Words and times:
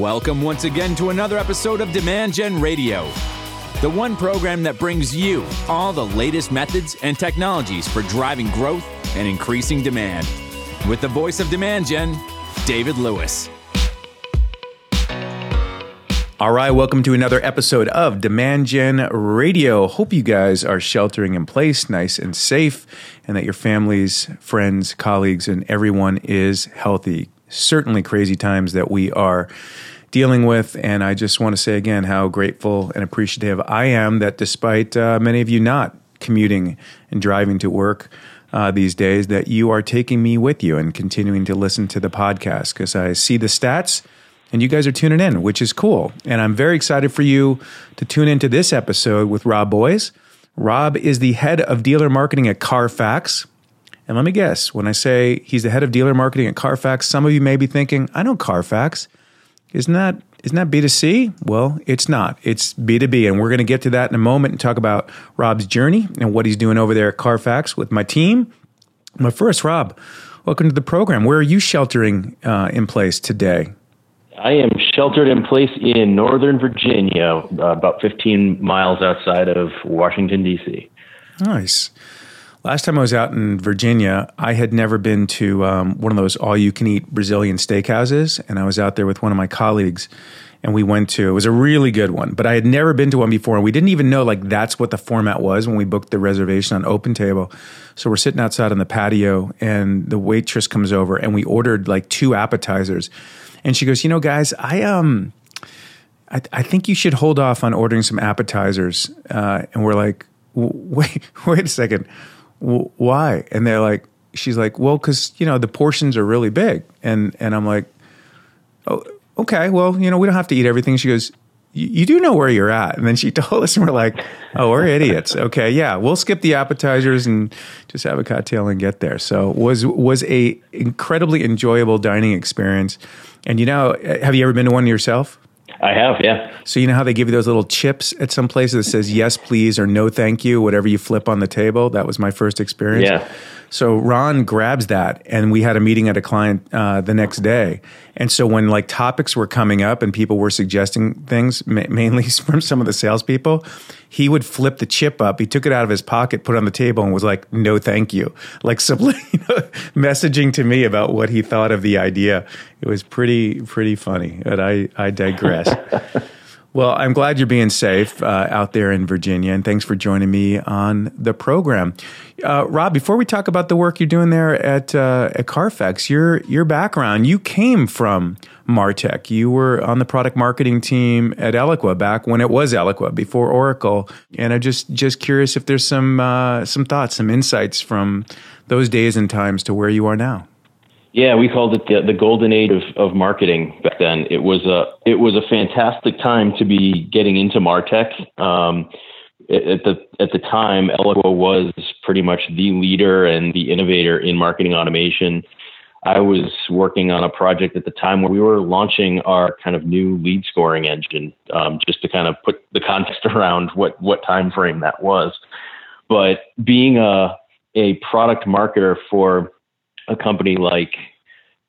Welcome 0.00 0.40
once 0.40 0.64
again 0.64 0.94
to 0.94 1.10
another 1.10 1.36
episode 1.36 1.82
of 1.82 1.92
Demand 1.92 2.32
Gen 2.32 2.58
Radio, 2.58 3.04
the 3.82 3.90
one 3.90 4.16
program 4.16 4.62
that 4.62 4.78
brings 4.78 5.14
you 5.14 5.44
all 5.68 5.92
the 5.92 6.06
latest 6.06 6.50
methods 6.50 6.96
and 7.02 7.18
technologies 7.18 7.86
for 7.86 8.00
driving 8.04 8.50
growth 8.52 8.82
and 9.14 9.28
increasing 9.28 9.82
demand. 9.82 10.26
With 10.88 11.02
the 11.02 11.08
voice 11.08 11.38
of 11.38 11.50
Demand 11.50 11.86
Gen, 11.86 12.18
David 12.64 12.96
Lewis. 12.96 13.50
All 16.40 16.52
right, 16.52 16.70
welcome 16.70 17.02
to 17.02 17.12
another 17.12 17.44
episode 17.44 17.88
of 17.88 18.22
Demand 18.22 18.68
Gen 18.68 19.06
Radio. 19.12 19.86
Hope 19.86 20.14
you 20.14 20.22
guys 20.22 20.64
are 20.64 20.80
sheltering 20.80 21.34
in 21.34 21.44
place, 21.44 21.90
nice 21.90 22.18
and 22.18 22.34
safe, 22.34 22.86
and 23.28 23.36
that 23.36 23.44
your 23.44 23.52
families, 23.52 24.30
friends, 24.40 24.94
colleagues, 24.94 25.46
and 25.46 25.62
everyone 25.68 26.16
is 26.24 26.64
healthy 26.64 27.28
certainly 27.50 28.02
crazy 28.02 28.36
times 28.36 28.72
that 28.72 28.90
we 28.90 29.12
are 29.12 29.48
dealing 30.10 30.46
with. 30.46 30.76
And 30.82 31.02
I 31.04 31.14
just 31.14 31.40
want 31.40 31.54
to 31.54 31.62
say 31.62 31.76
again 31.76 32.04
how 32.04 32.28
grateful 32.28 32.92
and 32.94 33.04
appreciative 33.04 33.60
I 33.66 33.84
am 33.86 34.18
that 34.18 34.38
despite 34.38 34.96
uh, 34.96 35.18
many 35.20 35.40
of 35.40 35.48
you 35.48 35.60
not 35.60 35.96
commuting 36.18 36.76
and 37.10 37.22
driving 37.22 37.58
to 37.60 37.70
work 37.70 38.10
uh, 38.52 38.70
these 38.70 38.94
days, 38.94 39.28
that 39.28 39.48
you 39.48 39.70
are 39.70 39.82
taking 39.82 40.22
me 40.22 40.36
with 40.36 40.62
you 40.62 40.76
and 40.76 40.92
continuing 40.92 41.44
to 41.44 41.54
listen 41.54 41.86
to 41.88 42.00
the 42.00 42.10
podcast 42.10 42.74
because 42.74 42.96
I 42.96 43.12
see 43.12 43.36
the 43.36 43.46
stats 43.46 44.02
and 44.52 44.60
you 44.60 44.68
guys 44.68 44.86
are 44.86 44.92
tuning 44.92 45.20
in, 45.20 45.42
which 45.42 45.62
is 45.62 45.72
cool. 45.72 46.12
And 46.24 46.40
I'm 46.40 46.54
very 46.54 46.74
excited 46.74 47.12
for 47.12 47.22
you 47.22 47.60
to 47.96 48.04
tune 48.04 48.28
into 48.28 48.48
this 48.48 48.72
episode 48.72 49.28
with 49.28 49.46
Rob 49.46 49.70
Boies. 49.70 50.12
Rob 50.56 50.96
is 50.96 51.20
the 51.20 51.34
head 51.34 51.60
of 51.60 51.82
dealer 51.82 52.10
marketing 52.10 52.48
at 52.48 52.58
Carfax. 52.58 53.46
And 54.08 54.16
let 54.16 54.24
me 54.24 54.32
guess, 54.32 54.74
when 54.74 54.88
I 54.88 54.92
say 54.92 55.40
he's 55.44 55.62
the 55.62 55.70
head 55.70 55.84
of 55.84 55.92
dealer 55.92 56.14
marketing 56.14 56.48
at 56.48 56.56
Carfax, 56.56 57.06
some 57.06 57.24
of 57.24 57.32
you 57.32 57.40
may 57.40 57.56
be 57.56 57.68
thinking, 57.68 58.10
I 58.12 58.24
know 58.24 58.34
Carfax. 58.34 59.06
Isn't 59.72 59.94
that 59.94 60.20
isn't 60.42 60.56
that 60.56 60.70
B2C? 60.70 61.34
Well, 61.44 61.78
it's 61.86 62.08
not. 62.08 62.38
It's 62.42 62.72
B2B. 62.74 63.28
And 63.28 63.38
we're 63.38 63.50
going 63.50 63.58
to 63.58 63.64
get 63.64 63.82
to 63.82 63.90
that 63.90 64.10
in 64.10 64.14
a 64.14 64.18
moment 64.18 64.52
and 64.52 64.60
talk 64.60 64.78
about 64.78 65.10
Rob's 65.36 65.66
journey 65.66 66.08
and 66.18 66.32
what 66.32 66.46
he's 66.46 66.56
doing 66.56 66.78
over 66.78 66.94
there 66.94 67.08
at 67.08 67.18
Carfax 67.18 67.76
with 67.76 67.92
my 67.92 68.02
team. 68.02 68.50
But 69.16 69.34
first, 69.34 69.64
Rob, 69.64 69.98
welcome 70.46 70.68
to 70.68 70.74
the 70.74 70.80
program. 70.80 71.24
Where 71.24 71.38
are 71.38 71.42
you 71.42 71.58
sheltering 71.58 72.36
uh, 72.42 72.70
in 72.72 72.86
place 72.86 73.20
today? 73.20 73.72
I 74.38 74.52
am 74.52 74.70
sheltered 74.94 75.28
in 75.28 75.42
place 75.44 75.70
in 75.78 76.16
Northern 76.16 76.58
Virginia, 76.58 77.42
uh, 77.58 77.72
about 77.72 78.00
15 78.00 78.62
miles 78.62 79.02
outside 79.02 79.48
of 79.48 79.70
Washington, 79.84 80.42
D.C. 80.42 80.88
Nice. 81.40 81.90
Last 82.62 82.84
time 82.84 82.98
I 82.98 83.00
was 83.00 83.14
out 83.14 83.32
in 83.32 83.58
Virginia, 83.58 84.30
I 84.36 84.52
had 84.52 84.74
never 84.74 84.98
been 84.98 85.26
to 85.28 85.64
um, 85.64 85.98
one 85.98 86.12
of 86.12 86.16
those 86.16 86.36
all 86.36 86.58
you 86.58 86.72
can 86.72 86.86
eat 86.86 87.06
Brazilian 87.06 87.56
steakhouses. 87.56 88.38
And 88.50 88.58
I 88.58 88.64
was 88.64 88.78
out 88.78 88.96
there 88.96 89.06
with 89.06 89.22
one 89.22 89.32
of 89.32 89.36
my 89.36 89.46
colleagues 89.46 90.10
and 90.62 90.74
we 90.74 90.82
went 90.82 91.08
to, 91.10 91.26
it 91.26 91.32
was 91.32 91.46
a 91.46 91.50
really 91.50 91.90
good 91.90 92.10
one, 92.10 92.32
but 92.32 92.44
I 92.44 92.52
had 92.52 92.66
never 92.66 92.92
been 92.92 93.10
to 93.12 93.18
one 93.18 93.30
before. 93.30 93.54
And 93.54 93.64
we 93.64 93.72
didn't 93.72 93.88
even 93.88 94.10
know 94.10 94.24
like 94.24 94.42
that's 94.42 94.78
what 94.78 94.90
the 94.90 94.98
format 94.98 95.40
was 95.40 95.66
when 95.66 95.76
we 95.76 95.86
booked 95.86 96.10
the 96.10 96.18
reservation 96.18 96.76
on 96.76 96.84
Open 96.84 97.14
Table. 97.14 97.50
So 97.94 98.10
we're 98.10 98.16
sitting 98.16 98.40
outside 98.40 98.72
on 98.72 98.78
the 98.78 98.84
patio 98.84 99.52
and 99.62 100.10
the 100.10 100.18
waitress 100.18 100.66
comes 100.66 100.92
over 100.92 101.16
and 101.16 101.32
we 101.32 101.44
ordered 101.44 101.88
like 101.88 102.10
two 102.10 102.34
appetizers. 102.34 103.08
And 103.64 103.74
she 103.74 103.86
goes, 103.86 104.04
you 104.04 104.10
know, 104.10 104.20
guys, 104.20 104.52
I, 104.58 104.82
um, 104.82 105.32
I, 106.28 106.42
I 106.52 106.62
think 106.62 106.88
you 106.88 106.94
should 106.94 107.14
hold 107.14 107.38
off 107.38 107.64
on 107.64 107.72
ordering 107.72 108.02
some 108.02 108.18
appetizers. 108.18 109.10
Uh, 109.30 109.64
and 109.72 109.82
we're 109.82 109.94
like, 109.94 110.26
wait, 110.54 111.30
wait 111.46 111.64
a 111.64 111.68
second 111.68 112.06
why? 112.60 113.44
And 113.50 113.66
they're 113.66 113.80
like, 113.80 114.06
she's 114.34 114.56
like, 114.56 114.78
well, 114.78 114.98
because 114.98 115.32
you 115.38 115.46
know 115.46 115.58
the 115.58 115.68
portions 115.68 116.16
are 116.16 116.24
really 116.24 116.50
big, 116.50 116.84
and 117.02 117.34
and 117.40 117.54
I'm 117.54 117.66
like, 117.66 117.86
oh, 118.86 119.02
okay, 119.38 119.70
well, 119.70 120.00
you 120.00 120.10
know, 120.10 120.18
we 120.18 120.26
don't 120.26 120.36
have 120.36 120.48
to 120.48 120.54
eat 120.54 120.66
everything. 120.66 120.96
She 120.96 121.08
goes, 121.08 121.32
you 121.72 122.04
do 122.04 122.18
know 122.18 122.34
where 122.34 122.48
you're 122.48 122.70
at, 122.70 122.98
and 122.98 123.06
then 123.06 123.16
she 123.16 123.30
told 123.30 123.62
us, 123.62 123.76
and 123.76 123.86
we're 123.86 123.92
like, 123.92 124.18
oh, 124.56 124.70
we're 124.70 124.86
idiots. 124.86 125.36
Okay, 125.36 125.70
yeah, 125.70 125.96
we'll 125.96 126.16
skip 126.16 126.40
the 126.40 126.54
appetizers 126.54 127.26
and 127.26 127.54
just 127.88 128.04
have 128.04 128.18
a 128.18 128.24
cocktail 128.24 128.68
and 128.68 128.80
get 128.80 129.00
there. 129.00 129.18
So 129.18 129.50
was 129.50 129.86
was 129.86 130.22
a 130.24 130.58
incredibly 130.72 131.44
enjoyable 131.44 131.98
dining 131.98 132.32
experience. 132.32 132.98
And 133.46 133.58
you 133.58 133.66
know, 133.66 133.96
have 134.22 134.34
you 134.34 134.44
ever 134.44 134.52
been 134.52 134.66
to 134.66 134.72
one 134.72 134.86
yourself? 134.86 135.38
I 135.82 135.92
have, 135.92 136.20
yeah. 136.20 136.54
So 136.64 136.78
you 136.78 136.86
know 136.86 136.94
how 136.94 137.04
they 137.04 137.14
give 137.14 137.28
you 137.28 137.32
those 137.32 137.46
little 137.46 137.64
chips 137.64 138.12
at 138.20 138.30
some 138.30 138.48
places 138.48 138.84
that 138.84 138.90
says 138.90 139.12
yes, 139.12 139.36
please, 139.36 139.78
or 139.78 139.86
no, 139.86 140.08
thank 140.08 140.44
you, 140.44 140.60
whatever 140.60 140.88
you 140.88 140.98
flip 140.98 141.28
on 141.28 141.40
the 141.40 141.46
table. 141.46 141.90
That 141.90 142.06
was 142.06 142.18
my 142.18 142.30
first 142.30 142.60
experience. 142.60 143.08
Yeah. 143.08 143.32
So 143.70 143.96
Ron 143.96 144.44
grabs 144.44 144.88
that, 144.88 145.22
and 145.26 145.52
we 145.52 145.62
had 145.62 145.76
a 145.76 145.80
meeting 145.80 146.08
at 146.08 146.16
a 146.16 146.20
client 146.20 146.66
uh, 146.72 147.00
the 147.00 147.14
next 147.14 147.38
day. 147.38 147.80
And 148.16 148.30
so 148.30 148.46
when 148.46 148.68
like 148.68 148.88
topics 148.88 149.36
were 149.36 149.46
coming 149.46 149.80
up 149.80 150.02
and 150.02 150.12
people 150.12 150.38
were 150.38 150.50
suggesting 150.50 151.14
things, 151.22 151.64
ma- 151.66 151.86
mainly 151.88 152.24
from 152.28 152.60
some 152.60 152.80
of 152.80 152.86
the 152.86 152.92
salespeople, 152.92 153.64
he 154.08 154.28
would 154.28 154.44
flip 154.44 154.78
the 154.78 154.86
chip 154.86 155.22
up. 155.22 155.38
He 155.38 155.46
took 155.46 155.66
it 155.66 155.72
out 155.72 155.84
of 155.84 155.88
his 155.88 156.02
pocket, 156.02 156.42
put 156.42 156.56
it 156.56 156.58
on 156.58 156.64
the 156.64 156.72
table, 156.72 157.04
and 157.04 157.14
was 157.14 157.22
like, 157.22 157.50
"No, 157.52 157.78
thank 157.78 158.12
you," 158.12 158.34
like 158.64 158.80
simply 158.80 159.14
you 159.32 159.38
know, 159.48 159.62
messaging 159.94 160.52
to 160.54 160.64
me 160.64 160.84
about 160.84 161.14
what 161.14 161.28
he 161.28 161.40
thought 161.40 161.70
of 161.70 161.82
the 161.82 161.96
idea. 161.96 162.44
It 162.80 162.88
was 162.88 163.04
pretty 163.04 163.60
pretty 163.62 163.94
funny, 163.94 164.42
but 164.44 164.58
I 164.58 164.88
I 164.96 165.10
digress. 165.10 165.68
Well, 166.72 166.90
I'm 166.90 167.12
glad 167.12 167.38
you're 167.38 167.48
being 167.48 167.68
safe 167.68 168.22
uh, 168.22 168.46
out 168.48 168.74
there 168.74 168.92
in 168.92 169.04
Virginia, 169.04 169.52
and 169.52 169.64
thanks 169.64 169.84
for 169.84 169.96
joining 169.96 170.30
me 170.30 170.60
on 170.60 171.10
the 171.18 171.34
program. 171.34 171.94
Uh, 172.44 172.64
Rob, 172.68 172.94
before 172.94 173.16
we 173.16 173.24
talk 173.24 173.48
about 173.48 173.68
the 173.68 173.74
work 173.74 173.98
you're 173.98 174.06
doing 174.06 174.30
there 174.30 174.54
at 174.64 174.94
uh, 174.94 175.30
at 175.34 175.48
Carfax, 175.48 176.08
your 176.08 176.42
your 176.42 176.64
background, 176.64 177.26
you 177.26 177.40
came 177.40 177.88
from 177.88 178.36
Martech. 178.68 179.30
You 179.30 179.50
were 179.50 179.82
on 179.82 179.98
the 179.98 180.04
product 180.04 180.36
marketing 180.36 180.80
team 180.80 181.34
at 181.38 181.54
Eloqua 181.54 181.98
back 181.98 182.28
when 182.28 182.40
it 182.40 182.50
was 182.50 182.72
Eloqua 182.72 183.12
before 183.12 183.50
Oracle, 183.50 184.08
and 184.38 184.52
I'm 184.52 184.60
just 184.60 184.92
just 184.92 185.18
curious 185.18 185.56
if 185.56 185.66
there's 185.66 185.84
some 185.84 186.20
uh, 186.20 186.64
some 186.64 186.84
thoughts, 186.84 187.16
some 187.16 187.30
insights 187.30 187.80
from 187.80 188.24
those 188.68 188.88
days 188.88 189.16
and 189.16 189.28
times 189.28 189.64
to 189.64 189.74
where 189.74 189.88
you 189.88 190.06
are 190.06 190.16
now. 190.16 190.46
Yeah, 191.12 191.34
we 191.34 191.48
called 191.48 191.74
it 191.74 191.82
the, 191.88 192.06
the 192.06 192.16
golden 192.16 192.52
age 192.52 192.70
of, 192.70 192.82
of 192.96 193.16
marketing 193.16 193.80
back 193.82 193.98
then. 193.98 194.26
It 194.30 194.42
was 194.44 194.64
a 194.64 194.84
it 195.06 195.16
was 195.16 195.34
a 195.34 195.42
fantastic 195.48 196.18
time 196.18 196.52
to 196.58 196.64
be 196.64 197.08
getting 197.12 197.36
into 197.36 197.58
Martech. 197.58 198.12
Um, 198.40 198.88
at 199.50 199.82
the 199.82 199.96
at 200.20 200.30
the 200.32 200.38
time, 200.38 200.88
Eloqua 200.88 201.34
was 201.34 201.72
pretty 202.04 202.22
much 202.22 202.42
the 202.48 202.70
leader 202.70 203.26
and 203.26 203.52
the 203.52 203.72
innovator 203.72 204.18
in 204.18 204.36
marketing 204.36 204.74
automation. 204.74 205.42
I 206.04 206.20
was 206.20 206.50
working 206.70 207.10
on 207.10 207.24
a 207.24 207.28
project 207.28 207.76
at 207.76 207.84
the 207.84 207.90
time 207.90 208.22
where 208.22 208.30
we 208.30 208.40
were 208.40 208.60
launching 208.60 209.20
our 209.22 209.56
kind 209.62 209.76
of 209.76 209.84
new 209.84 210.16
lead 210.18 210.44
scoring 210.46 210.86
engine, 210.86 211.34
um, 211.52 211.78
just 211.86 212.00
to 212.02 212.08
kind 212.08 212.26
of 212.26 212.36
put 212.44 212.62
the 212.72 212.80
context 212.80 213.20
around 213.26 213.70
what 213.74 214.00
what 214.00 214.24
time 214.24 214.52
frame 214.52 214.78
that 214.80 215.02
was. 215.02 215.36
But 216.08 216.42
being 216.62 216.98
a 216.98 217.36
a 217.74 217.94
product 218.08 218.46
marketer 218.46 218.96
for 219.10 219.50
a 220.10 220.16
company 220.16 220.56
like 220.56 220.94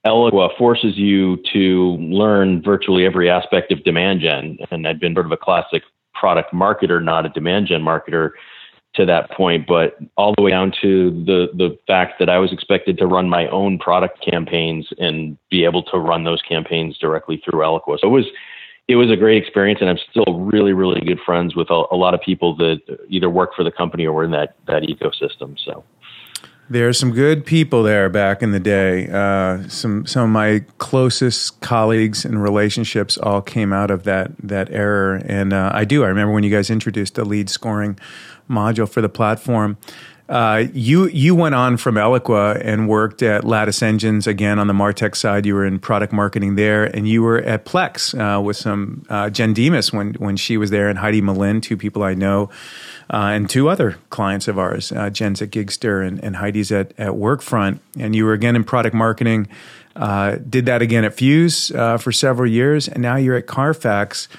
Eloqua 0.05 0.57
forces 0.57 0.97
you 0.97 1.37
to 1.53 1.95
learn 1.99 2.61
virtually 2.61 3.05
every 3.05 3.29
aspect 3.29 3.71
of 3.71 3.83
demand 3.83 4.21
gen. 4.21 4.57
And 4.71 4.87
I'd 4.87 4.99
been 4.99 5.13
sort 5.13 5.27
of 5.27 5.31
a 5.31 5.37
classic 5.37 5.83
product 6.13 6.53
marketer, 6.53 7.03
not 7.03 7.25
a 7.25 7.29
demand 7.29 7.67
gen 7.67 7.81
marketer 7.81 8.31
to 8.95 9.05
that 9.05 9.31
point, 9.31 9.67
but 9.67 9.97
all 10.17 10.33
the 10.35 10.43
way 10.43 10.51
down 10.51 10.73
to 10.81 11.11
the 11.25 11.47
the 11.53 11.77
fact 11.87 12.19
that 12.19 12.29
I 12.29 12.39
was 12.39 12.51
expected 12.51 12.97
to 12.97 13.07
run 13.07 13.29
my 13.29 13.47
own 13.47 13.77
product 13.77 14.25
campaigns 14.25 14.87
and 14.97 15.37
be 15.49 15.63
able 15.63 15.83
to 15.83 15.97
run 15.97 16.25
those 16.25 16.41
campaigns 16.41 16.97
directly 16.97 17.41
through 17.45 17.61
Eloqua. 17.61 17.99
So 17.99 18.07
it 18.07 18.11
was 18.11 18.25
it 18.87 18.95
was 18.95 19.09
a 19.09 19.15
great 19.15 19.41
experience, 19.41 19.79
and 19.79 19.89
I'm 19.89 19.99
still 20.09 20.39
really 20.39 20.73
really 20.73 20.99
good 21.01 21.19
friends 21.25 21.55
with 21.55 21.69
a, 21.69 21.83
a 21.91 21.95
lot 21.95 22.13
of 22.13 22.21
people 22.21 22.55
that 22.57 22.81
either 23.07 23.29
work 23.29 23.51
for 23.55 23.63
the 23.63 23.71
company 23.71 24.05
or 24.05 24.13
were 24.13 24.23
in 24.25 24.31
that 24.31 24.55
that 24.67 24.83
ecosystem. 24.83 25.57
So. 25.63 25.85
There 26.71 26.87
are 26.87 26.93
some 26.93 27.11
good 27.11 27.45
people 27.45 27.83
there 27.83 28.07
back 28.09 28.41
in 28.41 28.53
the 28.53 28.59
day. 28.59 29.09
Uh, 29.09 29.67
some 29.67 30.05
some 30.05 30.23
of 30.23 30.29
my 30.29 30.63
closest 30.77 31.59
colleagues 31.59 32.23
and 32.23 32.41
relationships 32.41 33.17
all 33.17 33.41
came 33.41 33.73
out 33.73 33.91
of 33.91 34.03
that 34.03 34.31
that 34.41 34.71
era, 34.71 35.21
and 35.25 35.51
uh, 35.51 35.71
I 35.73 35.83
do. 35.83 36.05
I 36.05 36.07
remember 36.07 36.33
when 36.33 36.45
you 36.45 36.49
guys 36.49 36.69
introduced 36.69 37.15
the 37.15 37.25
lead 37.25 37.49
scoring 37.49 37.99
module 38.49 38.87
for 38.87 39.01
the 39.01 39.09
platform. 39.09 39.77
Uh, 40.29 40.65
you 40.73 41.07
you 41.07 41.35
went 41.35 41.55
on 41.55 41.75
from 41.77 41.95
Eloqua 41.95 42.61
and 42.63 42.87
worked 42.87 43.21
at 43.21 43.43
Lattice 43.43 43.81
Engines 43.81 44.27
again 44.27 44.59
on 44.59 44.67
the 44.67 44.73
Martech 44.73 45.15
side. 45.15 45.45
You 45.45 45.55
were 45.55 45.65
in 45.65 45.79
product 45.79 46.13
marketing 46.13 46.55
there, 46.55 46.85
and 46.85 47.07
you 47.07 47.21
were 47.21 47.39
at 47.39 47.65
Plex 47.65 48.17
uh, 48.17 48.41
with 48.41 48.55
some 48.55 49.05
uh, 49.09 49.29
Jen 49.29 49.53
Demas 49.53 49.91
when 49.91 50.13
when 50.13 50.37
she 50.37 50.57
was 50.57 50.69
there, 50.69 50.87
and 50.87 50.99
Heidi 50.99 51.21
Melin, 51.21 51.59
two 51.59 51.75
people 51.75 52.03
I 52.03 52.13
know 52.13 52.49
uh, 53.09 53.31
and 53.33 53.49
two 53.49 53.67
other 53.67 53.97
clients 54.09 54.47
of 54.47 54.57
ours. 54.57 54.91
Uh, 54.91 55.09
Jen's 55.09 55.41
at 55.41 55.49
Gigster 55.49 56.05
and, 56.05 56.23
and, 56.23 56.37
Heidi's 56.37 56.71
at, 56.71 56.93
at 56.97 57.11
Workfront. 57.11 57.79
And 57.99 58.15
you 58.15 58.23
were 58.23 58.33
again 58.33 58.55
in 58.55 58.63
product 58.63 58.95
marketing, 58.95 59.49
uh, 59.97 60.37
did 60.49 60.65
that 60.67 60.81
again 60.81 61.03
at 61.03 61.17
Fuze 61.17 61.99
for 61.99 62.11
several 62.13 62.49
years. 62.49 62.87
And 62.87 63.01
now 63.01 63.17
you're 63.17 63.35
at 63.35 63.47
Carfax, 63.47 64.29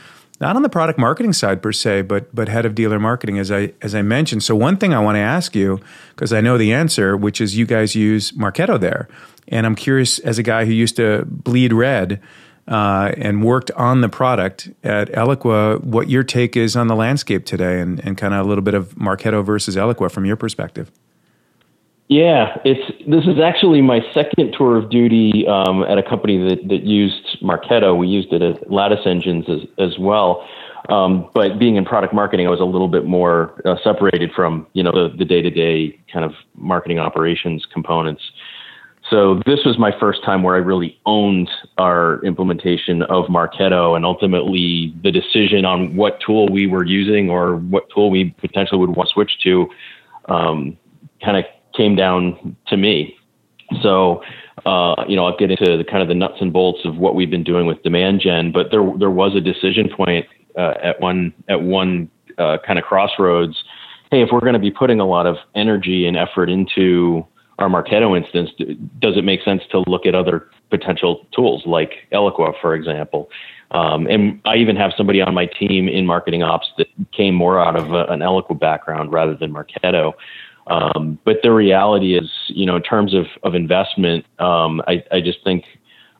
not 0.43 0.57
on 0.57 0.63
the 0.63 0.69
product 0.69 0.99
marketing 0.99 1.33
side 1.33 1.63
per 1.63 1.71
se, 1.71 2.03
but, 2.03 2.35
but 2.35 2.49
head 2.49 2.67
of 2.67 2.75
dealer 2.75 2.99
marketing, 2.99 3.39
as 3.39 3.53
I, 3.53 3.73
as 3.81 3.95
I 3.95 4.03
mentioned. 4.03 4.43
So, 4.43 4.57
one 4.57 4.77
thing 4.77 4.93
I 4.93 4.99
want 4.99 5.15
to 5.15 5.21
ask 5.21 5.55
you, 5.55 5.81
because 6.11 6.33
I 6.33 6.41
know 6.41 6.59
the 6.59 6.73
answer, 6.73 7.17
which 7.17 7.41
is 7.41 7.57
you 7.57 7.65
guys 7.65 7.95
use 7.95 8.33
Marketo 8.33 8.79
there. 8.79 9.09
And 9.47 9.65
I'm 9.65 9.77
curious, 9.77 10.19
as 10.19 10.39
a 10.39 10.43
guy 10.43 10.65
who 10.65 10.73
used 10.73 10.97
to 10.97 11.25
bleed 11.27 11.73
red, 11.73 12.21
uh, 12.67 13.13
and 13.17 13.43
worked 13.43 13.71
on 13.73 14.03
the 14.03 14.09
product 14.09 14.69
at 14.85 15.09
Eloqua. 15.11 15.83
What 15.83 16.09
your 16.09 16.23
take 16.23 16.57
is 16.57 16.77
on 16.77 16.89
the 16.89 16.97
landscape 16.97 17.45
today, 17.45 17.81
and, 17.81 18.01
and 18.05 18.19
kind 18.19 18.35
of 18.35 18.45
a 18.45 18.49
little 18.49 18.63
bit 18.63 18.75
of 18.75 18.95
Marketo 18.97 19.45
versus 19.45 19.77
Eloqua 19.77 20.11
from 20.11 20.25
your 20.25 20.37
perspective. 20.37 20.91
Yeah, 22.13 22.59
it's 22.63 22.93
this 23.09 23.25
is 23.25 23.41
actually 23.43 23.81
my 23.81 24.01
second 24.13 24.53
tour 24.53 24.77
of 24.77 24.91
duty 24.91 25.47
um, 25.49 25.83
at 25.85 25.97
a 25.97 26.03
company 26.03 26.37
that, 26.47 26.69
that 26.69 26.83
used 26.83 27.39
Marketo. 27.41 27.97
We 27.97 28.07
used 28.07 28.35
it 28.35 28.43
at 28.43 28.71
Lattice 28.71 29.07
Engines 29.07 29.47
as, 29.49 29.61
as 29.79 29.99
well. 29.99 30.47
Um, 30.91 31.31
but 31.33 31.59
being 31.59 31.77
in 31.77 31.87
product 31.87 32.13
marketing, 32.13 32.47
I 32.47 32.51
was 32.51 32.61
a 32.61 32.67
little 32.67 32.89
bit 32.89 33.07
more 33.07 33.63
uh, 33.65 33.77
separated 33.83 34.31
from 34.37 34.67
you 34.75 34.83
know 34.83 34.93
the, 34.93 35.17
the 35.17 35.25
day-to-day 35.25 35.99
kind 36.13 36.27
of 36.27 36.33
marketing 36.55 36.99
operations 36.99 37.67
components. 37.73 38.23
So 39.09 39.41
this 39.47 39.61
was 39.65 39.79
my 39.79 39.99
first 39.99 40.23
time 40.23 40.43
where 40.43 40.55
I 40.55 40.59
really 40.59 41.01
owned 41.07 41.49
our 41.79 42.23
implementation 42.27 43.05
of 43.05 43.25
Marketo 43.29 43.97
and 43.97 44.05
ultimately 44.05 44.95
the 45.03 45.11
decision 45.11 45.65
on 45.65 45.97
what 45.97 46.21
tool 46.21 46.47
we 46.51 46.67
were 46.67 46.85
using 46.85 47.31
or 47.31 47.57
what 47.57 47.85
tool 47.89 48.11
we 48.11 48.35
potentially 48.39 48.79
would 48.79 48.91
want 48.91 49.09
to 49.09 49.15
switch 49.15 49.39
to 49.45 49.67
um, 50.29 50.77
kind 51.25 51.39
of 51.39 51.45
came 51.75 51.97
down 51.97 52.57
to 52.69 52.77
me. 52.77 53.17
So, 53.81 54.23
uh, 54.67 55.05
you 55.09 55.17
know, 55.17 55.27
I'll 55.27 55.37
get 55.37 55.51
into 55.51 55.77
the 55.77 55.85
kind 55.85 56.03
of 56.03 56.09
the 56.09 56.15
nuts 56.15 56.37
and 56.41 56.53
bolts 56.53 56.81
of 56.85 56.99
what 56.99 57.15
we've 57.15 57.31
been 57.31 57.45
doing 57.45 57.67
with 57.67 57.83
demand 57.83 58.21
gen, 58.21 58.53
but 58.53 58.71
there 58.71 58.85
there 58.99 59.11
was 59.11 59.35
a 59.35 59.41
decision 59.41 59.89
point 59.89 60.27
uh, 60.59 60.75
at 60.83 61.01
one 61.01 61.33
at 61.49 61.63
one 61.63 62.11
uh, 62.39 62.59
kind 62.67 62.79
of 62.79 62.85
crossroads. 62.85 63.57
Hey, 64.11 64.23
if 64.23 64.29
we're 64.31 64.41
going 64.41 64.53
to 64.53 64.59
be 64.59 64.71
putting 64.71 65.01
a 65.01 65.07
lot 65.07 65.27
of 65.27 65.37
energy 65.55 66.07
and 66.07 66.17
effort 66.17 66.51
into 66.51 67.27
our 67.59 67.69
Marketo 67.69 68.17
instance, 68.17 68.51
does 68.99 69.17
it 69.17 69.25
make 69.25 69.43
sense 69.43 69.63
to 69.71 69.83
look 69.87 70.05
at 70.05 70.15
other 70.15 70.49
potential 70.69 71.27
tools 71.35 71.63
like 71.65 71.93
Eloqua, 72.13 72.53
for 72.61 72.75
example? 72.75 73.31
Um, 73.71 74.07
and 74.07 74.41
I 74.45 74.57
even 74.57 74.77
have 74.77 74.93
somebody 74.97 75.23
on 75.23 75.33
my 75.33 75.47
team 75.47 75.89
in 75.89 76.05
marketing 76.05 76.43
ops 76.43 76.67
that 76.77 76.89
came 77.13 77.35
more 77.35 77.59
out 77.59 77.75
of 77.75 77.93
a, 77.93 78.05
an 78.07 78.21
Eloqua 78.21 78.59
background 78.59 79.13
rather 79.13 79.35
than 79.35 79.53
Marketo. 79.53 80.13
Um, 80.69 81.19
but 81.25 81.39
the 81.43 81.53
reality 81.53 82.17
is, 82.17 82.31
you 82.49 82.67
know, 82.67 82.77
in 82.77 82.83
terms 82.83 83.15
of, 83.15 83.27
of 83.43 83.55
investment, 83.55 84.25
um, 84.39 84.81
I, 84.87 85.03
I 85.11 85.21
just 85.21 85.43
think 85.43 85.65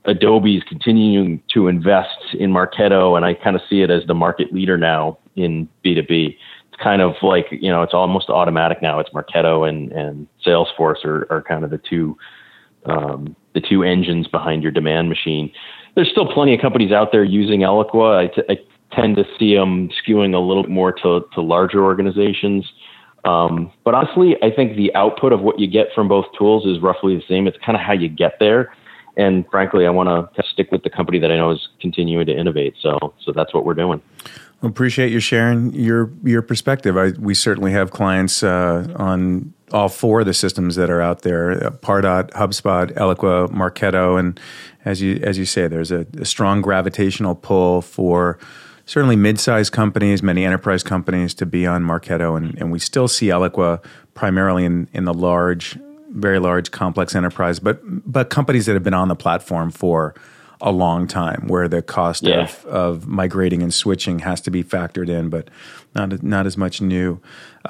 Adobe 0.05 0.57
is 0.57 0.63
continuing 0.65 1.43
to 1.55 1.69
invest 1.69 2.35
in 2.35 2.51
Marketo, 2.51 3.17
and 3.17 3.25
I 3.25 3.35
kind 3.35 3.55
of 3.55 3.63
see 3.71 3.83
it 3.83 3.91
as 3.91 4.05
the 4.07 4.15
market 4.15 4.53
leader 4.53 4.77
now 4.77 5.19
in 5.37 5.69
B2B. 5.85 6.37
It's 6.73 6.83
kind 6.83 7.03
of 7.03 7.15
like, 7.23 7.47
you 7.51 7.71
know, 7.71 7.83
it's 7.83 7.95
almost 7.95 8.29
automatic 8.31 8.83
now. 8.83 8.99
It's 8.99 9.11
Marketo 9.11 9.69
and, 9.69 9.93
and 9.93 10.27
Salesforce 10.45 11.05
are, 11.05 11.27
are 11.31 11.43
kind 11.43 11.65
of 11.65 11.71
the 11.71 11.79
two 11.79 12.17
um, 12.87 13.37
the 13.55 13.61
two 13.61 13.85
engines 13.85 14.27
behind 14.27 14.63
your 14.63 14.73
demand 14.73 15.09
machine. 15.09 15.53
There's 15.95 16.11
still 16.11 16.27
plenty 16.27 16.55
of 16.55 16.61
companies 16.61 16.91
out 16.91 17.13
there 17.13 17.23
using 17.23 17.61
Eloqua. 17.61 18.17
I, 18.17 18.27
t- 18.27 18.43
I 18.49 18.57
tend 18.95 19.17
to 19.17 19.25
see 19.39 19.55
them 19.55 19.89
skewing 19.91 20.35
a 20.35 20.39
little 20.39 20.63
bit 20.63 20.71
more 20.71 20.93
to, 20.93 21.21
to 21.35 21.41
larger 21.41 21.85
organizations. 21.85 22.65
Um, 23.25 23.73
but 23.85 23.95
honestly, 23.95 24.37
I 24.43 24.51
think 24.51 24.77
the 24.77 24.95
output 24.95 25.33
of 25.33 25.41
what 25.41 25.59
you 25.59 25.69
get 25.69 25.89
from 25.95 26.09
both 26.09 26.27
tools 26.37 26.67
is 26.67 26.81
roughly 26.81 27.17
the 27.17 27.23
same. 27.29 27.47
It's 27.47 27.59
kind 27.65 27.77
of 27.77 27.83
how 27.83 27.93
you 27.93 28.09
get 28.09 28.39
there. 28.41 28.75
And 29.17 29.45
frankly, 29.51 29.87
I 29.87 29.91
want 29.91 30.09
to 30.09 30.43
stick 30.43 30.73
with 30.73 30.83
the 30.83 30.91
company 30.91 31.19
that 31.19 31.31
I 31.31 31.37
know 31.37 31.51
is 31.51 31.69
continuing 31.81 32.27
to 32.27 32.37
innovate. 32.37 32.75
So, 32.81 33.15
so 33.21 33.33
that's 33.33 33.53
what 33.53 33.65
we're 33.65 33.75
doing. 33.75 34.01
Appreciate 34.63 35.11
you 35.11 35.19
sharing 35.19 35.73
your 35.75 36.11
your 36.23 36.41
perspective. 36.41 36.97
I, 36.97 37.11
we 37.19 37.35
certainly 37.35 37.73
have 37.73 37.91
clients 37.91 38.45
uh, 38.45 38.87
on 38.97 39.53
all 39.73 39.89
four 39.89 40.21
of 40.21 40.27
the 40.27 40.35
systems 40.35 40.77
that 40.77 40.89
are 40.89 41.03
out 41.03 41.23
there: 41.23 41.67
uh, 41.67 41.71
Pardot, 41.71 42.31
HubSpot, 42.31 42.93
Eloqua, 42.93 43.49
Marketo, 43.49 44.21
and 44.21 44.39
as 44.85 45.03
you 45.03 45.17
as 45.17 45.37
you 45.37 45.47
say, 45.47 45.67
there's 45.67 45.91
a, 45.91 46.07
a 46.17 46.25
strong 46.25 46.63
gravitational 46.63 47.35
pull 47.35 47.83
for 47.83 48.39
certainly 48.93 49.17
mid-sized 49.17 49.73
companies, 49.73 50.23
many 50.23 50.45
enterprise 50.45 50.83
companies 50.83 51.33
to 51.33 51.47
be 51.47 51.67
on 51.67 51.83
Marketo, 51.83 52.37
and, 52.37 52.55
and 52.59 52.71
we 52.71 52.79
still 52.79 53.09
see 53.09 53.29
Eloqua 53.29 53.83
primarily 54.13 54.67
in, 54.67 54.87
in 54.93 55.07
the 55.07 55.15
large, 55.15 55.79
very 56.11 56.39
large, 56.39 56.71
complex 56.71 57.15
enterprise, 57.15 57.59
but 57.59 57.81
but 57.85 58.29
companies 58.29 58.67
that 58.67 58.75
have 58.75 58.83
been 58.83 58.93
on 58.93 59.09
the 59.09 59.17
platform 59.17 59.71
for 59.71 60.15
a 60.61 60.71
long 60.71 61.07
time, 61.07 61.49
where 61.49 61.69
the 61.69 61.81
cost 61.81 62.23
yeah. 62.23 62.43
of, 62.43 62.67
of 62.67 63.07
migrating 63.09 63.63
and 63.63 63.73
switching 63.73 64.19
has 64.19 64.43
to 64.43 64.51
be 64.51 64.63
factored 64.63 65.09
in, 65.09 65.31
but 65.31 65.49
not 65.95 66.23
not 66.23 66.45
as 66.45 66.59
much 66.59 66.83
new. 66.83 67.19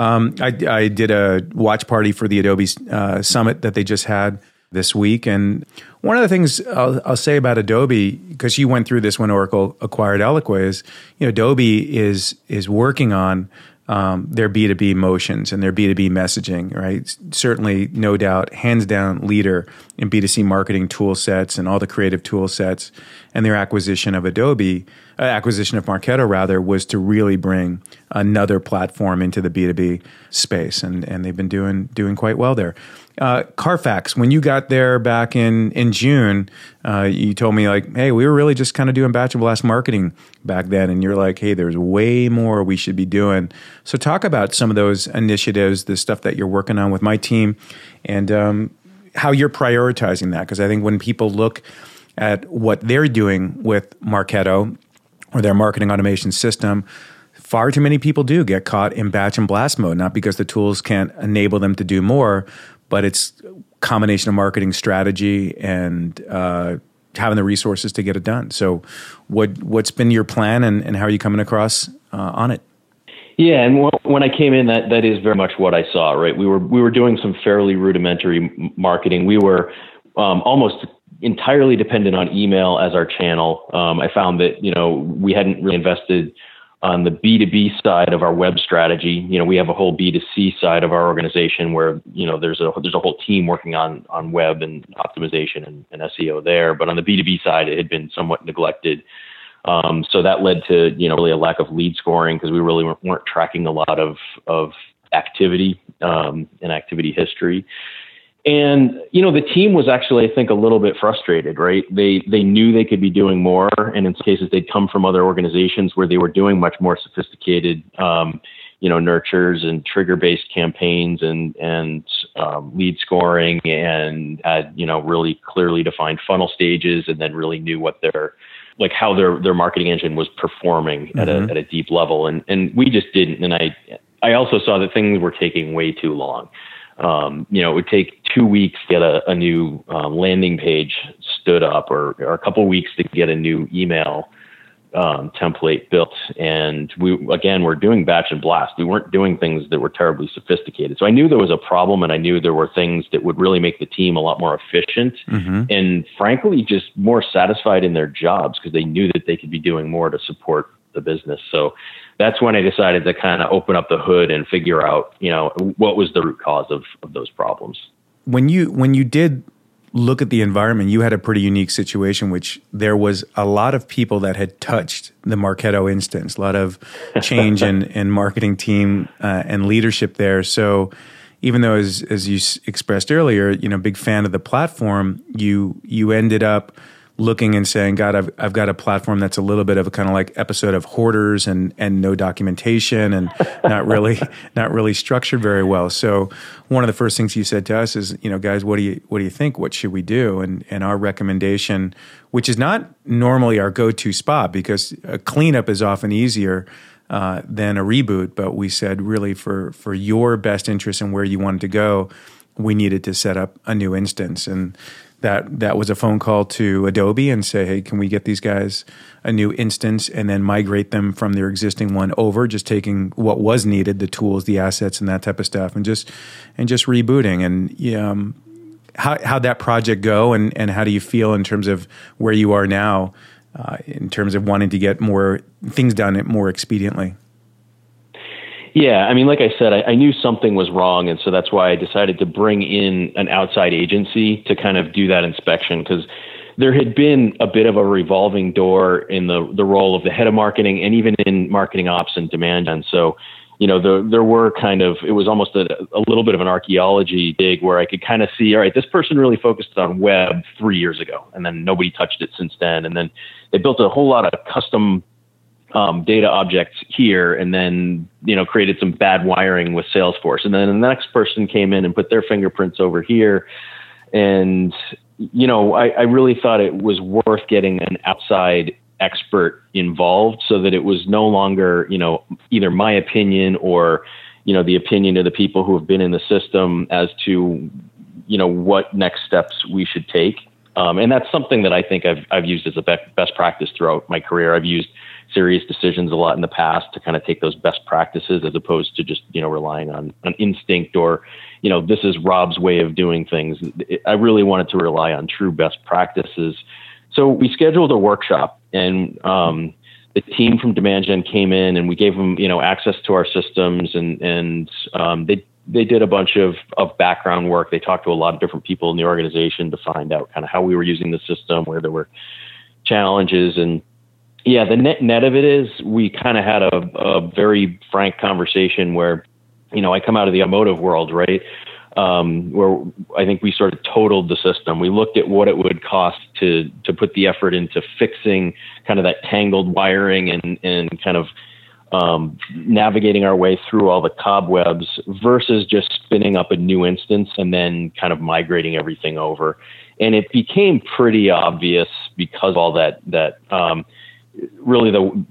Um, 0.00 0.34
I, 0.40 0.52
I 0.68 0.88
did 0.88 1.12
a 1.12 1.46
watch 1.54 1.86
party 1.86 2.10
for 2.10 2.26
the 2.26 2.40
Adobe 2.40 2.66
uh, 2.90 3.22
Summit 3.22 3.62
that 3.62 3.74
they 3.74 3.84
just 3.84 4.06
had 4.06 4.40
this 4.72 4.94
week. 4.94 5.26
And 5.26 5.64
one 6.00 6.16
of 6.16 6.22
the 6.22 6.28
things 6.28 6.60
I'll, 6.68 7.00
I'll 7.04 7.16
say 7.16 7.36
about 7.36 7.58
Adobe, 7.58 8.12
because 8.12 8.58
you 8.58 8.68
went 8.68 8.86
through 8.86 9.02
this 9.02 9.18
when 9.18 9.30
Oracle 9.30 9.76
acquired 9.80 10.20
Eloqua, 10.20 10.62
is 10.62 10.82
you 11.18 11.26
know 11.26 11.30
Adobe 11.30 11.96
is 11.96 12.36
is 12.48 12.68
working 12.68 13.12
on 13.12 13.48
um, 13.88 14.26
their 14.30 14.48
B2B 14.48 14.94
motions 14.94 15.52
and 15.52 15.62
their 15.62 15.72
B2B 15.72 16.08
messaging, 16.10 16.74
right? 16.74 17.14
Certainly, 17.32 17.88
no 17.92 18.16
doubt, 18.16 18.52
hands 18.54 18.86
down 18.86 19.18
leader 19.18 19.66
in 19.98 20.08
B2C 20.08 20.44
marketing 20.44 20.88
tool 20.88 21.14
sets 21.14 21.58
and 21.58 21.68
all 21.68 21.78
the 21.78 21.86
creative 21.86 22.22
tool 22.22 22.48
sets. 22.48 22.92
And 23.34 23.44
their 23.44 23.56
acquisition 23.56 24.14
of 24.14 24.24
Adobe, 24.24 24.86
uh, 25.18 25.22
acquisition 25.22 25.78
of 25.78 25.86
Marketo 25.86 26.28
rather, 26.28 26.60
was 26.60 26.86
to 26.86 26.98
really 26.98 27.36
bring 27.36 27.82
another 28.12 28.60
platform 28.60 29.20
into 29.20 29.42
the 29.42 29.50
B2B 29.50 30.00
space. 30.30 30.82
And, 30.82 31.04
and 31.04 31.24
they've 31.24 31.36
been 31.36 31.48
doing, 31.48 31.86
doing 31.92 32.14
quite 32.14 32.38
well 32.38 32.54
there. 32.54 32.74
Uh, 33.22 33.44
Carfax, 33.54 34.16
when 34.16 34.32
you 34.32 34.40
got 34.40 34.68
there 34.68 34.98
back 34.98 35.36
in 35.36 35.70
in 35.72 35.92
June, 35.92 36.48
uh, 36.84 37.02
you 37.02 37.34
told 37.34 37.54
me 37.54 37.68
like, 37.68 37.94
"Hey, 37.94 38.10
we 38.10 38.26
were 38.26 38.32
really 38.32 38.52
just 38.52 38.74
kind 38.74 38.88
of 38.88 38.96
doing 38.96 39.12
batch 39.12 39.32
and 39.32 39.40
blast 39.40 39.62
marketing 39.62 40.12
back 40.44 40.66
then," 40.70 40.90
and 40.90 41.04
you're 41.04 41.14
like, 41.14 41.38
"Hey, 41.38 41.54
there's 41.54 41.76
way 41.76 42.28
more 42.28 42.64
we 42.64 42.74
should 42.74 42.96
be 42.96 43.06
doing." 43.06 43.48
So, 43.84 43.96
talk 43.96 44.24
about 44.24 44.56
some 44.56 44.70
of 44.70 44.74
those 44.74 45.06
initiatives, 45.06 45.84
the 45.84 45.96
stuff 45.96 46.22
that 46.22 46.34
you're 46.34 46.48
working 46.48 46.78
on 46.78 46.90
with 46.90 47.00
my 47.00 47.16
team, 47.16 47.54
and 48.04 48.32
um, 48.32 48.70
how 49.14 49.30
you're 49.30 49.48
prioritizing 49.48 50.32
that. 50.32 50.40
Because 50.40 50.58
I 50.58 50.66
think 50.66 50.82
when 50.82 50.98
people 50.98 51.30
look 51.30 51.62
at 52.18 52.50
what 52.50 52.80
they're 52.80 53.06
doing 53.06 53.54
with 53.62 54.00
Marketo 54.00 54.76
or 55.32 55.40
their 55.40 55.54
marketing 55.54 55.92
automation 55.92 56.32
system, 56.32 56.84
far 57.52 57.70
too 57.70 57.82
many 57.82 57.98
people 57.98 58.24
do 58.24 58.44
get 58.44 58.64
caught 58.64 58.94
in 58.94 59.10
batch 59.10 59.36
and 59.36 59.46
blast 59.46 59.78
mode, 59.78 59.98
not 59.98 60.14
because 60.14 60.36
the 60.36 60.44
tools 60.44 60.80
can't 60.80 61.12
enable 61.20 61.58
them 61.58 61.74
to 61.74 61.84
do 61.84 62.00
more, 62.00 62.46
but 62.92 63.06
it's 63.06 63.32
combination 63.80 64.28
of 64.28 64.34
marketing 64.34 64.70
strategy 64.70 65.56
and 65.56 66.22
uh, 66.28 66.76
having 67.16 67.36
the 67.36 67.42
resources 67.42 67.90
to 67.90 68.02
get 68.02 68.18
it 68.18 68.22
done. 68.22 68.50
So, 68.50 68.82
what 69.28 69.62
what's 69.62 69.90
been 69.90 70.10
your 70.10 70.24
plan, 70.24 70.62
and, 70.62 70.84
and 70.84 70.94
how 70.94 71.04
are 71.04 71.10
you 71.10 71.18
coming 71.18 71.40
across 71.40 71.88
uh, 72.12 72.32
on 72.34 72.50
it? 72.50 72.60
Yeah, 73.38 73.62
and 73.62 73.90
when 74.02 74.22
I 74.22 74.28
came 74.28 74.52
in, 74.52 74.66
that 74.66 74.90
that 74.90 75.06
is 75.06 75.22
very 75.22 75.34
much 75.34 75.52
what 75.56 75.72
I 75.72 75.90
saw. 75.90 76.12
Right, 76.12 76.36
we 76.36 76.46
were 76.46 76.58
we 76.58 76.82
were 76.82 76.90
doing 76.90 77.18
some 77.22 77.34
fairly 77.42 77.76
rudimentary 77.76 78.52
marketing. 78.76 79.24
We 79.24 79.38
were 79.38 79.72
um, 80.18 80.42
almost 80.42 80.84
entirely 81.22 81.76
dependent 81.76 82.14
on 82.14 82.30
email 82.30 82.78
as 82.78 82.92
our 82.92 83.06
channel. 83.06 83.70
Um, 83.72 84.00
I 84.00 84.12
found 84.12 84.38
that 84.40 84.62
you 84.62 84.70
know 84.70 84.96
we 85.18 85.32
hadn't 85.32 85.64
really 85.64 85.76
invested 85.76 86.34
on 86.82 87.04
the 87.04 87.10
B2B 87.10 87.80
side 87.82 88.12
of 88.12 88.22
our 88.22 88.34
web 88.34 88.58
strategy, 88.58 89.24
you 89.28 89.38
know, 89.38 89.44
we 89.44 89.56
have 89.56 89.68
a 89.68 89.72
whole 89.72 89.96
B2C 89.96 90.58
side 90.60 90.82
of 90.82 90.92
our 90.92 91.06
organization 91.06 91.72
where, 91.72 92.02
you 92.12 92.26
know, 92.26 92.40
there's 92.40 92.60
a 92.60 92.72
there's 92.82 92.94
a 92.94 92.98
whole 92.98 93.16
team 93.18 93.46
working 93.46 93.74
on 93.76 94.04
on 94.10 94.32
web 94.32 94.62
and 94.62 94.84
optimization 94.96 95.66
and, 95.66 95.84
and 95.92 96.02
SEO 96.02 96.42
there. 96.42 96.74
But 96.74 96.88
on 96.88 96.96
the 96.96 97.02
B2B 97.02 97.42
side, 97.44 97.68
it 97.68 97.78
had 97.78 97.88
been 97.88 98.10
somewhat 98.12 98.44
neglected. 98.44 99.04
Um, 99.64 100.04
so 100.10 100.22
that 100.22 100.42
led 100.42 100.62
to, 100.66 100.90
you 100.96 101.08
know, 101.08 101.14
really 101.14 101.30
a 101.30 101.36
lack 101.36 101.60
of 101.60 101.70
lead 101.70 101.94
scoring 101.94 102.36
because 102.36 102.50
we 102.50 102.58
really 102.58 102.82
weren't, 102.82 103.04
weren't, 103.04 103.26
tracking 103.26 103.64
a 103.66 103.70
lot 103.70 104.00
of 104.00 104.16
of 104.48 104.72
activity 105.12 105.80
um, 106.00 106.48
and 106.62 106.72
activity 106.72 107.12
history. 107.12 107.64
And 108.44 109.00
you 109.12 109.22
know, 109.22 109.30
the 109.30 109.40
team 109.40 109.72
was 109.72 109.88
actually, 109.88 110.28
I 110.28 110.34
think, 110.34 110.50
a 110.50 110.54
little 110.54 110.80
bit 110.80 110.96
frustrated. 111.00 111.58
Right? 111.58 111.84
They 111.94 112.22
they 112.28 112.42
knew 112.42 112.72
they 112.72 112.84
could 112.84 113.00
be 113.00 113.10
doing 113.10 113.40
more, 113.40 113.70
and 113.94 114.06
in 114.06 114.14
some 114.14 114.24
cases, 114.24 114.48
they'd 114.50 114.70
come 114.70 114.88
from 114.88 115.04
other 115.04 115.22
organizations 115.22 115.92
where 115.94 116.08
they 116.08 116.18
were 116.18 116.28
doing 116.28 116.58
much 116.58 116.74
more 116.80 116.98
sophisticated, 117.00 117.84
um, 117.98 118.40
you 118.80 118.88
know, 118.88 118.98
nurtures 118.98 119.62
and 119.62 119.86
trigger-based 119.86 120.52
campaigns 120.52 121.22
and 121.22 121.54
and 121.56 122.04
um, 122.34 122.76
lead 122.76 122.98
scoring, 122.98 123.60
and 123.64 124.40
had 124.42 124.72
you 124.74 124.86
know 124.86 125.00
really 125.00 125.40
clearly 125.46 125.84
defined 125.84 126.18
funnel 126.26 126.50
stages, 126.52 127.04
and 127.06 127.20
then 127.20 127.36
really 127.36 127.60
knew 127.60 127.78
what 127.78 128.00
their 128.02 128.34
like 128.80 128.92
how 128.92 129.14
their 129.14 129.40
their 129.40 129.54
marketing 129.54 129.88
engine 129.88 130.16
was 130.16 130.28
performing 130.36 131.06
mm-hmm. 131.06 131.18
at 131.20 131.28
a 131.28 131.32
mm-hmm. 131.32 131.50
at 131.50 131.56
a 131.56 131.62
deep 131.62 131.92
level, 131.92 132.26
and 132.26 132.42
and 132.48 132.74
we 132.74 132.90
just 132.90 133.06
didn't. 133.14 133.44
And 133.44 133.54
I 133.54 133.76
I 134.22 134.32
also 134.32 134.58
saw 134.58 134.78
that 134.78 134.92
things 134.92 135.20
were 135.20 135.30
taking 135.30 135.74
way 135.74 135.92
too 135.92 136.12
long. 136.12 136.48
Um, 137.02 137.46
you 137.50 137.60
know, 137.60 137.72
it 137.72 137.74
would 137.74 137.88
take 137.88 138.22
two 138.34 138.46
weeks 138.46 138.78
to 138.86 138.94
get 138.94 139.02
a, 139.02 139.28
a 139.28 139.34
new 139.34 139.84
um, 139.88 140.16
landing 140.16 140.56
page 140.56 140.96
stood 141.40 141.62
up, 141.62 141.90
or, 141.90 142.14
or 142.20 142.32
a 142.34 142.38
couple 142.38 142.66
weeks 142.66 142.90
to 142.96 143.02
get 143.04 143.28
a 143.28 143.36
new 143.36 143.68
email 143.74 144.30
um, 144.94 145.30
template 145.30 145.88
built, 145.90 146.14
and 146.38 146.92
we 146.98 147.14
again 147.32 147.62
we're 147.62 147.74
doing 147.74 148.04
batch 148.04 148.26
and 148.30 148.42
blast. 148.42 148.74
We 148.76 148.84
weren't 148.84 149.10
doing 149.10 149.38
things 149.38 149.68
that 149.70 149.80
were 149.80 149.88
terribly 149.88 150.30
sophisticated. 150.34 150.98
So 150.98 151.06
I 151.06 151.10
knew 151.10 151.28
there 151.28 151.38
was 151.38 151.50
a 151.50 151.56
problem, 151.56 152.02
and 152.02 152.12
I 152.12 152.18
knew 152.18 152.40
there 152.40 152.52
were 152.52 152.70
things 152.74 153.06
that 153.12 153.24
would 153.24 153.38
really 153.38 153.58
make 153.58 153.78
the 153.78 153.86
team 153.86 154.16
a 154.16 154.20
lot 154.20 154.38
more 154.38 154.58
efficient, 154.58 155.14
mm-hmm. 155.28 155.62
and 155.70 156.06
frankly, 156.18 156.62
just 156.62 156.86
more 156.94 157.22
satisfied 157.22 157.84
in 157.84 157.94
their 157.94 158.06
jobs 158.06 158.58
because 158.58 158.72
they 158.72 158.84
knew 158.84 159.08
that 159.14 159.24
they 159.26 159.36
could 159.36 159.50
be 159.50 159.58
doing 159.58 159.88
more 159.88 160.10
to 160.10 160.18
support 160.18 160.66
the 160.94 161.00
business. 161.00 161.40
So 161.50 161.74
that's 162.18 162.40
when 162.40 162.56
I 162.56 162.60
decided 162.60 163.04
to 163.04 163.14
kind 163.14 163.42
of 163.42 163.50
open 163.50 163.76
up 163.76 163.88
the 163.88 163.98
hood 163.98 164.30
and 164.30 164.46
figure 164.46 164.86
out, 164.86 165.14
you 165.18 165.30
know, 165.30 165.50
what 165.76 165.96
was 165.96 166.12
the 166.12 166.22
root 166.22 166.40
cause 166.40 166.66
of, 166.70 166.84
of 167.02 167.12
those 167.12 167.30
problems. 167.30 167.78
When 168.24 168.48
you 168.48 168.70
when 168.70 168.94
you 168.94 169.04
did 169.04 169.42
look 169.92 170.22
at 170.22 170.30
the 170.30 170.40
environment, 170.40 170.90
you 170.90 171.00
had 171.00 171.12
a 171.12 171.18
pretty 171.18 171.40
unique 171.40 171.70
situation, 171.70 172.30
which 172.30 172.60
there 172.72 172.96
was 172.96 173.24
a 173.36 173.44
lot 173.44 173.74
of 173.74 173.86
people 173.86 174.20
that 174.20 174.36
had 174.36 174.58
touched 174.60 175.12
the 175.22 175.36
Marketo 175.36 175.90
instance, 175.90 176.36
a 176.36 176.40
lot 176.40 176.56
of 176.56 176.78
change 177.22 177.62
in, 177.62 177.82
in 177.82 178.10
marketing 178.10 178.56
team 178.56 179.08
uh, 179.20 179.42
and 179.44 179.66
leadership 179.66 180.14
there. 180.14 180.42
So 180.42 180.90
even 181.42 181.60
though, 181.60 181.74
as, 181.74 182.02
as 182.04 182.28
you 182.28 182.38
expressed 182.66 183.12
earlier, 183.12 183.50
you 183.50 183.68
know, 183.68 183.76
big 183.76 183.96
fan 183.96 184.24
of 184.24 184.32
the 184.32 184.38
platform, 184.38 185.22
you 185.28 185.80
you 185.84 186.12
ended 186.12 186.42
up– 186.42 186.72
looking 187.18 187.54
and 187.54 187.68
saying, 187.68 187.94
God, 187.94 188.14
I've, 188.14 188.30
I've 188.38 188.52
got 188.52 188.68
a 188.68 188.74
platform 188.74 189.18
that's 189.18 189.36
a 189.36 189.42
little 189.42 189.64
bit 189.64 189.76
of 189.76 189.86
a 189.86 189.90
kind 189.90 190.08
of 190.08 190.14
like 190.14 190.32
episode 190.36 190.74
of 190.74 190.84
hoarders 190.86 191.46
and, 191.46 191.74
and 191.76 192.00
no 192.00 192.14
documentation 192.14 193.12
and 193.12 193.30
not 193.64 193.86
really, 193.86 194.20
not 194.56 194.72
really 194.72 194.94
structured 194.94 195.42
very 195.42 195.62
well. 195.62 195.90
So 195.90 196.30
one 196.68 196.82
of 196.82 196.86
the 196.86 196.94
first 196.94 197.16
things 197.16 197.36
you 197.36 197.44
said 197.44 197.66
to 197.66 197.76
us 197.76 197.96
is, 197.96 198.16
you 198.22 198.30
know, 198.30 198.38
guys, 198.38 198.64
what 198.64 198.76
do 198.76 198.82
you, 198.82 199.00
what 199.08 199.18
do 199.18 199.24
you 199.24 199.30
think? 199.30 199.58
What 199.58 199.74
should 199.74 199.92
we 199.92 200.02
do? 200.02 200.40
And, 200.40 200.64
and 200.70 200.82
our 200.82 200.96
recommendation, 200.96 201.94
which 202.30 202.48
is 202.48 202.56
not 202.56 202.88
normally 203.04 203.58
our 203.58 203.70
go-to 203.70 204.12
spot 204.12 204.52
because 204.52 204.94
a 205.04 205.18
cleanup 205.18 205.68
is 205.68 205.82
often 205.82 206.12
easier 206.12 206.66
uh, 207.10 207.42
than 207.44 207.76
a 207.76 207.84
reboot. 207.84 208.34
But 208.34 208.52
we 208.52 208.70
said 208.70 209.02
really 209.02 209.34
for, 209.34 209.72
for 209.72 209.92
your 209.92 210.38
best 210.38 210.68
interest 210.68 211.02
and 211.02 211.12
where 211.12 211.24
you 211.24 211.38
wanted 211.38 211.60
to 211.60 211.68
go, 211.68 212.08
we 212.56 212.74
needed 212.74 213.04
to 213.04 213.14
set 213.14 213.36
up 213.36 213.58
a 213.66 213.74
new 213.74 213.94
instance. 213.94 214.46
And 214.46 214.76
that 215.22 215.60
that 215.60 215.76
was 215.76 215.90
a 215.90 215.94
phone 215.94 216.18
call 216.18 216.44
to 216.44 216.86
Adobe 216.86 217.30
and 217.30 217.44
say, 217.44 217.64
hey, 217.64 217.82
can 217.82 217.98
we 217.98 218.08
get 218.08 218.24
these 218.24 218.40
guys 218.40 218.84
a 219.24 219.32
new 219.32 219.52
instance 219.54 220.08
and 220.08 220.28
then 220.28 220.42
migrate 220.42 220.90
them 220.90 221.12
from 221.12 221.32
their 221.32 221.48
existing 221.48 221.94
one 221.94 222.12
over, 222.16 222.46
just 222.46 222.66
taking 222.66 223.10
what 223.16 223.40
was 223.40 223.64
needed, 223.64 223.98
the 223.98 224.06
tools, 224.06 224.44
the 224.44 224.58
assets, 224.58 225.00
and 225.00 225.08
that 225.08 225.22
type 225.22 225.40
of 225.40 225.46
stuff, 225.46 225.74
and 225.74 225.84
just 225.84 226.10
and 226.58 226.68
just 226.68 226.86
rebooting. 226.86 227.44
And 227.44 227.96
um, 227.96 228.34
how 228.96 229.18
how'd 229.24 229.42
that 229.44 229.58
project 229.58 230.02
go, 230.02 230.32
and 230.32 230.56
and 230.56 230.70
how 230.70 230.84
do 230.84 230.90
you 230.90 231.00
feel 231.00 231.34
in 231.34 231.44
terms 231.44 231.66
of 231.66 231.88
where 232.18 232.32
you 232.32 232.52
are 232.52 232.66
now, 232.66 233.14
uh, 233.56 233.78
in 233.86 234.10
terms 234.10 234.34
of 234.34 234.46
wanting 234.46 234.70
to 234.70 234.78
get 234.78 235.00
more 235.00 235.40
things 235.70 235.94
done 235.94 236.20
more 236.26 236.52
expediently? 236.52 237.16
Yeah, 238.74 239.06
I 239.06 239.14
mean, 239.14 239.26
like 239.26 239.40
I 239.40 239.50
said, 239.58 239.72
I, 239.72 239.82
I, 239.82 239.94
knew 239.94 240.12
something 240.12 240.54
was 240.54 240.70
wrong, 240.70 241.08
and 241.08 241.20
so 241.22 241.30
that's 241.30 241.52
why 241.52 241.70
I 241.70 241.76
decided 241.76 242.18
to 242.20 242.26
bring 242.26 242.62
in 242.62 243.12
an 243.16 243.28
outside 243.28 243.74
agency 243.74 244.42
to 244.44 244.56
kind 244.56 244.78
of 244.78 244.94
do 244.94 245.06
that 245.08 245.24
inspection 245.24 245.82
because 245.82 246.06
there 246.56 246.72
had 246.72 246.94
been 246.94 247.36
a 247.40 247.46
bit 247.46 247.66
of 247.66 247.76
a 247.76 247.84
revolving 247.84 248.52
door 248.52 249.00
in 249.00 249.26
the 249.26 249.50
the 249.54 249.64
role 249.64 249.94
of 249.94 250.04
the 250.04 250.10
head 250.10 250.26
of 250.26 250.34
marketing 250.34 250.82
and 250.82 250.94
even 250.94 251.14
in 251.26 251.50
marketing 251.50 251.88
ops 251.88 252.12
and 252.16 252.30
demand. 252.30 252.68
And 252.68 252.84
so, 252.90 253.16
you 253.58 253.66
know, 253.66 253.80
there 253.80 254.02
there 254.02 254.24
were 254.24 254.52
kind 254.52 254.80
of 254.80 254.96
it 255.06 255.12
was 255.12 255.28
almost 255.28 255.54
a, 255.54 255.66
a 255.94 256.00
little 256.08 256.24
bit 256.24 256.34
of 256.34 256.40
an 256.40 256.48
archaeology 256.48 257.34
dig 257.38 257.62
where 257.62 257.78
I 257.78 257.86
could 257.86 258.04
kind 258.04 258.22
of 258.22 258.28
see, 258.38 258.54
all 258.54 258.60
right, 258.60 258.74
this 258.74 258.86
person 258.86 259.18
really 259.18 259.36
focused 259.36 259.76
on 259.76 259.98
web 259.98 260.36
three 260.58 260.78
years 260.78 261.00
ago, 261.00 261.26
and 261.34 261.44
then 261.44 261.64
nobody 261.64 261.90
touched 261.90 262.22
it 262.22 262.30
since 262.38 262.54
then, 262.60 262.86
and 262.86 262.96
then 262.96 263.10
they 263.50 263.58
built 263.58 263.80
a 263.80 263.88
whole 263.88 264.08
lot 264.08 264.32
of 264.32 264.32
custom 264.52 265.02
um, 265.74 266.04
data 266.04 266.28
objects 266.28 266.76
here 266.88 267.34
and 267.34 267.52
then 267.52 268.08
you 268.24 268.36
know 268.36 268.44
created 268.44 268.76
some 268.78 268.92
bad 268.92 269.24
wiring 269.24 269.74
with 269.74 269.86
salesforce. 269.94 270.44
And 270.44 270.54
then 270.54 270.68
the 270.68 270.88
next 270.88 271.12
person 271.12 271.46
came 271.46 271.72
in 271.72 271.84
and 271.84 271.94
put 271.94 272.10
their 272.10 272.22
fingerprints 272.22 272.80
over 272.80 273.02
here. 273.02 273.46
And 274.12 274.74
you 275.18 275.46
know 275.46 275.74
I, 275.74 275.88
I 275.88 276.02
really 276.02 276.38
thought 276.40 276.60
it 276.60 276.82
was 276.82 277.00
worth 277.00 277.46
getting 277.48 277.82
an 277.82 277.98
outside 278.04 278.76
expert 279.00 279.62
involved 279.74 280.42
so 280.46 280.62
that 280.62 280.72
it 280.74 280.84
was 280.84 281.06
no 281.08 281.26
longer 281.26 281.86
you 281.90 281.98
know 281.98 282.24
either 282.50 282.70
my 282.70 282.92
opinion 282.92 283.56
or 283.56 284.04
you 284.44 284.54
know 284.54 284.62
the 284.62 284.76
opinion 284.76 285.16
of 285.16 285.24
the 285.24 285.30
people 285.30 285.64
who 285.64 285.76
have 285.76 285.86
been 285.86 286.00
in 286.00 286.10
the 286.10 286.20
system 286.28 286.86
as 286.90 287.08
to 287.24 287.70
you 288.26 288.38
know 288.38 288.46
what 288.46 288.92
next 288.94 289.24
steps 289.26 289.66
we 289.70 289.84
should 289.84 290.08
take. 290.08 290.36
Um, 290.74 290.98
and 290.98 291.12
that's 291.12 291.30
something 291.30 291.62
that 291.64 291.72
I 291.72 291.82
think 291.82 292.06
I've, 292.06 292.24
I've 292.30 292.46
used 292.46 292.66
as 292.66 292.78
a 292.78 292.82
best 292.82 293.34
practice 293.34 293.70
throughout 293.76 294.08
my 294.08 294.20
career. 294.20 294.54
I've 294.54 294.64
used 294.64 294.88
SiriusDecisions 295.34 296.10
a 296.10 296.14
lot 296.14 296.34
in 296.34 296.40
the 296.40 296.48
past 296.48 296.86
to 296.94 297.00
kind 297.00 297.16
of 297.16 297.24
take 297.24 297.40
those 297.40 297.54
best 297.54 297.80
practices 297.86 298.42
as 298.44 298.54
opposed 298.54 298.96
to 298.96 299.04
just 299.04 299.22
you 299.32 299.40
know 299.40 299.48
relying 299.48 299.90
on 299.90 300.12
an 300.24 300.34
instinct 300.34 300.96
or 300.96 301.22
you 301.62 301.70
know 301.70 301.84
this 301.84 302.00
is 302.02 302.16
Rob's 302.18 302.58
way 302.58 302.80
of 302.80 302.94
doing 302.94 303.24
things. 303.24 303.58
I 304.06 304.12
really 304.12 304.42
wanted 304.42 304.68
to 304.70 304.78
rely 304.78 305.12
on 305.12 305.26
true 305.26 305.52
best 305.52 305.78
practices. 305.84 306.56
So 307.12 307.28
we 307.28 307.52
scheduled 307.52 307.90
a 307.90 307.98
workshop 307.98 308.60
and 308.72 309.22
um, 309.24 309.74
the 310.14 310.20
team 310.20 310.58
from 310.58 310.74
Demand 310.74 311.06
Gen 311.06 311.22
came 311.22 311.52
in 311.52 311.76
and 311.76 311.88
we 311.88 311.96
gave 311.96 312.16
them 312.16 312.38
you 312.38 312.48
know 312.48 312.60
access 312.60 312.96
to 313.06 313.14
our 313.14 313.26
systems 313.26 313.94
and 313.94 314.20
and 314.20 314.70
um, 314.94 315.26
they 315.26 315.44
they 315.66 315.84
did 315.84 316.02
a 316.02 316.06
bunch 316.06 316.36
of, 316.36 316.56
of 316.76 316.96
background 316.98 317.48
work. 317.48 317.70
They 317.70 317.78
talked 317.78 318.04
to 318.04 318.10
a 318.10 318.14
lot 318.14 318.34
of 318.34 318.40
different 318.40 318.64
people 318.64 318.90
in 318.90 318.96
the 318.96 319.04
organization 319.04 319.70
to 319.70 319.76
find 319.76 320.12
out 320.12 320.30
kind 320.32 320.44
of 320.44 320.50
how 320.50 320.60
we 320.62 320.74
were 320.74 320.82
using 320.82 321.12
the 321.12 321.20
system, 321.20 321.64
where 321.64 321.80
there 321.80 321.90
were 321.90 322.08
challenges 322.84 323.56
and 323.56 323.80
yeah, 324.44 324.64
the 324.64 324.76
net 324.76 325.02
net 325.02 325.24
of 325.24 325.34
it 325.34 325.44
is 325.44 325.68
we 325.84 326.10
kind 326.10 326.36
of 326.36 326.44
had 326.44 326.62
a, 326.62 326.76
a 326.98 327.20
very 327.34 327.78
frank 327.90 328.18
conversation 328.18 328.94
where, 328.94 329.24
you 329.72 329.80
know, 329.80 329.94
I 329.94 330.00
come 330.00 330.16
out 330.16 330.26
of 330.26 330.34
the 330.34 330.42
automotive 330.42 330.78
world, 330.78 331.12
right? 331.12 331.42
Um, 331.96 332.50
where 332.52 332.82
I 333.18 333.24
think 333.24 333.42
we 333.42 333.52
sort 333.52 333.74
of 333.74 333.80
totaled 333.82 334.30
the 334.30 334.36
system. 334.36 334.80
We 334.80 334.88
looked 334.88 335.16
at 335.18 335.28
what 335.28 335.46
it 335.46 335.58
would 335.58 335.84
cost 335.84 336.18
to 336.40 336.68
to 336.84 336.92
put 336.92 337.12
the 337.14 337.26
effort 337.26 337.54
into 337.54 337.82
fixing 337.98 338.54
kind 338.86 338.98
of 338.98 339.04
that 339.04 339.22
tangled 339.24 339.72
wiring 339.72 340.30
and 340.30 340.58
and 340.62 341.02
kind 341.02 341.16
of 341.16 341.26
um, 341.92 342.38
navigating 342.54 343.24
our 343.24 343.36
way 343.36 343.60
through 343.68 343.90
all 343.90 344.00
the 344.00 344.10
cobwebs 344.10 344.98
versus 345.22 345.66
just 345.66 345.92
spinning 346.04 346.36
up 346.36 346.50
a 346.50 346.56
new 346.56 346.86
instance 346.86 347.28
and 347.36 347.52
then 347.52 347.92
kind 348.00 348.12
of 348.12 348.20
migrating 348.20 348.76
everything 348.76 349.18
over. 349.18 349.58
And 350.00 350.14
it 350.14 350.32
became 350.32 350.80
pretty 350.80 351.30
obvious 351.30 351.88
because 352.16 352.52
of 352.52 352.56
all 352.56 352.72
that 352.72 353.00
that 353.06 353.38
um, 353.50 353.84
really 354.58 354.90
the 354.90 355.24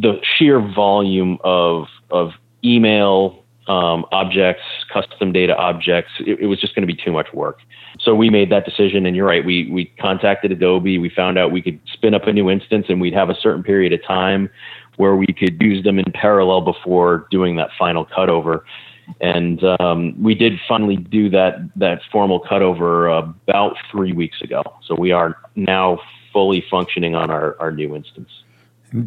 the 0.00 0.20
sheer 0.36 0.60
volume 0.60 1.38
of 1.44 1.86
of 2.10 2.32
email 2.64 3.44
um, 3.66 4.04
objects, 4.12 4.62
custom 4.92 5.32
data 5.32 5.56
objects, 5.56 6.12
it, 6.20 6.40
it 6.40 6.46
was 6.46 6.60
just 6.60 6.74
going 6.74 6.86
to 6.86 6.92
be 6.92 7.00
too 7.00 7.12
much 7.12 7.28
work. 7.32 7.60
So 7.98 8.14
we 8.14 8.28
made 8.28 8.50
that 8.50 8.64
decision, 8.64 9.06
and 9.06 9.16
you're 9.16 9.26
right. 9.26 9.44
We 9.44 9.70
we 9.70 9.86
contacted 9.98 10.52
Adobe. 10.52 10.98
We 10.98 11.08
found 11.08 11.38
out 11.38 11.52
we 11.52 11.62
could 11.62 11.80
spin 11.92 12.14
up 12.14 12.26
a 12.26 12.32
new 12.32 12.50
instance, 12.50 12.86
and 12.88 13.00
we'd 13.00 13.14
have 13.14 13.30
a 13.30 13.34
certain 13.34 13.62
period 13.62 13.92
of 13.92 14.04
time 14.04 14.50
where 14.96 15.16
we 15.16 15.26
could 15.26 15.60
use 15.60 15.82
them 15.82 15.98
in 15.98 16.04
parallel 16.12 16.60
before 16.60 17.26
doing 17.30 17.56
that 17.56 17.70
final 17.78 18.06
cutover. 18.06 18.60
And 19.20 19.62
um, 19.80 20.20
we 20.22 20.34
did 20.34 20.54
finally 20.68 20.96
do 20.96 21.28
that 21.30 21.54
that 21.76 22.00
formal 22.10 22.40
cutover 22.40 23.18
about 23.18 23.76
three 23.90 24.12
weeks 24.12 24.40
ago. 24.42 24.62
So 24.86 24.94
we 24.94 25.12
are 25.12 25.36
now 25.56 25.98
fully 26.34 26.62
functioning 26.70 27.14
on 27.14 27.30
our, 27.30 27.56
our 27.58 27.70
new 27.70 27.96
instance. 27.96 28.28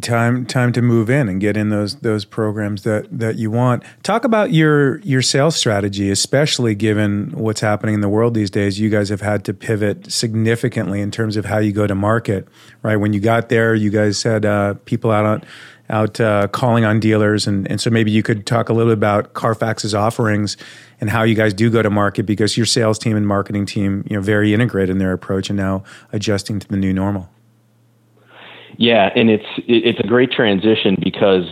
Time 0.02 0.44
time 0.44 0.72
to 0.72 0.82
move 0.82 1.08
in 1.08 1.30
and 1.30 1.40
get 1.40 1.56
in 1.56 1.70
those 1.70 1.96
those 2.00 2.26
programs 2.26 2.82
that 2.82 3.06
that 3.10 3.36
you 3.36 3.50
want. 3.50 3.82
Talk 4.02 4.24
about 4.24 4.52
your 4.52 4.98
your 4.98 5.22
sales 5.22 5.56
strategy, 5.56 6.10
especially 6.10 6.74
given 6.74 7.30
what's 7.30 7.60
happening 7.60 7.94
in 7.94 8.02
the 8.02 8.08
world 8.08 8.34
these 8.34 8.50
days. 8.50 8.78
You 8.78 8.90
guys 8.90 9.08
have 9.08 9.22
had 9.22 9.46
to 9.46 9.54
pivot 9.54 10.12
significantly 10.12 11.00
in 11.00 11.10
terms 11.10 11.38
of 11.38 11.46
how 11.46 11.56
you 11.56 11.72
go 11.72 11.86
to 11.86 11.94
market. 11.94 12.46
Right 12.82 12.96
when 12.96 13.14
you 13.14 13.20
got 13.20 13.48
there, 13.48 13.74
you 13.74 13.88
guys 13.88 14.22
had 14.22 14.44
uh, 14.44 14.74
people 14.84 15.10
out 15.10 15.24
on 15.24 15.44
out 15.88 16.20
uh, 16.20 16.48
calling 16.48 16.84
on 16.84 17.00
dealers, 17.00 17.46
and 17.46 17.66
and 17.70 17.80
so 17.80 17.88
maybe 17.88 18.10
you 18.10 18.22
could 18.22 18.44
talk 18.44 18.68
a 18.68 18.74
little 18.74 18.90
bit 18.90 18.98
about 18.98 19.32
Carfax's 19.32 19.94
offerings 19.94 20.58
and 21.00 21.10
how 21.10 21.22
you 21.22 21.34
guys 21.34 21.54
do 21.54 21.70
go 21.70 21.82
to 21.82 21.90
market 21.90 22.24
because 22.24 22.56
your 22.56 22.66
sales 22.66 22.98
team 22.98 23.16
and 23.16 23.26
marketing 23.26 23.66
team, 23.66 24.04
you 24.08 24.16
know, 24.16 24.22
very 24.22 24.52
integrated 24.52 24.90
in 24.90 24.98
their 24.98 25.12
approach 25.12 25.48
and 25.50 25.56
now 25.56 25.84
adjusting 26.12 26.58
to 26.58 26.68
the 26.68 26.76
new 26.76 26.92
normal. 26.92 27.28
Yeah, 28.80 29.10
and 29.16 29.28
it's 29.28 29.46
it's 29.66 29.98
a 29.98 30.06
great 30.06 30.30
transition 30.30 30.96
because 31.02 31.42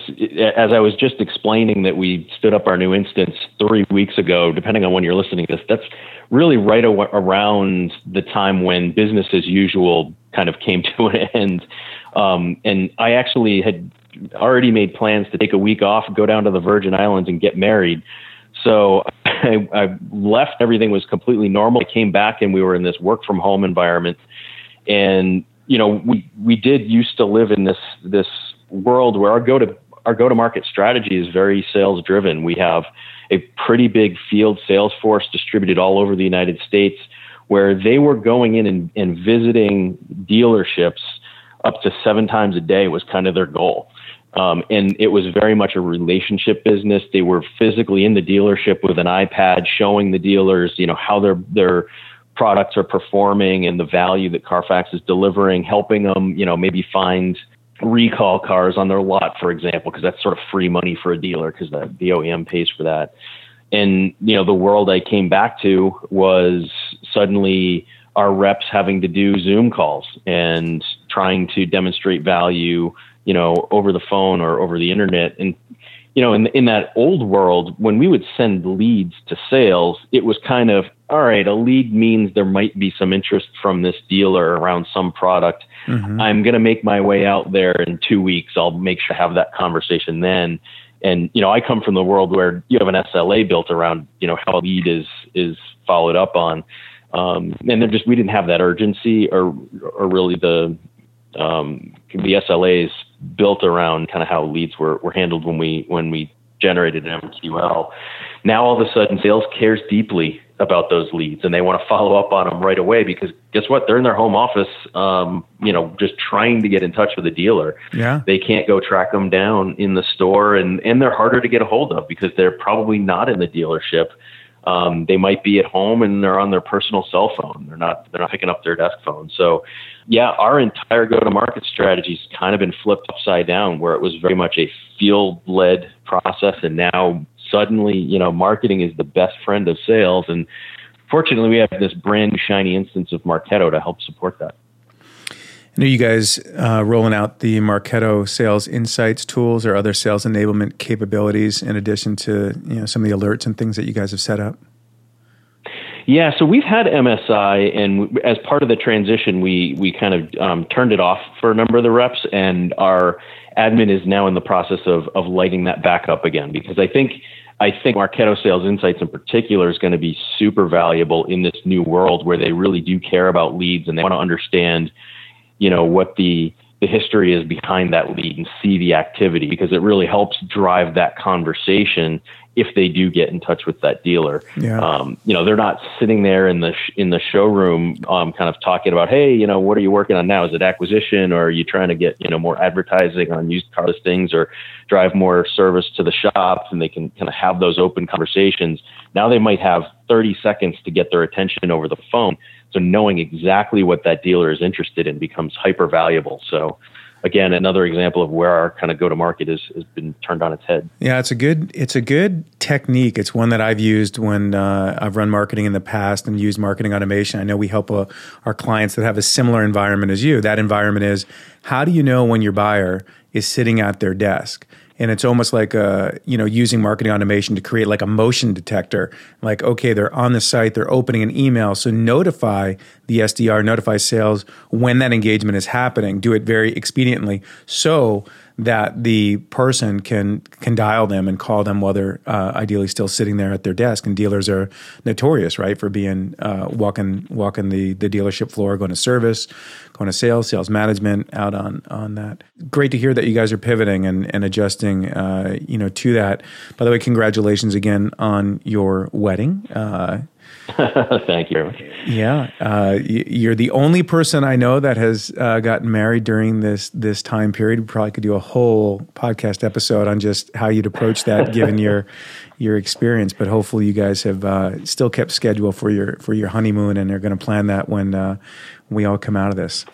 as 0.57 0.73
I 0.73 0.79
was 0.79 0.95
just 0.95 1.17
explaining 1.19 1.83
that 1.83 1.97
we 1.97 2.31
stood 2.38 2.55
up 2.55 2.69
our 2.69 2.76
new 2.76 2.95
instance 2.95 3.35
three 3.59 3.85
weeks 3.91 4.17
ago. 4.17 4.53
Depending 4.53 4.85
on 4.85 4.93
when 4.93 5.03
you're 5.03 5.17
listening 5.17 5.45
to 5.49 5.57
this, 5.57 5.65
that's 5.69 5.83
really 6.31 6.57
right 6.57 6.85
around 6.85 7.93
the 8.07 8.23
time 8.23 8.62
when 8.62 8.93
business 8.93 9.26
as 9.33 9.45
usual 9.45 10.15
kind 10.37 10.49
of 10.49 10.55
came 10.65 10.83
to 10.97 11.07
an 11.07 11.29
end. 11.35 11.67
Um, 12.15 12.61
and 12.65 12.91
I 12.99 13.12
actually 13.12 13.61
had 13.61 13.91
already 14.35 14.71
made 14.71 14.95
plans 14.95 15.26
to 15.33 15.38
take 15.38 15.53
a 15.53 15.59
week 15.59 15.83
off, 15.83 16.05
go 16.15 16.26
down 16.26 16.45
to 16.45 16.53
the 16.53 16.61
Virgin 16.61 16.95
Islands, 16.95 17.29
and 17.29 17.41
get 17.41 17.57
married. 17.57 18.05
So 18.66 19.04
I, 19.25 19.68
I 19.73 19.96
left. 20.11 20.56
Everything 20.61 20.90
was 20.90 21.06
completely 21.06 21.49
normal. 21.49 21.82
I 21.88 21.92
came 21.92 22.12
back, 22.12 22.42
and 22.42 22.52
we 22.52 22.61
were 22.61 22.75
in 22.75 22.82
this 22.82 22.99
work 23.00 23.25
from 23.25 23.38
home 23.38 23.64
environment. 23.64 24.18
And 24.87 25.44
you 25.66 25.78
know, 25.78 26.02
we 26.04 26.30
we 26.42 26.56
did 26.56 26.90
used 26.90 27.16
to 27.16 27.25
live 27.25 27.50
in 27.50 27.64
this 27.64 27.78
this 28.04 28.26
world 28.68 29.18
where 29.18 29.30
our 29.30 29.40
go 29.40 29.58
to 29.58 29.75
our 30.04 30.14
go 30.14 30.28
to 30.28 30.35
market 30.35 30.64
strategy 30.64 31.16
is 31.16 31.32
very 31.32 31.64
sales 31.73 32.02
driven. 32.04 32.44
We 32.44 32.54
have 32.54 32.85
a 33.30 33.38
pretty 33.66 33.88
big 33.88 34.16
field 34.30 34.61
sales 34.68 34.92
force 35.00 35.28
distributed 35.32 35.78
all 35.78 35.99
over 35.99 36.14
the 36.14 36.25
United 36.25 36.61
States 36.66 36.96
where 37.49 37.80
they 37.80 37.99
were 37.99 38.14
going 38.14 38.56
in 38.56 38.66
and, 38.66 38.90
and 38.96 39.18
visiting 39.18 39.96
dealerships 40.28 41.00
up 41.64 41.82
to 41.82 41.90
seven 42.02 42.26
times 42.26 42.56
a 42.56 42.61
day 42.61 42.88
was 42.88 43.04
kind 43.11 43.26
of 43.26 43.35
their 43.35 43.46
goal. 43.46 43.88
Um, 44.37 44.62
and 44.71 44.95
it 44.99 45.09
was 45.09 45.26
very 45.33 45.55
much 45.55 45.76
a 45.76 45.81
relationship 45.81 46.62
business. 46.62 47.02
They 47.12 47.23
were 47.23 47.43
physically 47.59 48.05
in 48.05 48.14
the 48.14 48.23
dealership 48.23 48.83
with 48.83 48.99
an 48.99 49.07
iPad, 49.07 49.66
showing 49.66 50.11
the 50.11 50.19
dealers, 50.19 50.75
you 50.76 50.87
know, 50.87 50.95
how 50.95 51.21
their 51.21 51.37
their 51.52 51.87
products 52.37 52.76
are 52.76 52.85
performing 52.85 53.66
and 53.66 53.81
the 53.81 53.85
value 53.85 54.28
that 54.28 54.45
Carfax 54.45 54.90
is 54.93 55.00
delivering, 55.07 55.64
helping 55.64 56.02
them, 56.02 56.37
you 56.37 56.45
know, 56.45 56.55
maybe 56.55 56.87
find 56.93 57.38
recall 57.83 58.38
cars 58.38 58.76
on 58.76 58.88
their 58.88 59.00
lot, 59.00 59.37
for 59.40 59.50
example, 59.50 59.90
because 59.90 60.02
that's 60.02 60.23
sort 60.23 60.37
of 60.37 60.45
free 60.50 60.69
money 60.69 60.99
for 61.02 61.12
a 61.12 61.21
dealer 61.21 61.50
because 61.50 61.71
the, 61.71 61.93
the 61.99 62.11
OEM 62.11 62.47
pays 62.47 62.69
for 62.76 62.83
that. 62.83 63.14
And 63.73 64.14
you 64.21 64.35
know, 64.35 64.45
the 64.45 64.55
world 64.55 64.90
I 64.90 65.00
came 65.00 65.28
back 65.28 65.61
to 65.62 65.93
was 66.11 66.71
suddenly 67.12 67.87
our 68.14 68.33
reps 68.33 68.66
having 68.71 69.00
to 69.02 69.09
do 69.09 69.38
Zoom 69.38 69.71
calls 69.71 70.07
and 70.26 70.85
trying 71.11 71.49
to 71.55 71.66
demonstrate 71.66 72.23
value, 72.23 72.93
you 73.26 73.35
know, 73.35 73.68
over 73.71 73.92
the 73.92 74.00
phone 74.09 74.40
or 74.40 74.61
over 74.61 74.78
the 74.78 74.90
internet. 74.90 75.37
And 75.38 75.54
you 76.14 76.23
know, 76.23 76.33
in 76.33 76.47
in 76.49 76.64
that 76.64 76.92
old 76.97 77.28
world, 77.28 77.75
when 77.76 77.99
we 77.99 78.09
would 78.09 78.25
send 78.38 78.64
leads 78.64 79.12
to 79.26 79.37
sales, 79.50 79.99
it 80.12 80.25
was 80.25 80.38
kind 80.49 80.71
of 80.71 80.87
all 81.11 81.23
right. 81.23 81.47
A 81.47 81.54
lead 81.54 81.92
means 81.92 82.33
there 82.35 82.47
might 82.47 82.76
be 82.78 82.95
some 82.99 83.12
interest 83.12 83.49
from 83.61 83.83
this 83.83 83.97
dealer 84.09 84.54
around 84.54 84.87
some 84.95 85.12
product. 85.12 85.64
Mm-hmm. 85.87 86.21
I'm 86.21 86.42
going 86.42 86.54
to 86.54 86.61
make 86.61 86.83
my 86.83 87.00
way 87.00 87.26
out 87.26 87.52
there 87.52 87.73
in 87.73 88.00
two 88.09 88.23
weeks. 88.23 88.54
I'll 88.56 88.71
make 88.71 88.99
sure 88.99 89.14
to 89.14 89.23
have 89.23 89.35
that 89.35 89.52
conversation 89.54 90.21
then. 90.21 90.59
And 91.02 91.28
you 91.35 91.42
know, 91.42 91.50
I 91.50 91.61
come 91.61 91.83
from 91.83 91.95
the 91.95 92.02
world 92.02 92.35
where 92.35 92.64
you 92.68 92.78
have 92.78 92.88
an 92.88 92.95
SLA 92.95 93.47
built 93.47 93.71
around 93.71 94.09
you 94.21 94.26
know 94.26 94.38
how 94.47 94.59
a 94.59 94.61
lead 94.61 94.88
is 94.88 95.06
is 95.35 95.56
followed 95.87 96.16
up 96.16 96.35
on, 96.35 96.64
um, 97.12 97.54
and 97.68 97.83
then 97.83 97.90
just 97.90 98.06
we 98.06 98.16
didn't 98.16 98.30
have 98.30 98.47
that 98.47 98.62
urgency 98.62 99.28
or 99.30 99.54
or 99.92 100.09
really 100.09 100.37
the 100.37 100.76
um, 101.38 101.95
the 102.12 102.40
SLAs 102.49 102.90
built 103.37 103.64
around 103.64 104.08
kind 104.08 104.23
of 104.23 104.28
how 104.28 104.44
leads 104.44 104.78
were, 104.78 104.96
were 104.99 105.12
handled 105.12 105.44
when 105.44 105.58
we 105.58 105.85
when 105.88 106.11
we 106.11 106.32
generated 106.61 107.06
an 107.06 107.20
MQL. 107.20 107.90
Now 108.44 108.64
all 108.64 108.80
of 108.80 108.87
a 108.87 108.90
sudden, 108.92 109.18
sales 109.23 109.44
cares 109.58 109.80
deeply 109.90 110.40
about 110.58 110.88
those 110.88 111.12
leads 111.12 111.44
and 111.44 111.52
they 111.52 111.61
want 111.61 111.80
to 111.80 111.87
follow 111.87 112.16
up 112.16 112.32
on 112.32 112.49
them 112.49 112.61
right 112.61 112.78
away 112.78 113.04
because 113.04 113.30
guess 113.52 113.64
what? 113.68 113.85
They're 113.87 113.99
in 113.99 114.04
their 114.04 114.14
home 114.14 114.35
office, 114.35 114.68
um, 114.94 115.44
you 115.61 115.73
know, 115.73 115.94
just 116.00 116.14
trying 116.16 116.62
to 116.62 116.68
get 116.68 116.82
in 116.82 116.92
touch 116.92 117.11
with 117.16 117.26
a 117.26 117.30
dealer. 117.30 117.76
Yeah. 117.92 118.23
They 118.26 118.38
can't 118.38 118.66
go 118.66 118.80
track 118.80 119.12
them 119.12 119.28
down 119.28 119.75
in 119.78 119.94
the 119.94 120.02
store 120.14 120.56
and, 120.56 120.80
and 120.80 121.00
they're 121.00 121.14
harder 121.14 121.40
to 121.42 121.49
get 121.49 121.61
a 121.61 121.66
hold 121.66 121.92
of 121.92 122.08
because 122.08 122.30
they're 122.37 122.56
probably 122.58 122.99
not 122.99 123.28
in 123.28 123.38
the 123.38 123.49
dealership. 123.49 124.06
Um, 124.64 125.04
they 125.06 125.18
might 125.18 125.44
be 125.44 125.58
at 125.58 125.66
home 125.66 126.02
and 126.02 126.25
they're 126.25 126.40
on 126.40 126.50
their 126.50 126.62
personal 126.62 127.06
cell 127.11 127.32
phone. 127.40 127.66
They're 127.68 127.76
not, 127.76 128.11
they're 128.11 128.20
not 128.20 128.30
picking 128.30 128.49
up 128.49 128.64
their 128.64 128.76
desk 128.76 128.96
phone. 129.04 129.30
So 129.37 129.62
yeah, 130.09 130.31
our 130.31 130.61
entire 130.61 131.07
go 131.07 131.19
to 131.19 131.31
market 131.31 131.65
strategy 131.65 132.17
has 132.17 132.39
kind 132.39 132.55
of 132.55 132.61
been 132.61 132.73
flipped 132.83 133.07
upside 133.09 133.47
down 133.47 133.79
where 133.79 133.95
it 133.95 134.01
was 134.01 134.15
very 134.17 134.35
much 134.35 134.57
a 134.57 134.71
field 134.99 135.41
led 135.47 135.93
process 136.05 136.55
and 136.63 136.77
now 136.77 137.27
suddenly, 137.51 137.97
you 137.97 138.19
know, 138.19 138.33
marketing 138.33 138.81
is 138.81 138.97
the 138.97 139.05
best 139.05 139.37
friend 139.45 139.69
of 139.69 139.79
sales. 139.87 140.25
And 140.29 140.47
fortunately, 141.11 141.49
we 141.49 141.57
have 141.59 141.71
this 141.81 141.93
brand 141.93 142.33
new 142.33 142.39
shiny 142.39 142.77
instance 142.77 143.13
of 143.13 143.23
Marketo 143.23 143.71
to 143.71 143.81
help 143.81 144.01
support 144.01 144.39
that. 144.39 144.57
I 145.31 145.83
know 145.83 145.87
you 145.87 145.99
guys 145.99 146.39
uh, 146.59 146.83
rolling 146.85 147.13
out 147.13 147.41
the 147.41 147.59
Marketo 147.61 148.27
Sales 148.27 148.67
Insights 148.67 149.27
tools 149.27 149.67
or 149.67 149.77
other 149.77 149.93
sales 149.93 150.25
enablement 150.25 150.79
capabilities 150.79 151.63
in 151.63 151.77
addition 151.77 152.17
to 152.17 152.59
you 152.65 152.77
know 152.77 152.87
some 152.87 153.05
of 153.05 153.11
the 153.11 153.15
alerts 153.15 153.45
and 153.45 153.59
things 153.59 153.77
that 153.77 153.85
you 153.85 153.93
guys 153.93 154.11
have 154.11 154.21
set 154.21 154.41
up. 154.41 154.59
Yeah, 156.07 156.31
so 156.39 156.45
we've 156.45 156.63
had 156.63 156.87
MSI, 156.87 157.77
and 157.77 158.19
as 158.25 158.39
part 158.39 158.63
of 158.63 158.69
the 158.69 158.77
transition, 158.77 159.41
we 159.41 159.75
we 159.77 159.93
kind 159.93 160.15
of 160.15 160.41
um, 160.41 160.65
turned 160.67 160.93
it 160.93 161.01
off 161.01 161.19
for 161.41 161.51
a 161.51 161.55
number 161.55 161.77
of 161.77 161.83
the 161.83 161.90
reps, 161.90 162.25
and 162.33 162.73
our 162.79 163.19
admin 163.59 163.90
is 163.90 164.07
now 164.07 164.29
in 164.29 164.35
the 164.35 164.40
process 164.40 164.79
of 164.87 165.09
of 165.16 165.27
lighting 165.27 165.64
that 165.64 165.83
back 165.83 166.09
up 166.09 166.25
again 166.25 166.53
because 166.53 166.79
I 166.79 166.87
think 166.87 167.12
I 167.59 167.73
think 167.83 167.97
Marketo 167.97 168.40
Sales 168.40 168.64
Insights 168.64 169.01
in 169.01 169.09
particular 169.09 169.69
is 169.69 169.79
going 169.79 169.92
to 169.92 169.99
be 169.99 170.16
super 170.38 170.69
valuable 170.69 171.25
in 171.25 171.42
this 171.42 171.57
new 171.64 171.83
world 171.83 172.25
where 172.25 172.37
they 172.37 172.53
really 172.53 172.81
do 172.81 173.01
care 173.01 173.27
about 173.27 173.57
leads 173.57 173.88
and 173.88 173.99
they 173.99 174.03
want 174.03 174.12
to 174.12 174.19
understand, 174.19 174.92
you 175.59 175.71
know, 175.71 175.85
what 175.85 176.14
the 176.16 176.55
the 176.81 176.87
history 176.87 177.33
is 177.33 177.47
behind 177.47 177.93
that 177.93 178.17
lead 178.17 178.37
and 178.37 178.49
see 178.62 178.79
the 178.79 178.95
activity 178.95 179.47
because 179.47 179.73
it 179.73 179.81
really 179.81 180.07
helps 180.07 180.39
drive 180.49 180.95
that 180.95 181.17
conversation 181.17 182.21
if 182.57 182.75
they 182.75 182.89
do 182.89 183.11
get 183.11 183.29
in 183.29 183.39
touch 183.39 183.67
with 183.67 183.81
that 183.83 184.03
dealer. 184.03 184.43
Yeah. 184.57 184.81
Um, 184.81 185.19
you 185.27 185.35
know, 185.35 185.45
they're 185.45 185.57
not 185.57 185.79
sitting 186.01 186.23
there 186.23 186.49
in 186.49 186.61
the 186.61 186.73
sh- 186.73 186.91
in 186.97 187.11
the 187.11 187.21
showroom, 187.21 187.99
um, 188.09 188.33
kind 188.33 188.49
of 188.49 188.59
talking 188.62 188.93
about, 188.93 189.11
hey, 189.11 189.35
you 189.35 189.47
know, 189.47 189.61
what 189.61 189.77
are 189.77 189.83
you 189.83 189.91
working 189.91 190.17
on 190.17 190.27
now? 190.27 190.45
Is 190.45 190.55
it 190.55 190.62
acquisition, 190.62 191.33
or 191.33 191.45
are 191.45 191.51
you 191.51 191.65
trying 191.65 191.89
to 191.89 191.95
get 191.95 192.17
you 192.19 192.31
know 192.31 192.39
more 192.39 192.61
advertising 192.61 193.31
on 193.31 193.51
used 193.51 193.71
car 193.73 193.87
listings, 193.87 194.33
or 194.33 194.51
drive 194.89 195.15
more 195.15 195.47
service 195.47 195.91
to 195.97 196.03
the 196.03 196.12
shops? 196.12 196.69
And 196.71 196.81
they 196.81 196.89
can 196.89 197.11
kind 197.11 197.29
of 197.29 197.35
have 197.35 197.61
those 197.61 197.79
open 197.79 198.07
conversations. 198.07 198.83
Now 199.15 199.29
they 199.29 199.39
might 199.39 199.61
have 199.61 199.83
30 200.09 200.37
seconds 200.43 200.77
to 200.85 200.91
get 200.91 201.11
their 201.11 201.23
attention 201.23 201.71
over 201.71 201.89
the 201.89 201.97
phone. 202.11 202.39
So 202.77 202.81
knowing 202.81 203.19
exactly 203.19 203.83
what 203.83 204.05
that 204.05 204.23
dealer 204.23 204.51
is 204.51 204.61
interested 204.61 205.07
in 205.07 205.19
becomes 205.19 205.55
hyper 205.57 205.87
valuable. 205.87 206.43
So 206.51 206.77
again, 207.25 207.55
another 207.55 207.87
example 207.87 208.23
of 208.23 208.29
where 208.29 208.51
our 208.51 208.73
kind 208.73 208.93
of 208.93 208.99
go 208.99 209.09
to 209.09 209.17
market 209.17 209.49
is, 209.49 209.62
has 209.75 209.85
been 209.95 210.12
turned 210.21 210.43
on 210.43 210.53
its 210.53 210.62
head. 210.65 210.87
Yeah, 211.01 211.19
it's 211.19 211.31
a 211.31 211.35
good 211.35 211.73
it's 211.75 211.97
a 211.97 212.03
good 212.03 212.45
technique. 212.61 213.17
It's 213.17 213.35
one 213.35 213.49
that 213.49 213.62
I've 213.62 213.81
used 213.81 214.19
when 214.19 214.55
uh, 214.55 214.99
I've 215.01 215.17
run 215.17 215.31
marketing 215.31 215.65
in 215.65 215.73
the 215.73 215.81
past 215.81 216.27
and 216.27 216.39
used 216.39 216.59
marketing 216.59 216.93
automation. 216.93 217.41
I 217.41 217.45
know 217.45 217.57
we 217.57 217.69
help 217.69 217.91
uh, 217.91 218.05
our 218.45 218.53
clients 218.53 218.95
that 218.97 219.05
have 219.05 219.17
a 219.17 219.23
similar 219.23 219.65
environment 219.65 220.12
as 220.12 220.23
you. 220.23 220.43
That 220.43 220.59
environment 220.59 221.05
is 221.05 221.25
how 221.62 221.87
do 221.87 221.93
you 221.93 222.03
know 222.03 222.27
when 222.27 222.43
your 222.43 222.53
buyer 222.53 223.07
is 223.33 223.49
sitting 223.49 223.81
at 223.81 224.01
their 224.01 224.12
desk? 224.12 224.67
And 224.98 225.11
it's 225.11 225.24
almost 225.24 225.52
like 225.52 225.74
a 225.74 226.18
you 226.24 226.38
know 226.38 226.44
using 226.44 226.80
marketing 226.80 227.12
automation 227.12 227.54
to 227.54 227.61
create 227.61 227.87
like 227.87 228.02
a 228.02 228.06
motion 228.06 228.54
detector. 228.54 229.11
Like 229.42 229.62
okay 229.62 229.92
they're 229.92 230.14
on 230.14 230.32
the 230.32 230.40
site 230.40 230.74
they're 230.74 230.90
opening 230.90 231.22
an 231.22 231.37
email. 231.37 231.74
So 231.74 231.90
notify 231.90 232.74
the 233.06 233.20
sdr 233.20 233.64
notify 233.64 233.96
sales 233.96 234.44
when 234.70 234.98
that 234.98 235.12
engagement 235.12 235.56
is 235.56 235.66
happening. 235.66 236.20
Do 236.20 236.32
it 236.32 236.42
very 236.42 236.72
expediently. 236.72 237.42
So 237.66 238.24
that 238.59 239.05
the 239.05 239.37
person 239.37 240.01
can 240.01 240.40
can 240.61 240.75
dial 240.75 241.07
them 241.07 241.29
and 241.29 241.38
call 241.38 241.62
them 241.62 241.81
while 241.81 241.92
they're 241.92 242.21
uh, 242.27 242.53
ideally 242.55 242.88
still 242.88 243.09
sitting 243.09 243.37
there 243.37 243.53
at 243.53 243.64
their 243.64 243.75
desk. 243.75 244.07
And 244.07 244.16
dealers 244.16 244.49
are 244.49 244.71
notorious, 245.05 245.59
right, 245.59 245.79
for 245.79 245.88
being 245.88 246.35
uh, 246.38 246.69
walking 246.71 247.27
walking 247.29 247.69
the 247.69 247.92
the 247.92 248.09
dealership 248.09 248.51
floor, 248.51 248.77
going 248.77 248.88
to 248.90 248.97
service, 248.97 249.47
going 249.92 250.07
to 250.07 250.12
sales, 250.12 250.49
sales 250.49 250.71
management, 250.71 251.29
out 251.35 251.55
on 251.55 251.83
on 251.90 252.14
that. 252.14 252.45
Great 252.71 252.90
to 252.92 252.99
hear 252.99 253.12
that 253.12 253.27
you 253.27 253.35
guys 253.35 253.53
are 253.53 253.59
pivoting 253.59 254.07
and 254.07 254.35
and 254.35 254.45
adjusting, 254.45 255.12
uh, 255.12 255.59
you 255.66 255.77
know, 255.77 255.90
to 255.90 256.12
that. 256.14 256.42
By 256.77 256.85
the 256.87 256.90
way, 256.90 256.99
congratulations 256.99 257.75
again 257.75 258.11
on 258.19 258.61
your 258.64 259.09
wedding. 259.12 259.66
Uh, 260.68 261.18
Thank 261.26 261.50
you. 261.50 261.55
very 261.55 261.66
much. 261.66 261.83
Yeah, 262.07 262.50
uh, 262.61 262.98
you're 263.02 263.55
the 263.55 263.70
only 263.70 264.02
person 264.02 264.44
I 264.44 264.57
know 264.57 264.81
that 264.81 264.96
has 264.96 265.33
uh, 265.38 265.61
gotten 265.61 265.90
married 265.90 266.24
during 266.24 266.61
this 266.61 266.90
this 266.90 267.22
time 267.22 267.52
period. 267.52 267.81
We 267.81 267.87
probably 267.87 268.12
could 268.12 268.22
do 268.22 268.35
a 268.35 268.40
whole 268.40 269.00
podcast 269.14 269.64
episode 269.64 270.09
on 270.09 270.20
just 270.20 270.55
how 270.55 270.68
you'd 270.68 270.87
approach 270.87 271.24
that, 271.24 271.52
given 271.52 271.79
your 271.79 272.07
your 272.59 272.76
experience. 272.76 273.33
But 273.33 273.48
hopefully, 273.48 273.87
you 273.87 273.92
guys 273.92 274.22
have 274.22 274.44
uh, 274.44 274.85
still 274.85 275.11
kept 275.11 275.31
schedule 275.31 275.72
for 275.72 275.90
your 275.90 276.16
for 276.16 276.35
your 276.35 276.48
honeymoon, 276.48 276.96
and 276.96 277.11
are 277.11 277.18
going 277.18 277.37
to 277.37 277.44
plan 277.44 277.66
that 277.66 277.88
when 277.88 278.14
uh, 278.14 278.37
we 278.90 279.05
all 279.05 279.18
come 279.18 279.37
out 279.37 279.50
of 279.50 279.57
this. 279.57 279.85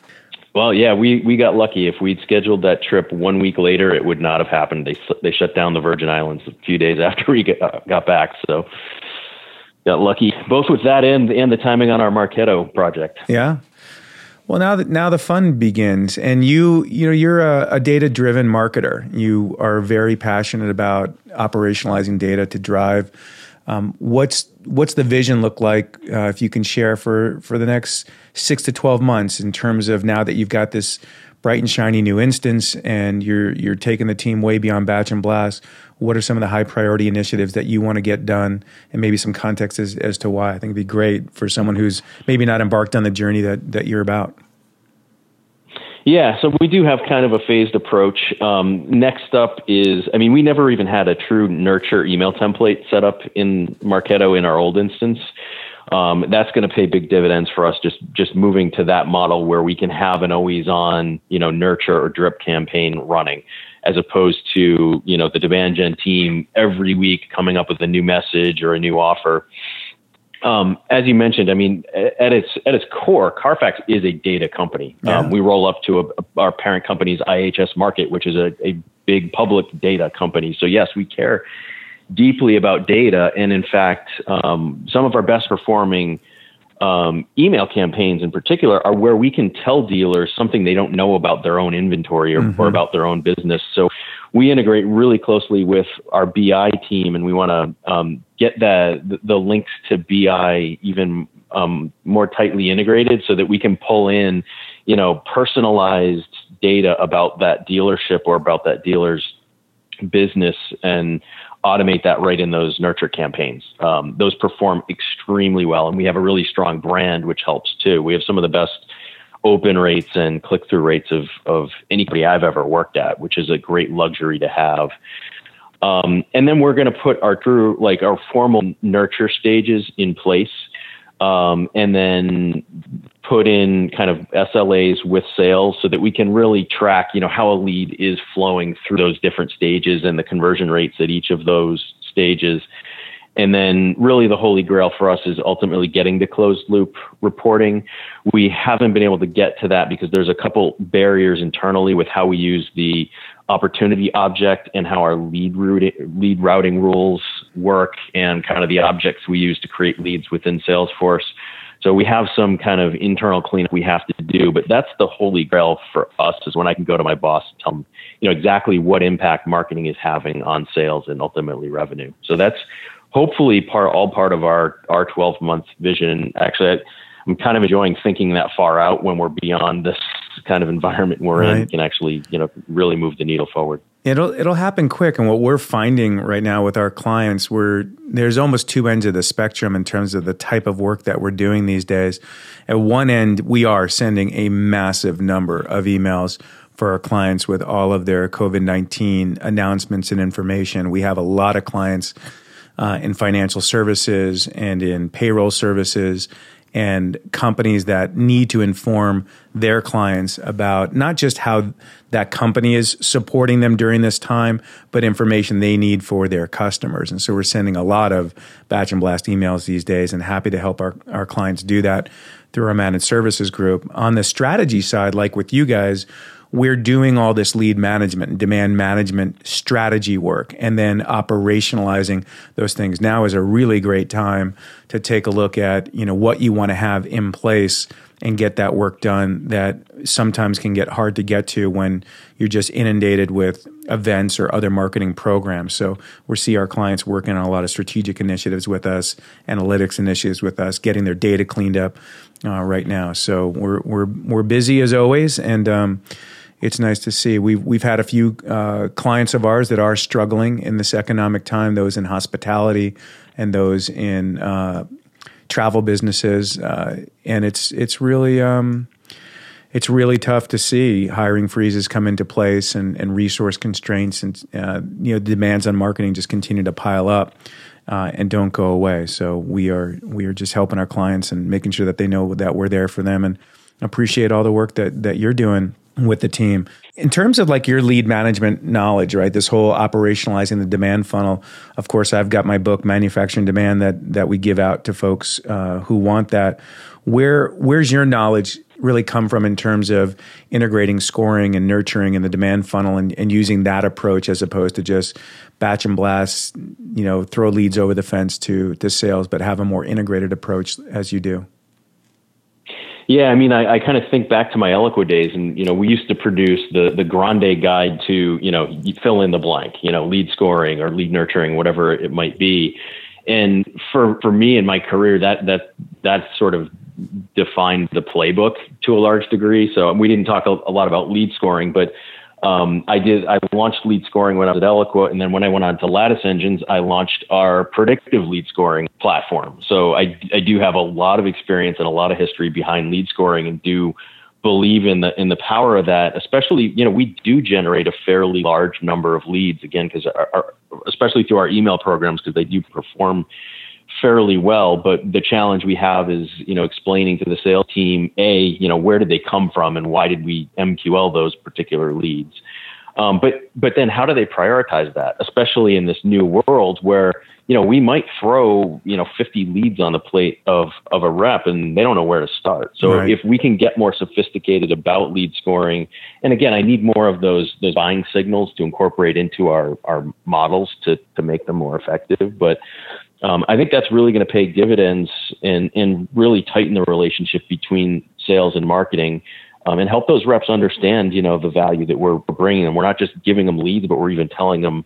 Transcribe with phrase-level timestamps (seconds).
[0.54, 1.88] Well, yeah, we, we got lucky.
[1.88, 4.86] If we'd scheduled that trip one week later, it would not have happened.
[4.86, 8.34] They they shut down the Virgin Islands a few days after we got, got back.
[8.46, 8.66] So
[9.84, 13.18] got lucky both with that and and the timing on our Marketo project.
[13.28, 13.58] Yeah.
[14.48, 18.10] Well, now that now the fun begins, and you you know you're a, a data
[18.10, 19.10] driven marketer.
[19.16, 23.10] You are very passionate about operationalizing data to drive.
[23.66, 27.66] Um, what's what's the vision look like uh, if you can share for for the
[27.66, 30.98] next six to twelve months in terms of now that you've got this
[31.42, 35.22] bright and shiny new instance and you're you're taking the team way beyond batch and
[35.22, 35.64] blast
[35.98, 39.00] what are some of the high priority initiatives that you want to get done and
[39.00, 42.00] maybe some context as, as to why i think it'd be great for someone who's
[42.26, 44.38] maybe not embarked on the journey that that you're about
[46.04, 48.34] Yeah, so we do have kind of a phased approach.
[48.40, 52.88] Um, next up is, I mean, we never even had a true nurture email template
[52.90, 55.20] set up in Marketo in our old instance.
[55.90, 57.76] Um, that's going to pay big dividends for us.
[57.82, 61.50] Just just moving to that model where we can have an always on, you know,
[61.50, 63.42] nurture or drip campaign running,
[63.84, 67.86] as opposed to you know the demand gen team every week coming up with a
[67.86, 69.46] new message or a new offer.
[70.42, 74.48] Um, as you mentioned, I mean, at its at its core, Carfax is a data
[74.48, 74.96] company.
[75.02, 75.18] Yeah.
[75.18, 76.04] Um, we roll up to a,
[76.36, 80.56] our parent company's IHS Markit, which is a, a big public data company.
[80.58, 81.44] So yes, we care
[82.14, 86.20] deeply about data, and in fact, um, some of our best performing
[86.82, 91.14] um, email campaigns in particular are where we can tell dealers something they don't know
[91.14, 92.60] about their own inventory or, mm-hmm.
[92.60, 93.62] or about their own business.
[93.72, 93.88] So
[94.32, 99.20] we integrate really closely with our BI team, and we want to um, get the,
[99.22, 104.42] the links to BI even um, more tightly integrated so that we can pull in,
[104.86, 109.34] you know, personalized data about that dealership or about that dealer's
[110.10, 111.20] business and
[111.64, 113.62] automate that right in those nurture campaigns.
[113.80, 118.02] Um, those perform extremely well, and we have a really strong brand, which helps too.
[118.02, 118.86] We have some of the best
[119.44, 123.50] open rates and click through rates of, of anybody I've ever worked at, which is
[123.50, 124.90] a great luxury to have.
[125.82, 130.14] Um, and then we're going to put our true, like our formal nurture stages in
[130.14, 130.50] place.
[131.20, 132.62] Um, and then
[133.22, 137.28] put in kind of SLAs with sales so that we can really track, you know,
[137.28, 141.30] how a lead is flowing through those different stages and the conversion rates at each
[141.30, 142.62] of those stages.
[143.34, 147.84] And then really the holy grail for us is ultimately getting to closed loop reporting.
[148.32, 152.08] We haven't been able to get to that because there's a couple barriers internally with
[152.08, 153.08] how we use the
[153.48, 157.22] opportunity object and how our lead routing, lead routing rules
[157.56, 161.24] work and kind of the objects we use to create leads within Salesforce.
[161.82, 165.06] So we have some kind of internal cleanup we have to do, but that's the
[165.06, 167.86] holy grail for us is when I can go to my boss and tell them,
[168.20, 172.12] you know, exactly what impact marketing is having on sales and ultimately revenue.
[172.22, 172.58] So that's
[173.10, 176.32] hopefully part all part of our our 12 month vision.
[176.36, 176.80] Actually,
[177.26, 179.98] I'm kind of enjoying thinking that far out when we're beyond this
[180.44, 181.58] kind of environment we're right.
[181.58, 183.80] in can actually you know really move the needle forward.
[184.04, 188.36] It'll it'll happen quick, and what we're finding right now with our clients, we're there's
[188.36, 191.30] almost two ends of the spectrum in terms of the type of work that we're
[191.30, 192.18] doing these days.
[192.66, 196.40] At one end, we are sending a massive number of emails
[196.74, 200.90] for our clients with all of their COVID nineteen announcements and information.
[200.90, 202.12] We have a lot of clients
[202.78, 206.28] uh, in financial services and in payroll services
[206.74, 211.72] and companies that need to inform their clients about not just how
[212.10, 217.10] that company is supporting them during this time, but information they need for their customers.
[217.10, 218.34] And so we're sending a lot of
[218.68, 222.08] batch and blast emails these days and happy to help our, our clients do that
[222.52, 223.90] through our managed services group.
[223.94, 226.06] On the strategy side, like with you guys,
[226.52, 232.74] we're doing all this lead management and demand management strategy work and then operationalizing those
[232.74, 234.54] things now is a really great time
[234.88, 237.88] to take a look at you know what you want to have in place
[238.22, 242.04] and get that work done that sometimes can get hard to get to when
[242.38, 245.74] you're just inundated with events or other marketing programs.
[245.74, 249.16] So we see our clients working on a lot of strategic initiatives with us,
[249.48, 251.98] analytics initiatives with us, getting their data cleaned up
[252.44, 253.12] uh, right now.
[253.12, 256.02] So we're we're we're busy as always, and um,
[256.62, 257.38] it's nice to see.
[257.40, 261.44] We've we've had a few uh, clients of ours that are struggling in this economic
[261.44, 261.74] time.
[261.74, 262.96] Those in hospitality
[263.36, 264.84] and those in uh,
[265.48, 268.86] travel businesses, uh, and it's it's really um,
[269.72, 274.40] it's really tough to see hiring freezes come into place and, and resource constraints and
[274.54, 277.34] uh, you know demands on marketing just continue to pile up.
[277.88, 279.04] Uh, and don't go away.
[279.06, 282.32] So we are we are just helping our clients and making sure that they know
[282.32, 283.36] that we're there for them and
[283.80, 286.66] appreciate all the work that that you're doing with the team.
[286.96, 289.32] In terms of like your lead management knowledge, right?
[289.32, 291.42] This whole operationalizing the demand funnel.
[291.76, 295.40] Of course, I've got my book Manufacturing Demand that that we give out to folks
[295.46, 296.60] uh, who want that.
[297.04, 300.16] Where where's your knowledge really come from in terms of
[300.50, 304.74] integrating scoring and nurturing in the demand funnel and, and using that approach as opposed
[304.74, 305.18] to just
[305.60, 306.56] batch and blast,
[306.94, 310.32] you know, throw leads over the fence to to sales, but have a more integrated
[310.32, 311.46] approach as you do?
[313.08, 315.64] Yeah, I mean, I, I kind of think back to my Eloqua days, and you
[315.64, 318.68] know, we used to produce the the grande guide to you know
[319.02, 322.78] fill in the blank, you know, lead scoring or lead nurturing, whatever it might be.
[323.26, 326.70] And for for me in my career, that that that sort of
[327.34, 329.72] defined the playbook to a large degree.
[329.74, 331.92] So we didn't talk a, a lot about lead scoring, but
[332.42, 333.24] um, I did.
[333.26, 335.78] I launched lead scoring when I was at Eloqua, and then when I went on
[335.78, 339.60] to Lattice Engines, I launched our predictive lead scoring platform.
[339.66, 342.90] So I, I do have a lot of experience and a lot of history behind
[342.90, 343.94] lead scoring, and do
[344.42, 346.16] believe in the in the power of that.
[346.16, 350.06] Especially, you know, we do generate a fairly large number of leads again because
[350.88, 353.24] especially through our email programs because they do perform
[354.00, 354.76] fairly well.
[354.76, 358.68] But the challenge we have is, you know, explaining to the sales team, a, you
[358.68, 362.34] know, where did they come from and why did we MQL those particular leads?
[362.96, 367.14] Um, but but then how do they prioritize that, especially in this new world where
[367.46, 371.10] you know we might throw you know 50 leads on the plate of of a
[371.10, 372.72] rep and they don't know where to start.
[372.76, 373.10] So right.
[373.10, 375.88] if we can get more sophisticated about lead scoring,
[376.22, 380.04] and again, I need more of those those buying signals to incorporate into our our
[380.26, 382.38] models to to make them more effective.
[382.38, 382.58] But
[383.22, 385.10] um, I think that's really going to pay dividends
[385.42, 389.22] and and really tighten the relationship between sales and marketing.
[389.64, 392.74] Um, and help those reps understand, you know, the value that we're bringing them.
[392.74, 394.84] We're not just giving them leads, but we're even telling them,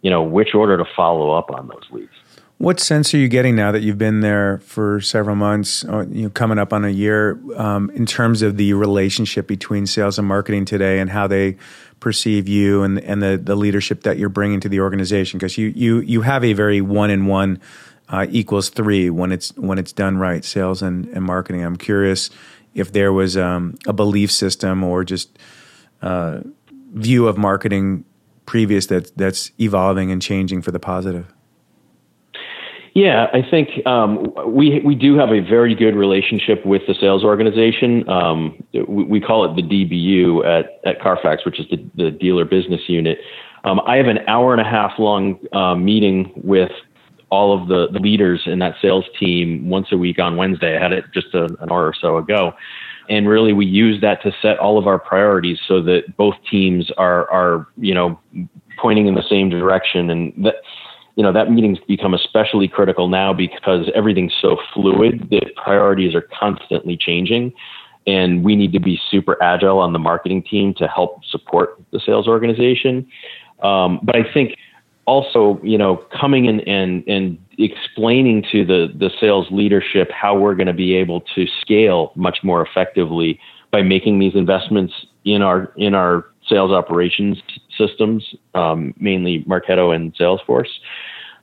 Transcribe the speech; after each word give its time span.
you 0.00 0.10
know, 0.10 0.22
which 0.22 0.54
order 0.54 0.78
to 0.78 0.84
follow 0.96 1.30
up 1.32 1.50
on 1.50 1.68
those 1.68 1.82
leads. 1.90 2.12
What 2.56 2.80
sense 2.80 3.12
are 3.12 3.18
you 3.18 3.28
getting 3.28 3.54
now 3.54 3.70
that 3.72 3.82
you've 3.82 3.98
been 3.98 4.20
there 4.20 4.60
for 4.64 5.02
several 5.02 5.36
months, 5.36 5.84
uh, 5.84 6.06
you 6.08 6.22
know, 6.22 6.30
coming 6.30 6.58
up 6.58 6.72
on 6.72 6.86
a 6.86 6.88
year, 6.88 7.38
um, 7.56 7.90
in 7.90 8.06
terms 8.06 8.40
of 8.40 8.56
the 8.56 8.72
relationship 8.72 9.46
between 9.46 9.86
sales 9.86 10.18
and 10.18 10.26
marketing 10.26 10.64
today, 10.64 11.00
and 11.00 11.10
how 11.10 11.26
they 11.26 11.58
perceive 12.04 12.46
you 12.46 12.84
and 12.84 13.00
and 13.00 13.22
the 13.22 13.40
the 13.42 13.56
leadership 13.56 14.02
that 14.02 14.18
you're 14.18 14.28
bringing 14.28 14.60
to 14.60 14.68
the 14.68 14.80
organization? 14.80 15.38
Because 15.38 15.58
you 15.58 15.72
you 15.74 16.00
you 16.00 16.20
have 16.20 16.44
a 16.44 16.52
very 16.52 16.80
one 16.80 17.10
in 17.10 17.26
one 17.26 17.60
equals 18.30 18.68
three 18.68 19.10
when 19.10 19.32
it's 19.32 19.56
when 19.56 19.78
it's 19.78 19.92
done 19.92 20.18
right, 20.18 20.44
sales 20.44 20.82
and, 20.82 21.06
and 21.06 21.24
marketing. 21.24 21.64
I'm 21.64 21.76
curious 21.76 22.30
if 22.74 22.92
there 22.92 23.12
was 23.12 23.36
um, 23.36 23.76
a 23.86 23.92
belief 23.92 24.30
system 24.30 24.84
or 24.84 25.02
just 25.04 25.36
uh, 26.02 26.40
view 26.92 27.26
of 27.26 27.36
marketing 27.36 28.04
previous 28.46 28.86
that 28.86 29.16
that's 29.16 29.50
evolving 29.58 30.12
and 30.12 30.22
changing 30.22 30.62
for 30.62 30.70
the 30.70 30.78
positive. 30.78 31.33
Yeah, 32.94 33.26
I 33.32 33.42
think 33.50 33.84
um, 33.86 34.32
we 34.46 34.80
we 34.84 34.94
do 34.94 35.18
have 35.18 35.30
a 35.30 35.40
very 35.40 35.74
good 35.74 35.96
relationship 35.96 36.64
with 36.64 36.82
the 36.86 36.94
sales 36.94 37.24
organization. 37.24 38.08
Um, 38.08 38.62
we, 38.72 39.04
we, 39.04 39.20
call 39.20 39.44
it 39.44 39.56
the 39.56 39.62
DBU 39.62 40.46
at, 40.46 40.78
at 40.86 41.02
Carfax, 41.02 41.44
which 41.44 41.58
is 41.58 41.66
the, 41.70 41.84
the 41.96 42.10
dealer 42.12 42.44
business 42.44 42.82
unit. 42.86 43.18
Um, 43.64 43.80
I 43.80 43.96
have 43.96 44.06
an 44.06 44.20
hour 44.28 44.52
and 44.52 44.60
a 44.60 44.64
half 44.64 44.92
long 45.00 45.40
uh, 45.52 45.74
meeting 45.74 46.30
with 46.36 46.70
all 47.30 47.60
of 47.60 47.66
the, 47.66 47.88
the 47.92 47.98
leaders 47.98 48.42
in 48.46 48.60
that 48.60 48.76
sales 48.80 49.06
team 49.18 49.68
once 49.68 49.88
a 49.90 49.98
week 49.98 50.20
on 50.20 50.36
Wednesday. 50.36 50.76
I 50.76 50.80
had 50.80 50.92
it 50.92 51.04
just 51.12 51.34
a, 51.34 51.46
an 51.46 51.72
hour 51.72 51.86
or 51.86 51.94
so 52.00 52.18
ago. 52.18 52.52
And 53.10 53.28
really, 53.28 53.52
we 53.52 53.66
use 53.66 54.00
that 54.02 54.22
to 54.22 54.32
set 54.40 54.58
all 54.58 54.78
of 54.78 54.86
our 54.86 55.00
priorities 55.00 55.58
so 55.66 55.82
that 55.82 56.16
both 56.16 56.36
teams 56.48 56.92
are, 56.96 57.28
are 57.28 57.66
you 57.76 57.92
know, 57.92 58.20
pointing 58.78 59.08
in 59.08 59.14
the 59.14 59.24
same 59.28 59.50
direction. 59.50 60.10
And 60.10 60.32
that, 60.44 60.54
you 61.16 61.22
know, 61.22 61.32
that 61.32 61.50
meeting's 61.50 61.78
become 61.86 62.14
especially 62.14 62.68
critical 62.68 63.08
now 63.08 63.32
because 63.32 63.90
everything's 63.94 64.34
so 64.40 64.56
fluid 64.72 65.28
that 65.30 65.54
priorities 65.56 66.14
are 66.14 66.28
constantly 66.38 66.96
changing. 66.96 67.52
And 68.06 68.44
we 68.44 68.56
need 68.56 68.72
to 68.72 68.80
be 68.80 69.00
super 69.10 69.42
agile 69.42 69.78
on 69.78 69.92
the 69.92 69.98
marketing 69.98 70.42
team 70.42 70.74
to 70.74 70.86
help 70.86 71.24
support 71.24 71.80
the 71.92 72.00
sales 72.04 72.28
organization. 72.28 73.06
Um, 73.62 74.00
but 74.02 74.16
I 74.16 74.30
think 74.32 74.56
also, 75.06 75.60
you 75.62 75.78
know, 75.78 75.96
coming 76.18 76.46
in 76.46 76.60
and, 76.60 77.06
and 77.06 77.38
explaining 77.58 78.44
to 78.52 78.64
the, 78.64 78.88
the 78.94 79.10
sales 79.20 79.46
leadership 79.50 80.10
how 80.10 80.36
we're 80.36 80.54
going 80.54 80.66
to 80.66 80.74
be 80.74 80.94
able 80.94 81.22
to 81.34 81.46
scale 81.60 82.12
much 82.16 82.38
more 82.42 82.66
effectively 82.66 83.38
by 83.70 83.82
making 83.82 84.18
these 84.18 84.34
investments 84.34 84.92
in 85.24 85.42
our 85.42 85.72
in 85.76 85.94
our 85.94 86.26
sales 86.48 86.70
operations 86.70 87.40
systems, 87.76 88.34
um, 88.54 88.94
mainly 88.98 89.44
Marketo 89.48 89.94
and 89.94 90.14
Salesforce, 90.14 90.68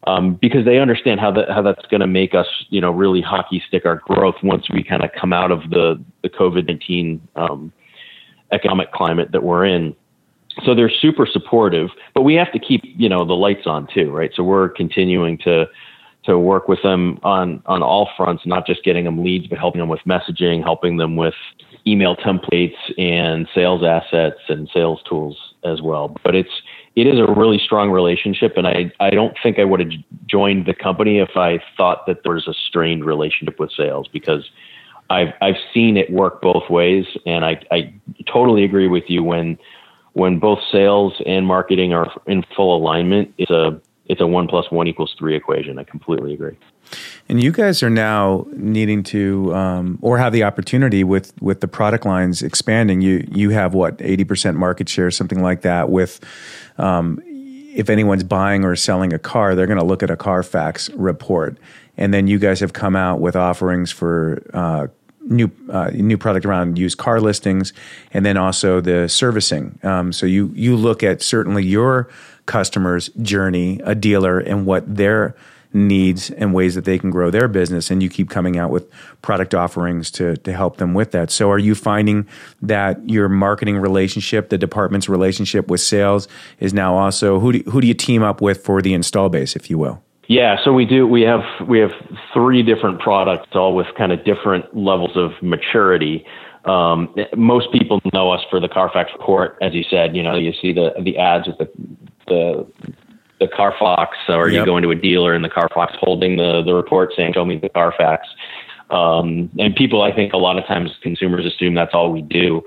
um, 0.08 0.36
because 0.42 0.66
they 0.66 0.80
understand 0.80 1.20
how 1.20 1.32
that 1.32 1.50
how 1.50 1.62
that's 1.62 1.86
going 1.88 2.02
to 2.02 2.08
make 2.08 2.34
us, 2.34 2.48
you 2.70 2.82
know, 2.82 2.92
really 2.92 3.22
hockey 3.22 3.62
stick 3.68 3.86
our 3.86 3.98
growth 3.98 4.36
once 4.44 4.70
we 4.70 4.84
kind 4.84 5.04
of 5.04 5.12
come 5.20 5.34
out 5.34 5.52
of 5.52 5.70
the 5.70 6.04
the 6.24 6.30
COVID 6.30 6.68
nineteen 6.68 7.22
um, 7.36 7.72
economic 8.52 8.92
climate 8.92 9.32
that 9.32 9.44
we're 9.44 9.66
in. 9.66 9.96
So 10.66 10.76
they're 10.76 10.90
super 10.90 11.26
supportive, 11.26 11.90
but 12.14 12.24
we 12.24 12.34
have 12.36 12.52
to 12.52 12.60
keep 12.60 12.82
you 12.84 13.10
know 13.10 13.26
the 13.26 13.34
lights 13.34 13.68
on 13.68 13.88
too, 13.94 14.12
right? 14.12 14.32
So 14.36 14.44
we're 14.44 14.70
continuing 14.70 15.38
to 15.40 15.68
to 16.24 16.38
work 16.38 16.68
with 16.68 16.82
them 16.84 17.20
on 17.24 17.62
on 17.68 17.84
all 17.84 18.10
fronts, 18.18 18.46
not 18.46 18.66
just 18.66 18.84
getting 18.84 19.06
them 19.06 19.24
leads, 19.24 19.48
but 19.48 19.60
helping 19.60 19.80
them 19.80 19.90
with 19.90 20.02
messaging, 20.08 20.64
helping 20.64 20.98
them 20.98 21.16
with 21.16 21.34
email 21.88 22.16
templates 22.16 22.76
and 22.98 23.48
sales 23.54 23.84
assets 23.84 24.40
and 24.50 24.70
sales 24.74 25.02
tools 25.08 25.38
as 25.64 25.82
well. 25.82 26.16
But 26.24 26.36
it's 26.36 26.62
it 26.96 27.08
is 27.08 27.20
a 27.20 27.32
really 27.32 27.58
strong 27.58 27.90
relationship, 27.90 28.54
and 28.58 28.68
I 28.68 28.92
I 29.00 29.12
don't 29.12 29.36
think 29.42 29.60
I 29.60 29.64
would 29.64 29.80
have 29.80 29.92
joined 30.28 30.66
the 30.66 30.74
company 30.74 31.20
if 31.20 31.36
I 31.36 31.60
thought 31.78 32.06
that 32.08 32.24
there 32.24 32.34
was 32.34 32.48
a 32.48 32.54
strained 32.54 33.06
relationship 33.06 33.60
with 33.60 33.72
sales 33.72 34.08
because 34.12 34.50
I've 35.10 35.34
I've 35.42 35.56
seen 35.74 35.98
it 35.98 36.12
work 36.12 36.42
both 36.42 36.70
ways, 36.70 37.06
and 37.26 37.46
I 37.46 37.62
I 37.72 37.94
totally 38.32 38.64
agree 38.64 38.88
with 38.88 39.06
you 39.08 39.24
when 39.24 39.58
when 40.14 40.40
both 40.40 40.60
sales 40.72 41.14
and 41.26 41.46
marketing 41.46 41.94
are 41.94 42.12
in 42.28 42.44
full 42.56 42.76
alignment. 42.76 43.34
It's 43.38 43.52
a 43.52 43.80
it's 44.08 44.20
a 44.20 44.28
one 44.28 44.48
plus 44.48 44.70
one 44.70 44.88
equals 44.88 45.16
three 45.18 45.36
equation. 45.36 45.80
I 45.80 45.84
completely 45.86 46.34
agree. 46.34 46.58
And 47.30 47.42
you 47.42 47.52
guys 47.52 47.82
are 47.84 47.90
now 47.90 48.46
needing 48.52 49.04
to, 49.04 49.56
um, 49.56 50.00
or 50.02 50.18
have 50.18 50.34
the 50.34 50.44
opportunity 50.44 51.04
with 51.04 51.34
with 51.42 51.62
the 51.62 51.68
product 51.68 52.06
lines 52.06 52.44
expanding. 52.44 53.02
You 53.02 53.26
you 53.32 53.52
have 53.52 53.74
what 53.74 54.02
eighty 54.02 54.26
percent 54.26 54.58
market 54.58 54.90
share, 54.90 55.12
something 55.12 55.42
like 55.42 55.62
that. 55.62 55.90
With 55.90 56.20
um, 56.78 57.22
if 57.26 57.90
anyone's 57.90 58.24
buying 58.24 58.66
or 58.66 58.76
selling 58.76 59.14
a 59.14 59.20
car, 59.20 59.56
they're 59.56 59.68
going 59.68 59.80
to 59.80 59.86
look 59.86 60.04
at 60.04 60.10
a 60.10 60.18
Carfax 60.18 60.90
report, 60.92 61.58
and 61.98 62.14
then 62.14 62.28
you 62.28 62.40
guys 62.40 62.60
have 62.60 62.74
come 62.74 62.96
out 62.96 63.20
with 63.20 63.36
offerings 63.36 63.92
for. 63.92 64.44
Uh, 64.54 64.88
new 65.24 65.52
uh, 65.70 65.92
new 65.94 66.18
product 66.18 66.46
around 66.46 66.80
used 66.80 66.98
car 66.98 67.22
listings, 67.22 67.74
and 68.12 68.26
then 68.26 68.38
also 68.38 68.82
the 68.82 69.08
servicing. 69.08 69.78
Um, 69.84 70.12
so 70.12 70.26
you 70.26 70.52
you 70.56 70.76
look 70.76 71.04
at 71.04 71.22
certainly 71.22 71.64
your 71.64 72.10
customer's 72.48 73.10
journey, 73.22 73.80
a 73.84 73.94
dealer, 73.94 74.40
and 74.40 74.66
what 74.66 74.96
their 74.96 75.36
needs 75.74 76.30
and 76.32 76.54
ways 76.54 76.76
that 76.76 76.86
they 76.86 77.00
can 77.00 77.10
grow 77.10 77.30
their 77.30 77.48
business 77.48 77.90
and 77.90 78.04
you 78.04 78.10
keep 78.10 78.30
coming 78.30 78.58
out 78.58 78.70
with 78.70 78.90
product 79.22 79.56
offerings 79.56 80.12
to 80.12 80.36
to 80.38 80.54
help 80.54 80.78
them 80.78 80.94
with 80.94 81.12
that. 81.12 81.32
So 81.32 81.50
are 81.50 81.60
you 81.60 81.76
finding 81.76 82.28
that 82.62 83.10
your 83.10 83.30
marketing 83.30 83.78
relationship, 83.78 84.50
the 84.50 84.58
department's 84.58 85.08
relationship 85.08 85.70
with 85.70 85.82
sales 85.82 86.28
is 86.60 86.74
now 86.74 86.96
also 86.96 87.40
who 87.40 87.54
do, 87.54 87.72
who 87.72 87.82
do 87.82 87.88
you 87.88 87.94
team 87.94 88.24
up 88.24 88.42
with 88.42 88.64
for 88.64 88.82
the 88.82 88.94
install 88.94 89.30
base 89.30 89.56
if 89.56 89.70
you 89.70 89.78
will? 89.78 90.02
Yeah, 90.28 90.58
so 90.64 90.72
we 90.72 90.86
do 90.86 91.08
we 91.08 91.24
have 91.24 91.42
we 91.68 91.80
have 91.80 91.92
three 92.34 92.64
different 92.64 93.00
products 93.02 93.50
all 93.54 93.76
with 93.76 93.88
kind 93.98 94.12
of 94.12 94.24
different 94.24 94.76
levels 94.76 95.12
of 95.16 95.32
maturity. 95.42 96.26
Um, 96.66 97.14
most 97.36 97.72
people 97.72 98.00
know 98.14 98.32
us 98.32 98.42
for 98.50 98.60
the 98.60 98.70
Carfax 98.70 99.12
report, 99.18 99.58
as 99.62 99.74
you 99.74 99.84
said. 99.90 100.16
You 100.16 100.24
know, 100.24 100.36
you 100.36 100.54
see 100.62 100.74
the 100.74 100.92
the 101.04 101.18
ads 101.18 101.48
with 101.48 101.58
the 101.58 101.70
the 102.28 102.68
the 103.42 103.48
Carfax, 103.48 104.16
or 104.30 104.48
yep. 104.48 104.62
you 104.62 104.66
go 104.66 104.78
into 104.78 104.92
a 104.92 104.96
dealer 104.96 105.34
and 105.34 105.44
the 105.44 105.50
Carfax 105.50 105.94
holding 106.00 106.38
the 106.38 106.62
the 106.62 106.74
report 106.74 107.12
saying, 107.18 107.34
"Show 107.34 107.44
me 107.44 107.58
the 107.58 107.70
Carfax." 107.70 108.26
Um, 108.92 109.50
and 109.58 109.76
people, 109.76 110.02
I 110.04 110.14
think, 110.14 110.34
a 110.34 110.38
lot 110.38 110.58
of 110.58 110.66
times 110.66 110.92
consumers 111.02 111.46
assume 111.46 111.74
that's 111.74 111.94
all 111.94 112.12
we 112.12 112.22
do. 112.22 112.62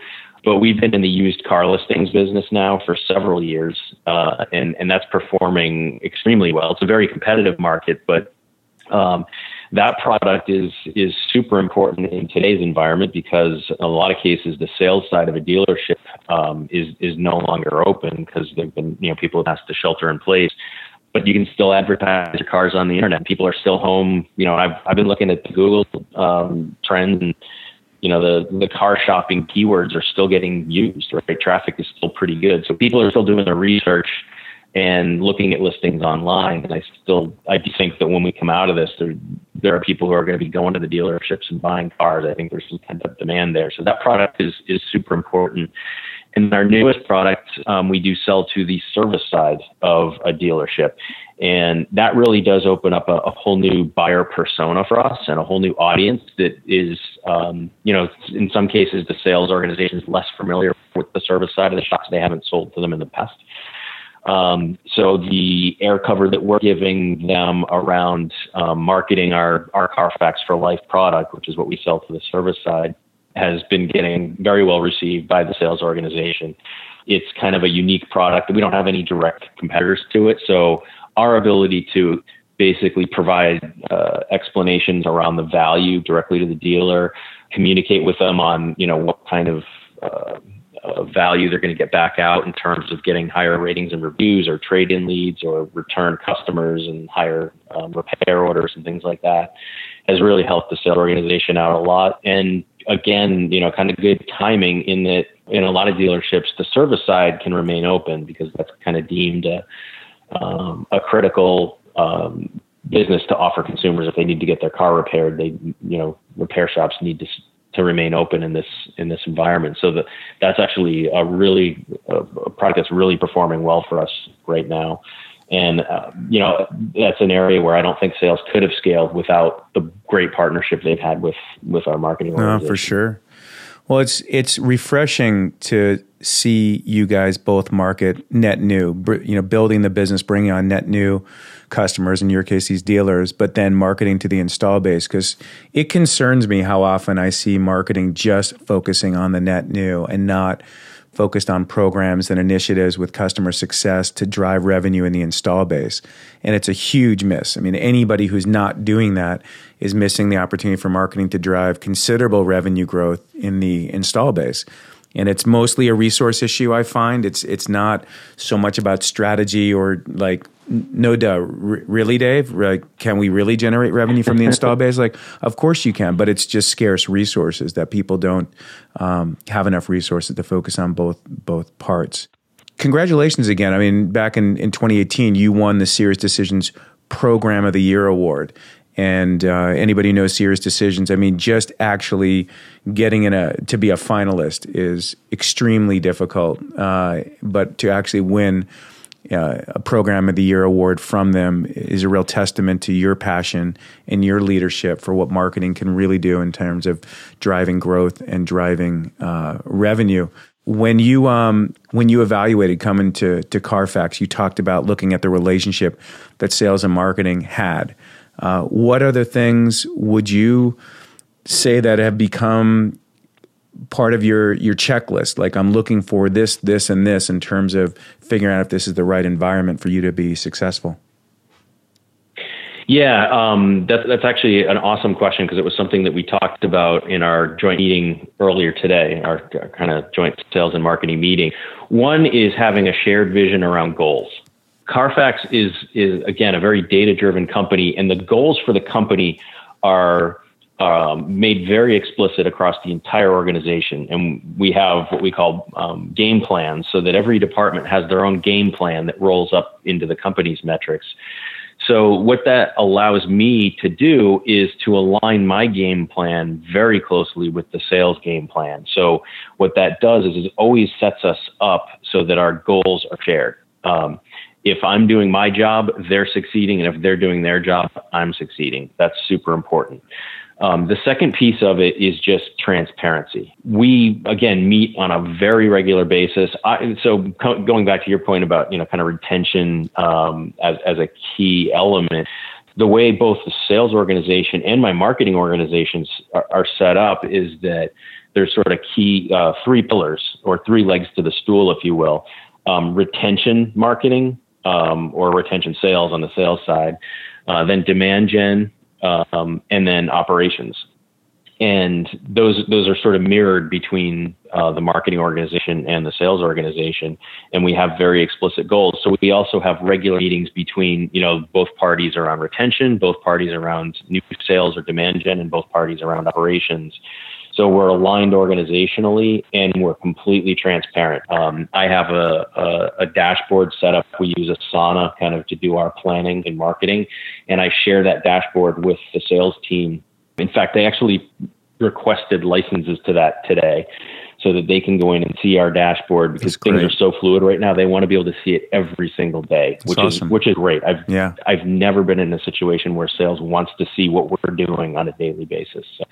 But 0.45 0.57
we've 0.57 0.79
been 0.79 0.95
in 0.95 1.01
the 1.01 1.09
used 1.09 1.45
car 1.45 1.67
listings 1.67 2.11
business 2.11 2.45
now 2.51 2.81
for 2.85 2.97
several 2.97 3.43
years, 3.43 3.79
uh, 4.07 4.45
and 4.53 4.77
and 4.79 4.91
that's 4.91 5.07
performing 5.11 6.01
extremely 6.05 6.53
well. 6.53 6.73
It's 6.73 6.83
a 6.83 6.87
very 6.87 7.09
competitive 7.09 7.59
market, 7.59 8.03
but 8.07 8.35
um, 8.91 9.25
that 9.75 9.99
product 9.99 10.49
is 10.49 10.73
is 10.95 11.13
super 11.33 11.59
important 11.59 12.13
in 12.13 12.29
today's 12.29 12.61
environment 12.61 13.13
because 13.13 13.65
in 13.69 13.85
a 13.85 13.89
lot 13.89 14.11
of 14.11 14.17
cases 14.23 14.57
the 14.59 14.69
sales 14.79 15.05
side 15.11 15.29
of 15.29 15.35
a 15.35 15.41
dealership 15.41 15.97
um, 16.29 16.69
is 16.71 16.95
is 17.01 17.17
no 17.19 17.39
longer 17.39 17.87
open 17.87 18.25
because 18.25 18.51
they've 18.57 18.75
been 18.75 18.97
you 19.01 19.11
know 19.11 19.17
people 19.17 19.43
have 19.43 19.59
asked 19.59 19.67
to 19.69 19.75
shelter 19.75 20.09
in 20.11 20.19
place. 20.19 20.53
But 21.13 21.29
you 21.29 21.33
can 21.33 21.47
still 21.55 21.73
advertise 21.73 22.35
your 22.41 22.49
cars 22.49 22.75
on 22.75 22.89
the 22.89 22.97
internet. 22.97 23.25
People 23.25 23.47
are 23.47 23.55
still 23.55 23.79
home. 23.79 24.27
You 24.37 24.47
know 24.47 24.55
i've 24.55 24.77
i've 24.87 24.97
been 24.97 25.09
looking 25.09 25.31
at 25.31 25.43
the 25.43 25.53
google 25.53 25.87
um, 26.15 26.77
trends 26.85 27.21
and 27.21 27.35
you 28.01 28.09
know 28.09 28.21
the 28.21 28.47
the 28.59 28.69
car 28.69 28.97
shopping 29.05 29.47
keywords 29.47 29.95
are 29.97 30.03
still 30.03 30.29
getting 30.29 30.71
used 30.71 31.13
right? 31.13 31.41
Traffic 31.41 31.75
is 31.79 31.87
still 31.97 32.11
pretty 32.11 32.39
good. 32.39 32.65
So 32.67 32.75
people 32.75 33.03
are 33.03 33.11
still 33.11 33.25
doing 33.25 33.45
their 33.45 33.57
research 33.57 34.09
and 34.75 35.23
looking 35.23 35.53
at 35.53 35.61
listings 35.61 36.03
online. 36.03 36.65
And 36.65 36.75
I 36.75 36.83
still, 37.03 37.33
I 37.49 37.59
think 37.79 37.99
that 38.01 38.09
when 38.09 38.23
we 38.23 38.33
come 38.33 38.51
out 38.51 38.69
of 38.69 38.77
this, 38.77 38.91
there, 38.99 39.15
there 39.63 39.75
are 39.75 39.81
people 39.81 40.09
who 40.09 40.15
are 40.15 40.25
going 40.25 40.39
to 40.39 40.45
be 40.45 40.51
going 40.51 40.75
to 40.75 40.81
the 40.81 40.89
dealerships 40.89 41.51
and 41.51 41.63
buying 41.63 41.93
cars. 41.97 42.25
I 42.29 42.35
think 42.35 42.51
there's 42.51 42.65
some 42.69 42.81
pent 42.81 43.05
up 43.05 43.19
demand 43.19 43.55
there. 43.55 43.71
So 43.77 43.85
that 43.85 44.01
product 44.01 44.41
is, 44.41 44.53
is 44.67 44.83
super 44.91 45.15
important. 45.15 45.71
And 46.37 46.53
our 46.53 46.65
newest 46.65 47.07
product, 47.07 47.49
um, 47.69 47.89
we 47.89 48.01
do 48.01 48.17
sell 48.17 48.45
to 48.47 48.67
the 48.67 48.83
service 48.93 49.23
side 49.31 49.59
of 49.83 50.15
a 50.25 50.33
dealership. 50.33 50.95
And 51.41 51.87
that 51.93 52.17
really 52.17 52.41
does 52.41 52.67
open 52.67 52.93
up 52.93 53.09
a, 53.09 53.19
a, 53.19 53.31
whole 53.31 53.57
new 53.57 53.85
buyer 53.85 54.25
persona 54.25 54.85
for 54.89 54.99
us 54.99 55.19
and 55.29 55.39
a 55.39 55.45
whole 55.45 55.61
new 55.61 55.73
audience 55.75 56.23
that 56.39 56.57
is, 56.67 56.99
um, 57.27 57.71
you 57.85 57.93
know, 57.93 58.09
in 58.33 58.51
some 58.53 58.67
cases, 58.67 59.05
the 59.07 59.15
sales 59.23 59.51
organization 59.51 59.99
is 59.99 60.05
less 60.09 60.27
familiar 60.37 60.75
with 60.97 61.13
the 61.13 61.21
service 61.21 61.51
side 61.55 61.73
of 61.73 61.77
the 61.77 61.85
shops. 61.85 62.09
They 62.11 62.21
haven't 62.21 62.45
sold 62.49 62.75
to 62.75 62.81
them 62.81 62.93
in 62.93 62.99
the 62.99 63.07
past. 63.07 63.35
Um, 64.27 64.79
so 64.95 65.19
the 65.19 65.77
air 65.81 65.99
cover 65.99 66.31
that 66.31 66.43
we're 66.43 66.59
giving 66.59 67.27
them 67.27 67.65
around 67.71 68.33
um, 68.55 68.81
marketing 68.81 69.33
our, 69.33 69.71
our 69.75 69.89
Carfax 69.89 70.41
for 70.47 70.57
Life 70.57 70.81
product, 70.89 71.35
which 71.35 71.49
is 71.49 71.57
what 71.57 71.67
we 71.67 71.79
sell 71.85 72.01
to 72.01 72.13
the 72.13 72.21
service 72.33 72.57
side, 72.65 72.95
has 73.37 73.63
been 73.69 73.89
getting 73.89 74.37
very 74.41 74.65
well 74.65 74.81
received 74.81 75.29
by 75.29 75.45
the 75.45 75.55
sales 75.59 75.83
organization. 75.83 76.55
It's 77.07 77.27
kind 77.39 77.55
of 77.55 77.65
a 77.65 77.69
unique 77.69 78.09
product. 78.11 78.51
We 78.51 78.61
don't 78.61 78.73
have 78.73 78.87
any 78.87 79.03
direct 79.03 79.45
competitors 79.59 80.01
to 80.13 80.29
it. 80.29 80.39
So 80.47 80.83
our 81.17 81.37
ability 81.37 81.89
to 81.93 82.23
basically 82.57 83.07
provide 83.07 83.75
uh, 83.91 84.21
explanations 84.31 85.05
around 85.07 85.37
the 85.37 85.43
value 85.43 86.01
directly 86.01 86.39
to 86.39 86.47
the 86.47 86.55
dealer, 86.55 87.13
communicate 87.51 88.05
with 88.05 88.19
them 88.19 88.41
on, 88.41 88.75
you 88.79 88.87
know, 88.87 88.97
what 88.97 89.19
kind 89.29 89.49
of 89.49 89.65
uh, 90.03 90.39
uh, 90.85 91.03
value 91.05 91.49
they're 91.49 91.61
going 91.61 91.75
to 91.75 91.79
get 91.79 91.91
back 91.91 92.19
out 92.19 92.47
in 92.47 92.53
terms 92.53 92.93
of 92.93 93.03
getting 93.05 93.29
higher 93.29 93.59
ratings 93.59 93.93
and 93.93 94.03
reviews 94.03 94.47
or 94.47 94.59
trade-in 94.59 95.07
leads 95.07 95.43
or 95.43 95.65
return 95.73 96.17
customers 96.25 96.83
and 96.87 97.09
higher 97.09 97.53
um, 97.75 97.93
repair 97.93 98.45
orders 98.45 98.73
and 98.77 98.85
things 98.85 99.03
like 99.03 99.23
that 99.23 99.55
has 100.09 100.21
really 100.21 100.43
helped 100.43 100.71
the 100.71 100.77
sales 100.85 100.99
organization 100.99 101.57
out 101.57 101.75
a 101.75 101.83
lot. 101.83 102.21
And 102.25 102.65
again, 102.87 103.51
you 103.51 103.61
know, 103.61 103.73
kind 103.73 103.91
of 103.91 103.97
good 103.97 104.23
timing 104.39 104.83
in 104.83 105.05
that 105.05 105.25
in 105.49 105.65
a 105.65 105.71
lot 105.71 105.89
of 105.89 105.97
dealerships, 105.97 106.49
the 106.59 106.65
service 106.73 107.01
side 107.07 107.41
can 107.41 107.55
remain 107.55 107.85
open 107.85 108.25
because 108.25 108.51
that's 108.57 108.71
kind 108.83 108.97
of 108.97 109.09
deemed 109.09 109.47
a, 109.47 109.65
um, 110.37 110.87
a 110.93 111.01
critical 111.01 111.79
um, 111.97 112.61
business 112.89 113.23
to 113.29 113.37
offer 113.37 113.63
consumers 113.63 114.09
if 114.09 114.15
they 114.17 114.25
need 114.25 114.41
to 114.41 114.47
get 114.47 114.61
their 114.61 114.71
car 114.71 114.95
repaired. 114.95 115.39
They, 115.39 115.57
you 115.87 115.99
know, 115.99 116.19
repair 116.37 116.69
shops 116.69 116.97
need 117.01 117.19
to 117.21 117.27
to 117.75 117.85
remain 117.85 118.15
open 118.15 118.43
in 118.43 118.53
this 118.53 118.67
in 118.97 119.09
this 119.09 119.21
environment. 119.27 119.79
So 119.81 119.93
that 119.93 120.07
that's 120.41 120.59
actually 120.59 121.09
a 121.09 121.25
really 121.25 121.85
a 122.09 122.25
product 122.51 122.77
that's 122.77 122.91
really 122.91 123.17
performing 123.17 123.63
well 123.63 123.85
for 123.89 124.01
us 124.01 124.11
right 124.47 124.69
now. 124.69 125.01
And 125.51 125.83
uh, 125.83 126.11
you 126.31 126.41
know 126.41 126.67
that's 126.95 127.21
an 127.21 127.31
area 127.31 127.61
where 127.61 127.77
I 127.77 127.83
don't 127.83 127.99
think 128.01 128.15
sales 128.19 128.41
could 128.53 128.63
have 128.63 128.73
scaled 128.79 129.15
without 129.15 129.73
the 129.75 129.81
great 130.09 130.33
partnership 130.33 130.83
they've 130.83 130.99
had 130.99 131.23
with 131.23 131.35
with 131.63 131.87
our 131.87 131.99
marketing. 131.99 132.35
No, 132.35 132.59
for 132.61 132.77
sure. 132.77 133.21
Well, 133.87 133.99
it's 133.99 134.23
it's 134.29 134.59
refreshing 134.59 135.53
to 135.61 136.03
see 136.23 136.83
you 136.87 137.07
guys 137.07 137.37
both 137.37 137.71
market 137.71 138.31
net 138.33 138.61
new. 138.61 139.05
You 139.23 139.35
know, 139.35 139.43
building 139.43 139.83
the 139.83 139.91
business, 139.91 140.23
bringing 140.23 140.51
on 140.51 140.69
net 140.69 140.89
new 140.89 141.25
customers, 141.69 142.23
in 142.23 142.31
your 142.31 142.43
case, 142.43 142.69
these 142.69 142.83
dealers, 142.83 143.33
but 143.33 143.55
then 143.55 143.75
marketing 143.75 144.19
to 144.21 144.29
the 144.29 144.39
install 144.39 144.81
base. 144.81 145.07
Because 145.07 145.37
it 145.75 145.91
concerns 145.91 146.49
me 146.49 146.63
how 146.63 146.83
often 146.83 147.19
I 147.19 147.29
see 147.29 147.59
marketing 147.59 148.15
just 148.15 148.57
focusing 148.61 149.17
on 149.17 149.33
the 149.33 149.41
net 149.41 149.69
new 149.69 150.05
and 150.07 150.27
not 150.27 150.63
focused 151.17 151.51
on 151.51 151.65
programs 151.65 152.31
and 152.31 152.39
initiatives 152.39 152.99
with 152.99 153.13
customer 153.13 153.53
success 153.53 154.11
to 154.13 154.27
drive 154.27 154.65
revenue 154.65 155.05
in 155.05 155.13
the 155.13 155.23
install 155.23 155.65
base. 155.65 156.03
And 156.43 156.55
it's 156.55 156.69
a 156.69 156.73
huge 156.73 157.25
miss. 157.25 157.57
I 157.57 157.61
mean, 157.61 157.75
anybody 157.75 158.27
who's 158.27 158.47
not 158.47 158.85
doing 158.85 159.15
that 159.15 159.43
is 159.81 159.95
missing 159.95 160.29
the 160.29 160.37
opportunity 160.37 160.81
for 160.81 160.89
marketing 160.89 161.29
to 161.31 161.39
drive 161.39 161.81
considerable 161.81 162.45
revenue 162.45 162.87
growth 162.87 163.23
in 163.35 163.61
the 163.61 163.93
install 163.93 164.33
base 164.33 164.65
and 165.15 165.29
it's 165.29 165.47
mostly 165.47 165.89
a 165.89 165.95
resource 165.95 166.43
issue. 166.43 166.75
I 166.75 166.83
find 166.83 167.25
it's 167.25 167.45
it's 167.45 167.69
not 167.69 168.05
so 168.37 168.59
much 168.59 168.79
about 168.79 169.03
strategy 169.03 169.73
or 169.73 170.03
like 170.09 170.47
no 170.69 171.17
duh 171.17 171.29
r- 171.29 171.47
really 171.47 172.19
dave? 172.19 172.51
Like 172.53 172.99
can 172.99 173.19
we 173.19 173.29
really 173.29 173.57
generate 173.57 173.93
revenue 173.93 174.23
from 174.23 174.39
the 174.39 174.45
install 174.45 174.77
base? 174.85 174.99
Like 174.99 175.17
of 175.43 175.57
course 175.57 175.85
you 175.85 175.93
can 175.93 176.17
but 176.17 176.29
it's 176.29 176.47
just 176.47 176.69
scarce 176.69 177.09
resources 177.09 177.75
that 177.75 177.91
people 177.91 178.19
don't 178.19 178.53
um, 178.97 179.37
have 179.49 179.67
enough 179.67 179.89
resources 179.89 180.37
to 180.37 180.43
focus 180.43 180.79
on 180.79 180.93
both 180.93 181.21
both 181.27 181.77
parts. 181.79 182.29
Congratulations 182.79 183.49
again. 183.49 183.73
I 183.73 183.79
mean 183.79 184.11
back 184.11 184.37
in, 184.37 184.57
in 184.57 184.71
2018 184.71 185.35
you 185.35 185.53
won 185.53 185.79
the 185.79 185.85
SiriusDecisions 185.85 186.73
program 187.09 187.65
of 187.65 187.73
the 187.73 187.83
year 187.83 188.07
award. 188.07 188.53
And 188.97 189.45
uh, 189.45 189.73
anybody 189.75 190.11
who 190.11 190.13
knows 190.13 190.35
SiriusDecisions, 190.35 191.11
I 191.11 191.17
mean, 191.17 191.37
just 191.39 191.73
actually 191.81 192.49
getting 192.93 193.25
in 193.25 193.33
a 193.33 193.57
to 193.65 193.77
be 193.77 193.91
a 193.91 193.95
finalist 193.95 194.67
is 194.75 195.17
extremely 195.33 195.99
difficult. 195.99 196.61
Uh, 196.79 197.23
but 197.43 197.79
to 197.79 197.91
actually 197.91 198.21
win 198.21 198.69
uh, 199.31 199.59
a 199.69 199.81
Program 199.81 200.29
of 200.29 200.37
the 200.37 200.43
Year 200.43 200.63
award 200.63 201.01
from 201.01 201.33
them 201.33 201.67
is 201.67 202.03
a 202.03 202.09
real 202.09 202.25
testament 202.25 202.83
to 202.83 202.93
your 202.93 203.15
passion 203.15 203.77
and 204.07 204.25
your 204.25 204.41
leadership 204.41 205.01
for 205.01 205.15
what 205.15 205.31
marketing 205.31 205.75
can 205.75 205.95
really 205.95 206.19
do 206.19 206.41
in 206.41 206.53
terms 206.53 206.87
of 206.87 207.01
driving 207.41 207.79
growth 207.79 208.21
and 208.23 208.47
driving 208.47 209.13
uh, 209.21 209.59
revenue. 209.65 210.29
When 210.67 210.99
you 210.99 211.27
um, 211.27 211.75
when 211.91 212.09
you 212.09 212.23
evaluated 212.23 212.81
coming 212.81 213.13
to 213.15 213.43
to 213.43 213.61
Carfax, 213.61 214.21
you 214.21 214.27
talked 214.27 214.59
about 214.59 214.87
looking 214.87 215.13
at 215.13 215.23
the 215.23 215.29
relationship 215.29 216.01
that 216.39 216.53
sales 216.53 216.85
and 216.85 216.93
marketing 216.93 217.43
had. 217.43 217.95
Uh, 218.39 218.63
what 218.63 219.03
other 219.03 219.25
things 219.25 219.87
would 219.95 220.29
you 220.29 220.77
say 221.45 221.81
that 221.81 221.99
have 221.99 222.19
become 222.19 222.99
part 223.91 224.15
of 224.15 224.25
your 224.25 224.55
your 224.55 224.75
checklist? 224.75 225.39
Like 225.39 225.57
I'm 225.57 225.73
looking 225.73 226.03
for 226.03 226.29
this, 226.29 226.57
this, 226.57 226.91
and 226.91 227.07
this 227.07 227.29
in 227.29 227.41
terms 227.41 227.75
of 227.75 227.97
figuring 228.21 228.55
out 228.55 228.61
if 228.63 228.69
this 228.69 228.87
is 228.87 228.95
the 228.95 229.05
right 229.05 229.25
environment 229.25 229.81
for 229.81 229.89
you 229.89 230.01
to 230.01 230.13
be 230.13 230.35
successful. 230.35 230.99
Yeah, 232.87 233.29
um, 233.31 233.87
that's 233.89 234.07
that's 234.07 234.25
actually 234.25 234.67
an 234.67 234.77
awesome 234.77 235.15
question 235.15 235.47
because 235.47 235.57
it 235.59 235.65
was 235.65 235.75
something 235.75 236.05
that 236.05 236.13
we 236.13 236.23
talked 236.23 236.65
about 236.65 237.11
in 237.11 237.23
our 237.23 237.57
joint 237.57 237.79
meeting 237.79 238.29
earlier 238.41 238.73
today, 238.73 239.23
our, 239.25 239.51
our 239.61 239.69
kind 239.71 239.91
of 239.91 240.13
joint 240.13 240.43
sales 240.53 240.75
and 240.75 240.83
marketing 240.83 241.19
meeting. 241.19 241.51
One 241.89 242.27
is 242.27 242.53
having 242.55 242.87
a 242.87 242.93
shared 242.93 243.33
vision 243.33 243.63
around 243.63 243.97
goals. 243.97 244.31
Carfax 244.87 245.41
is 245.51 245.73
is 245.95 246.23
again 246.25 246.55
a 246.55 246.61
very 246.61 246.83
data 246.83 247.15
driven 247.15 247.47
company, 247.47 247.97
and 247.97 248.11
the 248.11 248.17
goals 248.17 248.61
for 248.67 248.75
the 248.75 248.83
company 248.83 249.41
are 249.83 250.41
um, 250.85 251.41
made 251.41 251.67
very 251.67 251.97
explicit 251.97 252.47
across 252.47 252.77
the 252.85 252.93
entire 252.93 253.33
organization. 253.33 254.07
And 254.11 254.55
we 254.59 254.71
have 254.73 255.07
what 255.11 255.23
we 255.23 255.33
call 255.33 255.67
um, 255.77 256.13
game 256.15 256.41
plans, 256.43 256.87
so 256.93 257.01
that 257.01 257.15
every 257.15 257.39
department 257.39 257.87
has 257.87 258.09
their 258.09 258.25
own 258.25 258.41
game 258.41 258.71
plan 258.71 259.07
that 259.07 259.21
rolls 259.21 259.53
up 259.53 259.81
into 259.85 260.07
the 260.07 260.17
company's 260.17 260.63
metrics. 260.63 261.07
So 261.89 262.15
what 262.15 262.41
that 262.45 262.73
allows 262.79 263.27
me 263.27 263.77
to 263.83 263.89
do 263.89 264.43
is 264.47 264.71
to 264.85 264.97
align 264.97 265.47
my 265.47 265.67
game 265.67 266.07
plan 266.07 266.65
very 266.73 267.01
closely 267.01 267.49
with 267.49 267.71
the 267.73 267.81
sales 267.91 268.19
game 268.23 268.47
plan. 268.47 268.87
So 268.95 269.25
what 269.57 269.73
that 269.77 270.01
does 270.01 270.25
is 270.25 270.47
it 270.47 270.53
always 270.57 270.91
sets 271.01 271.25
us 271.25 271.39
up 271.61 271.87
so 272.13 272.25
that 272.25 272.39
our 272.39 272.55
goals 272.67 273.07
are 273.11 273.19
shared. 273.23 273.57
Um, 273.85 274.21
if 274.65 274.83
I'm 274.83 275.07
doing 275.07 275.31
my 275.31 275.51
job, 275.51 275.91
they're 276.09 276.27
succeeding, 276.27 276.81
and 276.83 276.95
if 276.95 277.03
they're 277.03 277.17
doing 277.17 277.43
their 277.43 277.61
job, 277.61 277.91
I'm 278.13 278.33
succeeding. 278.33 278.91
That's 278.99 279.15
super 279.29 279.53
important. 279.53 280.03
Um, 280.61 280.87
the 280.87 280.97
second 281.05 281.35
piece 281.35 281.63
of 281.63 281.81
it 281.81 281.97
is 281.97 282.19
just 282.21 282.57
transparency. 282.59 283.55
We 283.65 284.23
again 284.25 284.69
meet 284.69 284.97
on 284.97 285.11
a 285.11 285.21
very 285.39 285.69
regular 285.69 286.05
basis. 286.05 286.51
I, 286.65 286.97
so 287.03 287.33
co- 287.41 287.63
going 287.65 287.85
back 287.85 288.05
to 288.05 288.11
your 288.11 288.21
point 288.21 288.45
about 288.45 288.71
you 288.71 288.79
know 288.79 288.87
kind 288.87 289.01
of 289.01 289.07
retention 289.07 289.91
um, 289.97 290.55
as 290.63 290.77
as 290.87 290.99
a 290.99 291.09
key 291.37 291.73
element, 291.75 292.29
the 292.77 292.87
way 292.87 293.11
both 293.11 293.39
the 293.45 293.53
sales 293.67 293.93
organization 293.93 294.63
and 294.63 294.81
my 294.81 294.93
marketing 294.93 295.35
organizations 295.35 296.09
are, 296.35 296.47
are 296.53 296.67
set 296.79 296.97
up 296.97 297.25
is 297.25 297.61
that 297.63 297.91
there's 298.35 298.55
sort 298.55 298.71
of 298.71 298.79
key 298.95 299.31
uh, 299.35 299.53
three 299.65 299.83
pillars 299.83 300.39
or 300.45 300.61
three 300.65 300.85
legs 300.85 301.07
to 301.17 301.23
the 301.23 301.33
stool, 301.33 301.71
if 301.73 301.83
you 301.83 301.95
will. 301.97 302.27
Um, 302.67 302.95
retention 302.95 303.73
marketing, 303.75 304.39
um, 304.65 305.13
or 305.15 305.35
retention 305.35 305.75
sales 305.81 306.13
on 306.13 306.21
the 306.21 306.31
sales 306.35 306.61
side, 306.67 306.97
uh, 307.49 307.65
then 307.65 307.83
demand 307.83 308.29
gen, 308.29 308.73
um, 309.03 309.63
and 309.71 309.87
then 309.87 310.09
operations. 310.11 310.77
And 311.61 312.09
those 312.29 312.65
those 312.69 312.89
are 312.89 312.97
sort 312.97 313.15
of 313.15 313.23
mirrored 313.23 313.71
between 313.71 314.35
uh, 314.53 314.73
the 314.73 314.81
marketing 314.81 315.21
organization 315.21 315.87
and 315.89 316.05
the 316.05 316.13
sales 316.19 316.41
organization, 316.41 317.17
and 317.53 317.63
we 317.63 317.73
have 317.73 317.91
very 317.97 318.23
explicit 318.23 318.67
goals. 318.67 318.99
So 319.05 319.17
we 319.23 319.31
also 319.31 319.61
have 319.61 319.77
regular 319.81 320.19
meetings 320.19 320.51
between 320.51 321.11
you 321.13 321.21
know 321.21 321.45
both 321.53 321.69
parties 321.77 322.17
around 322.17 322.41
retention, 322.41 322.99
both 322.99 323.21
parties 323.23 323.53
around 323.53 323.99
new 324.09 324.21
sales 324.45 324.77
or 324.77 324.83
demand 324.83 325.23
gen, 325.23 325.39
and 325.39 325.49
both 325.49 325.69
parties 325.71 326.03
around 326.03 326.27
operations 326.27 326.93
So 327.55 327.69
we're 327.69 327.89
aligned 327.89 328.33
organizationally 328.33 329.45
and 329.53 329.73
we're 329.77 329.95
completely 329.95 330.55
transparent. 330.55 331.23
Um, 331.31 331.69
I 331.73 331.85
have 331.85 332.11
a, 332.11 332.47
a, 332.57 333.03
a, 333.03 333.07
dashboard 333.07 333.73
set 333.81 333.95
up. 333.95 334.07
We 334.19 334.35
use 334.37 334.57
Asana 334.57 335.13
kind 335.19 335.35
of 335.35 335.47
to 335.47 335.55
do 335.55 335.77
our 335.77 335.91
planning 335.93 336.43
and 336.47 336.57
marketing. 336.57 337.07
And 337.49 337.61
I 337.61 337.71
share 337.85 338.03
that 338.03 338.25
dashboard 338.25 338.85
with 338.85 338.99
the 339.13 339.21
sales 339.29 339.55
team. 339.69 340.03
In 340.39 340.49
fact, 340.49 340.75
they 340.75 340.85
actually 340.85 341.31
requested 341.79 342.45
licenses 342.45 342.99
to 343.07 343.13
that 343.13 343.47
today 343.47 343.87
so 344.41 344.53
that 344.53 344.67
they 344.67 344.81
can 344.81 344.99
go 344.99 345.13
in 345.13 345.23
and 345.23 345.37
see 345.43 345.57
our 345.59 345.71
dashboard 345.71 346.35
because 346.35 346.57
things 346.59 346.83
are 346.83 346.91
so 346.91 347.13
fluid 347.19 347.43
right 347.43 347.59
now. 347.59 347.73
They 347.73 347.87
want 347.87 348.03
to 348.03 348.07
be 348.07 348.15
able 348.15 348.27
to 348.27 348.35
see 348.45 348.51
it 348.51 348.69
every 348.73 349.13
single 349.17 349.43
day, 349.43 349.79
That's 349.81 349.87
which 349.87 349.99
awesome. 349.99 350.29
is 350.29 350.31
which 350.31 350.47
is 350.47 350.55
great. 350.55 350.85
I've 350.85 351.09
yeah. 351.09 351.35
I've 351.47 351.65
never 351.65 352.03
been 352.03 352.19
in 352.19 352.33
a 352.33 352.39
situation 352.41 352.95
where 352.95 353.09
sales 353.09 353.41
wants 353.41 353.73
to 353.79 353.87
see 353.97 354.09
what 354.09 354.31
we're 354.31 354.55
doing 354.55 354.97
on 354.97 355.09
a 355.09 355.13
daily 355.13 355.47
basis. 355.47 355.87
So, 355.97 356.05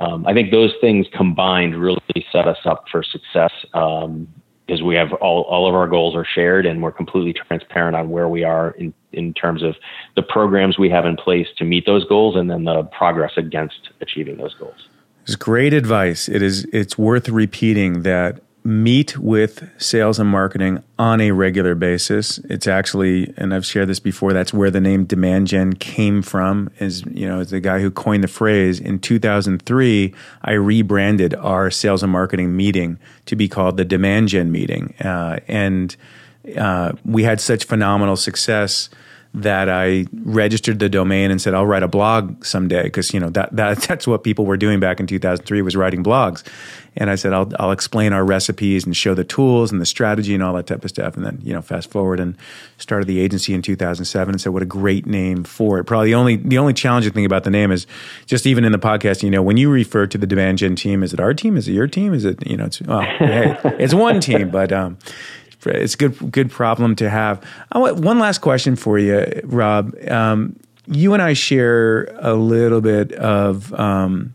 um, 0.00 0.26
I 0.26 0.34
think 0.34 0.50
those 0.50 0.72
things 0.80 1.06
combined 1.14 1.80
really 1.80 2.00
set 2.32 2.48
us 2.48 2.58
up 2.64 2.84
for 2.90 3.02
success 3.02 3.52
um, 3.74 4.28
because 4.66 4.82
we 4.82 4.94
have 4.94 5.12
all, 5.14 5.42
all 5.42 5.68
of 5.68 5.74
our 5.74 5.88
goals 5.88 6.14
are 6.14 6.24
shared 6.24 6.66
and 6.66 6.82
we're 6.82 6.92
completely 6.92 7.32
transparent 7.32 7.96
on 7.96 8.10
where 8.10 8.28
we 8.28 8.44
are 8.44 8.70
in, 8.72 8.94
in 9.12 9.34
terms 9.34 9.62
of 9.62 9.74
the 10.16 10.22
programs 10.22 10.78
we 10.78 10.88
have 10.88 11.04
in 11.04 11.16
place 11.16 11.48
to 11.58 11.64
meet 11.64 11.84
those 11.84 12.04
goals 12.06 12.36
and 12.36 12.50
then 12.50 12.64
the 12.64 12.82
progress 12.84 13.32
against 13.36 13.90
achieving 14.00 14.36
those 14.36 14.54
goals. 14.54 14.88
It's 15.24 15.36
great 15.36 15.72
advice. 15.72 16.28
It 16.28 16.42
is 16.42 16.64
it's 16.72 16.98
worth 16.98 17.28
repeating 17.28 18.02
that 18.02 18.40
meet 18.64 19.18
with 19.18 19.68
sales 19.78 20.18
and 20.18 20.30
marketing 20.30 20.82
on 20.98 21.20
a 21.20 21.32
regular 21.32 21.74
basis. 21.74 22.38
It's 22.44 22.66
actually, 22.66 23.32
and 23.36 23.52
I've 23.52 23.66
shared 23.66 23.88
this 23.88 23.98
before, 23.98 24.32
that's 24.32 24.54
where 24.54 24.70
the 24.70 24.80
name 24.80 25.04
Demand 25.04 25.48
Gen 25.48 25.72
came 25.74 26.22
from, 26.22 26.70
is, 26.78 27.04
you 27.06 27.26
know, 27.26 27.40
as 27.40 27.50
the 27.50 27.60
guy 27.60 27.80
who 27.80 27.90
coined 27.90 28.22
the 28.22 28.28
phrase. 28.28 28.78
In 28.78 28.98
2003, 28.98 30.14
I 30.42 30.52
rebranded 30.52 31.34
our 31.34 31.70
sales 31.70 32.02
and 32.02 32.12
marketing 32.12 32.56
meeting 32.56 32.98
to 33.26 33.36
be 33.36 33.48
called 33.48 33.76
the 33.76 33.84
Demand 33.84 34.28
Gen 34.28 34.52
meeting. 34.52 34.94
Uh, 35.00 35.40
and 35.48 35.96
uh, 36.56 36.92
we 37.04 37.24
had 37.24 37.40
such 37.40 37.64
phenomenal 37.64 38.16
success 38.16 38.88
that 39.34 39.68
I 39.68 40.06
registered 40.12 40.78
the 40.78 40.88
domain 40.88 41.30
and 41.30 41.40
said 41.40 41.54
I'll 41.54 41.66
write 41.66 41.82
a 41.82 41.88
blog 41.88 42.44
someday 42.44 42.82
because 42.84 43.14
you 43.14 43.20
know 43.20 43.30
that, 43.30 43.54
that 43.56 43.78
that's 43.88 44.06
what 44.06 44.24
people 44.24 44.44
were 44.44 44.56
doing 44.56 44.80
back 44.80 45.00
in 45.00 45.06
2003 45.06 45.62
was 45.62 45.74
writing 45.76 46.04
blogs, 46.04 46.42
and 46.96 47.10
I 47.10 47.14
said 47.14 47.32
I'll 47.32 47.50
I'll 47.58 47.72
explain 47.72 48.12
our 48.12 48.24
recipes 48.24 48.84
and 48.84 48.96
show 48.96 49.14
the 49.14 49.24
tools 49.24 49.72
and 49.72 49.80
the 49.80 49.86
strategy 49.86 50.34
and 50.34 50.42
all 50.42 50.54
that 50.54 50.66
type 50.66 50.84
of 50.84 50.90
stuff, 50.90 51.16
and 51.16 51.24
then 51.24 51.40
you 51.42 51.52
know 51.52 51.62
fast 51.62 51.90
forward 51.90 52.20
and 52.20 52.36
started 52.78 53.06
the 53.06 53.20
agency 53.20 53.54
in 53.54 53.62
2007 53.62 54.34
and 54.34 54.40
said 54.40 54.52
what 54.52 54.62
a 54.62 54.66
great 54.66 55.06
name 55.06 55.44
for 55.44 55.78
it. 55.78 55.84
Probably 55.84 56.08
the 56.08 56.14
only 56.14 56.36
the 56.36 56.58
only 56.58 56.74
challenging 56.74 57.12
thing 57.12 57.24
about 57.24 57.44
the 57.44 57.50
name 57.50 57.70
is 57.70 57.86
just 58.26 58.46
even 58.46 58.64
in 58.64 58.72
the 58.72 58.78
podcast, 58.78 59.22
you 59.22 59.30
know, 59.30 59.42
when 59.42 59.56
you 59.56 59.70
refer 59.70 60.06
to 60.06 60.18
the 60.18 60.26
Demand 60.26 60.58
Gen 60.58 60.76
team, 60.76 61.02
is 61.02 61.12
it 61.12 61.20
our 61.20 61.34
team? 61.34 61.56
Is 61.56 61.68
it 61.68 61.72
your 61.72 61.86
team? 61.86 62.14
Is 62.14 62.24
it 62.24 62.46
you 62.46 62.56
know 62.56 62.66
it's 62.66 62.80
well, 62.82 63.02
hey, 63.02 63.58
it's 63.78 63.94
one 63.94 64.20
team, 64.20 64.50
but 64.50 64.72
um, 64.72 64.98
it's 65.64 65.94
a 65.94 65.96
good 65.96 66.32
good 66.32 66.50
problem 66.50 66.96
to 66.96 67.08
have. 67.08 67.42
Want, 67.74 67.96
one 68.00 68.18
last 68.18 68.38
question 68.38 68.76
for 68.76 68.98
you, 68.98 69.40
Rob. 69.44 69.94
Um, 70.08 70.56
you 70.86 71.14
and 71.14 71.22
I 71.22 71.32
share 71.32 72.04
a 72.20 72.34
little 72.34 72.80
bit 72.80 73.12
of 73.12 73.72
um, 73.74 74.34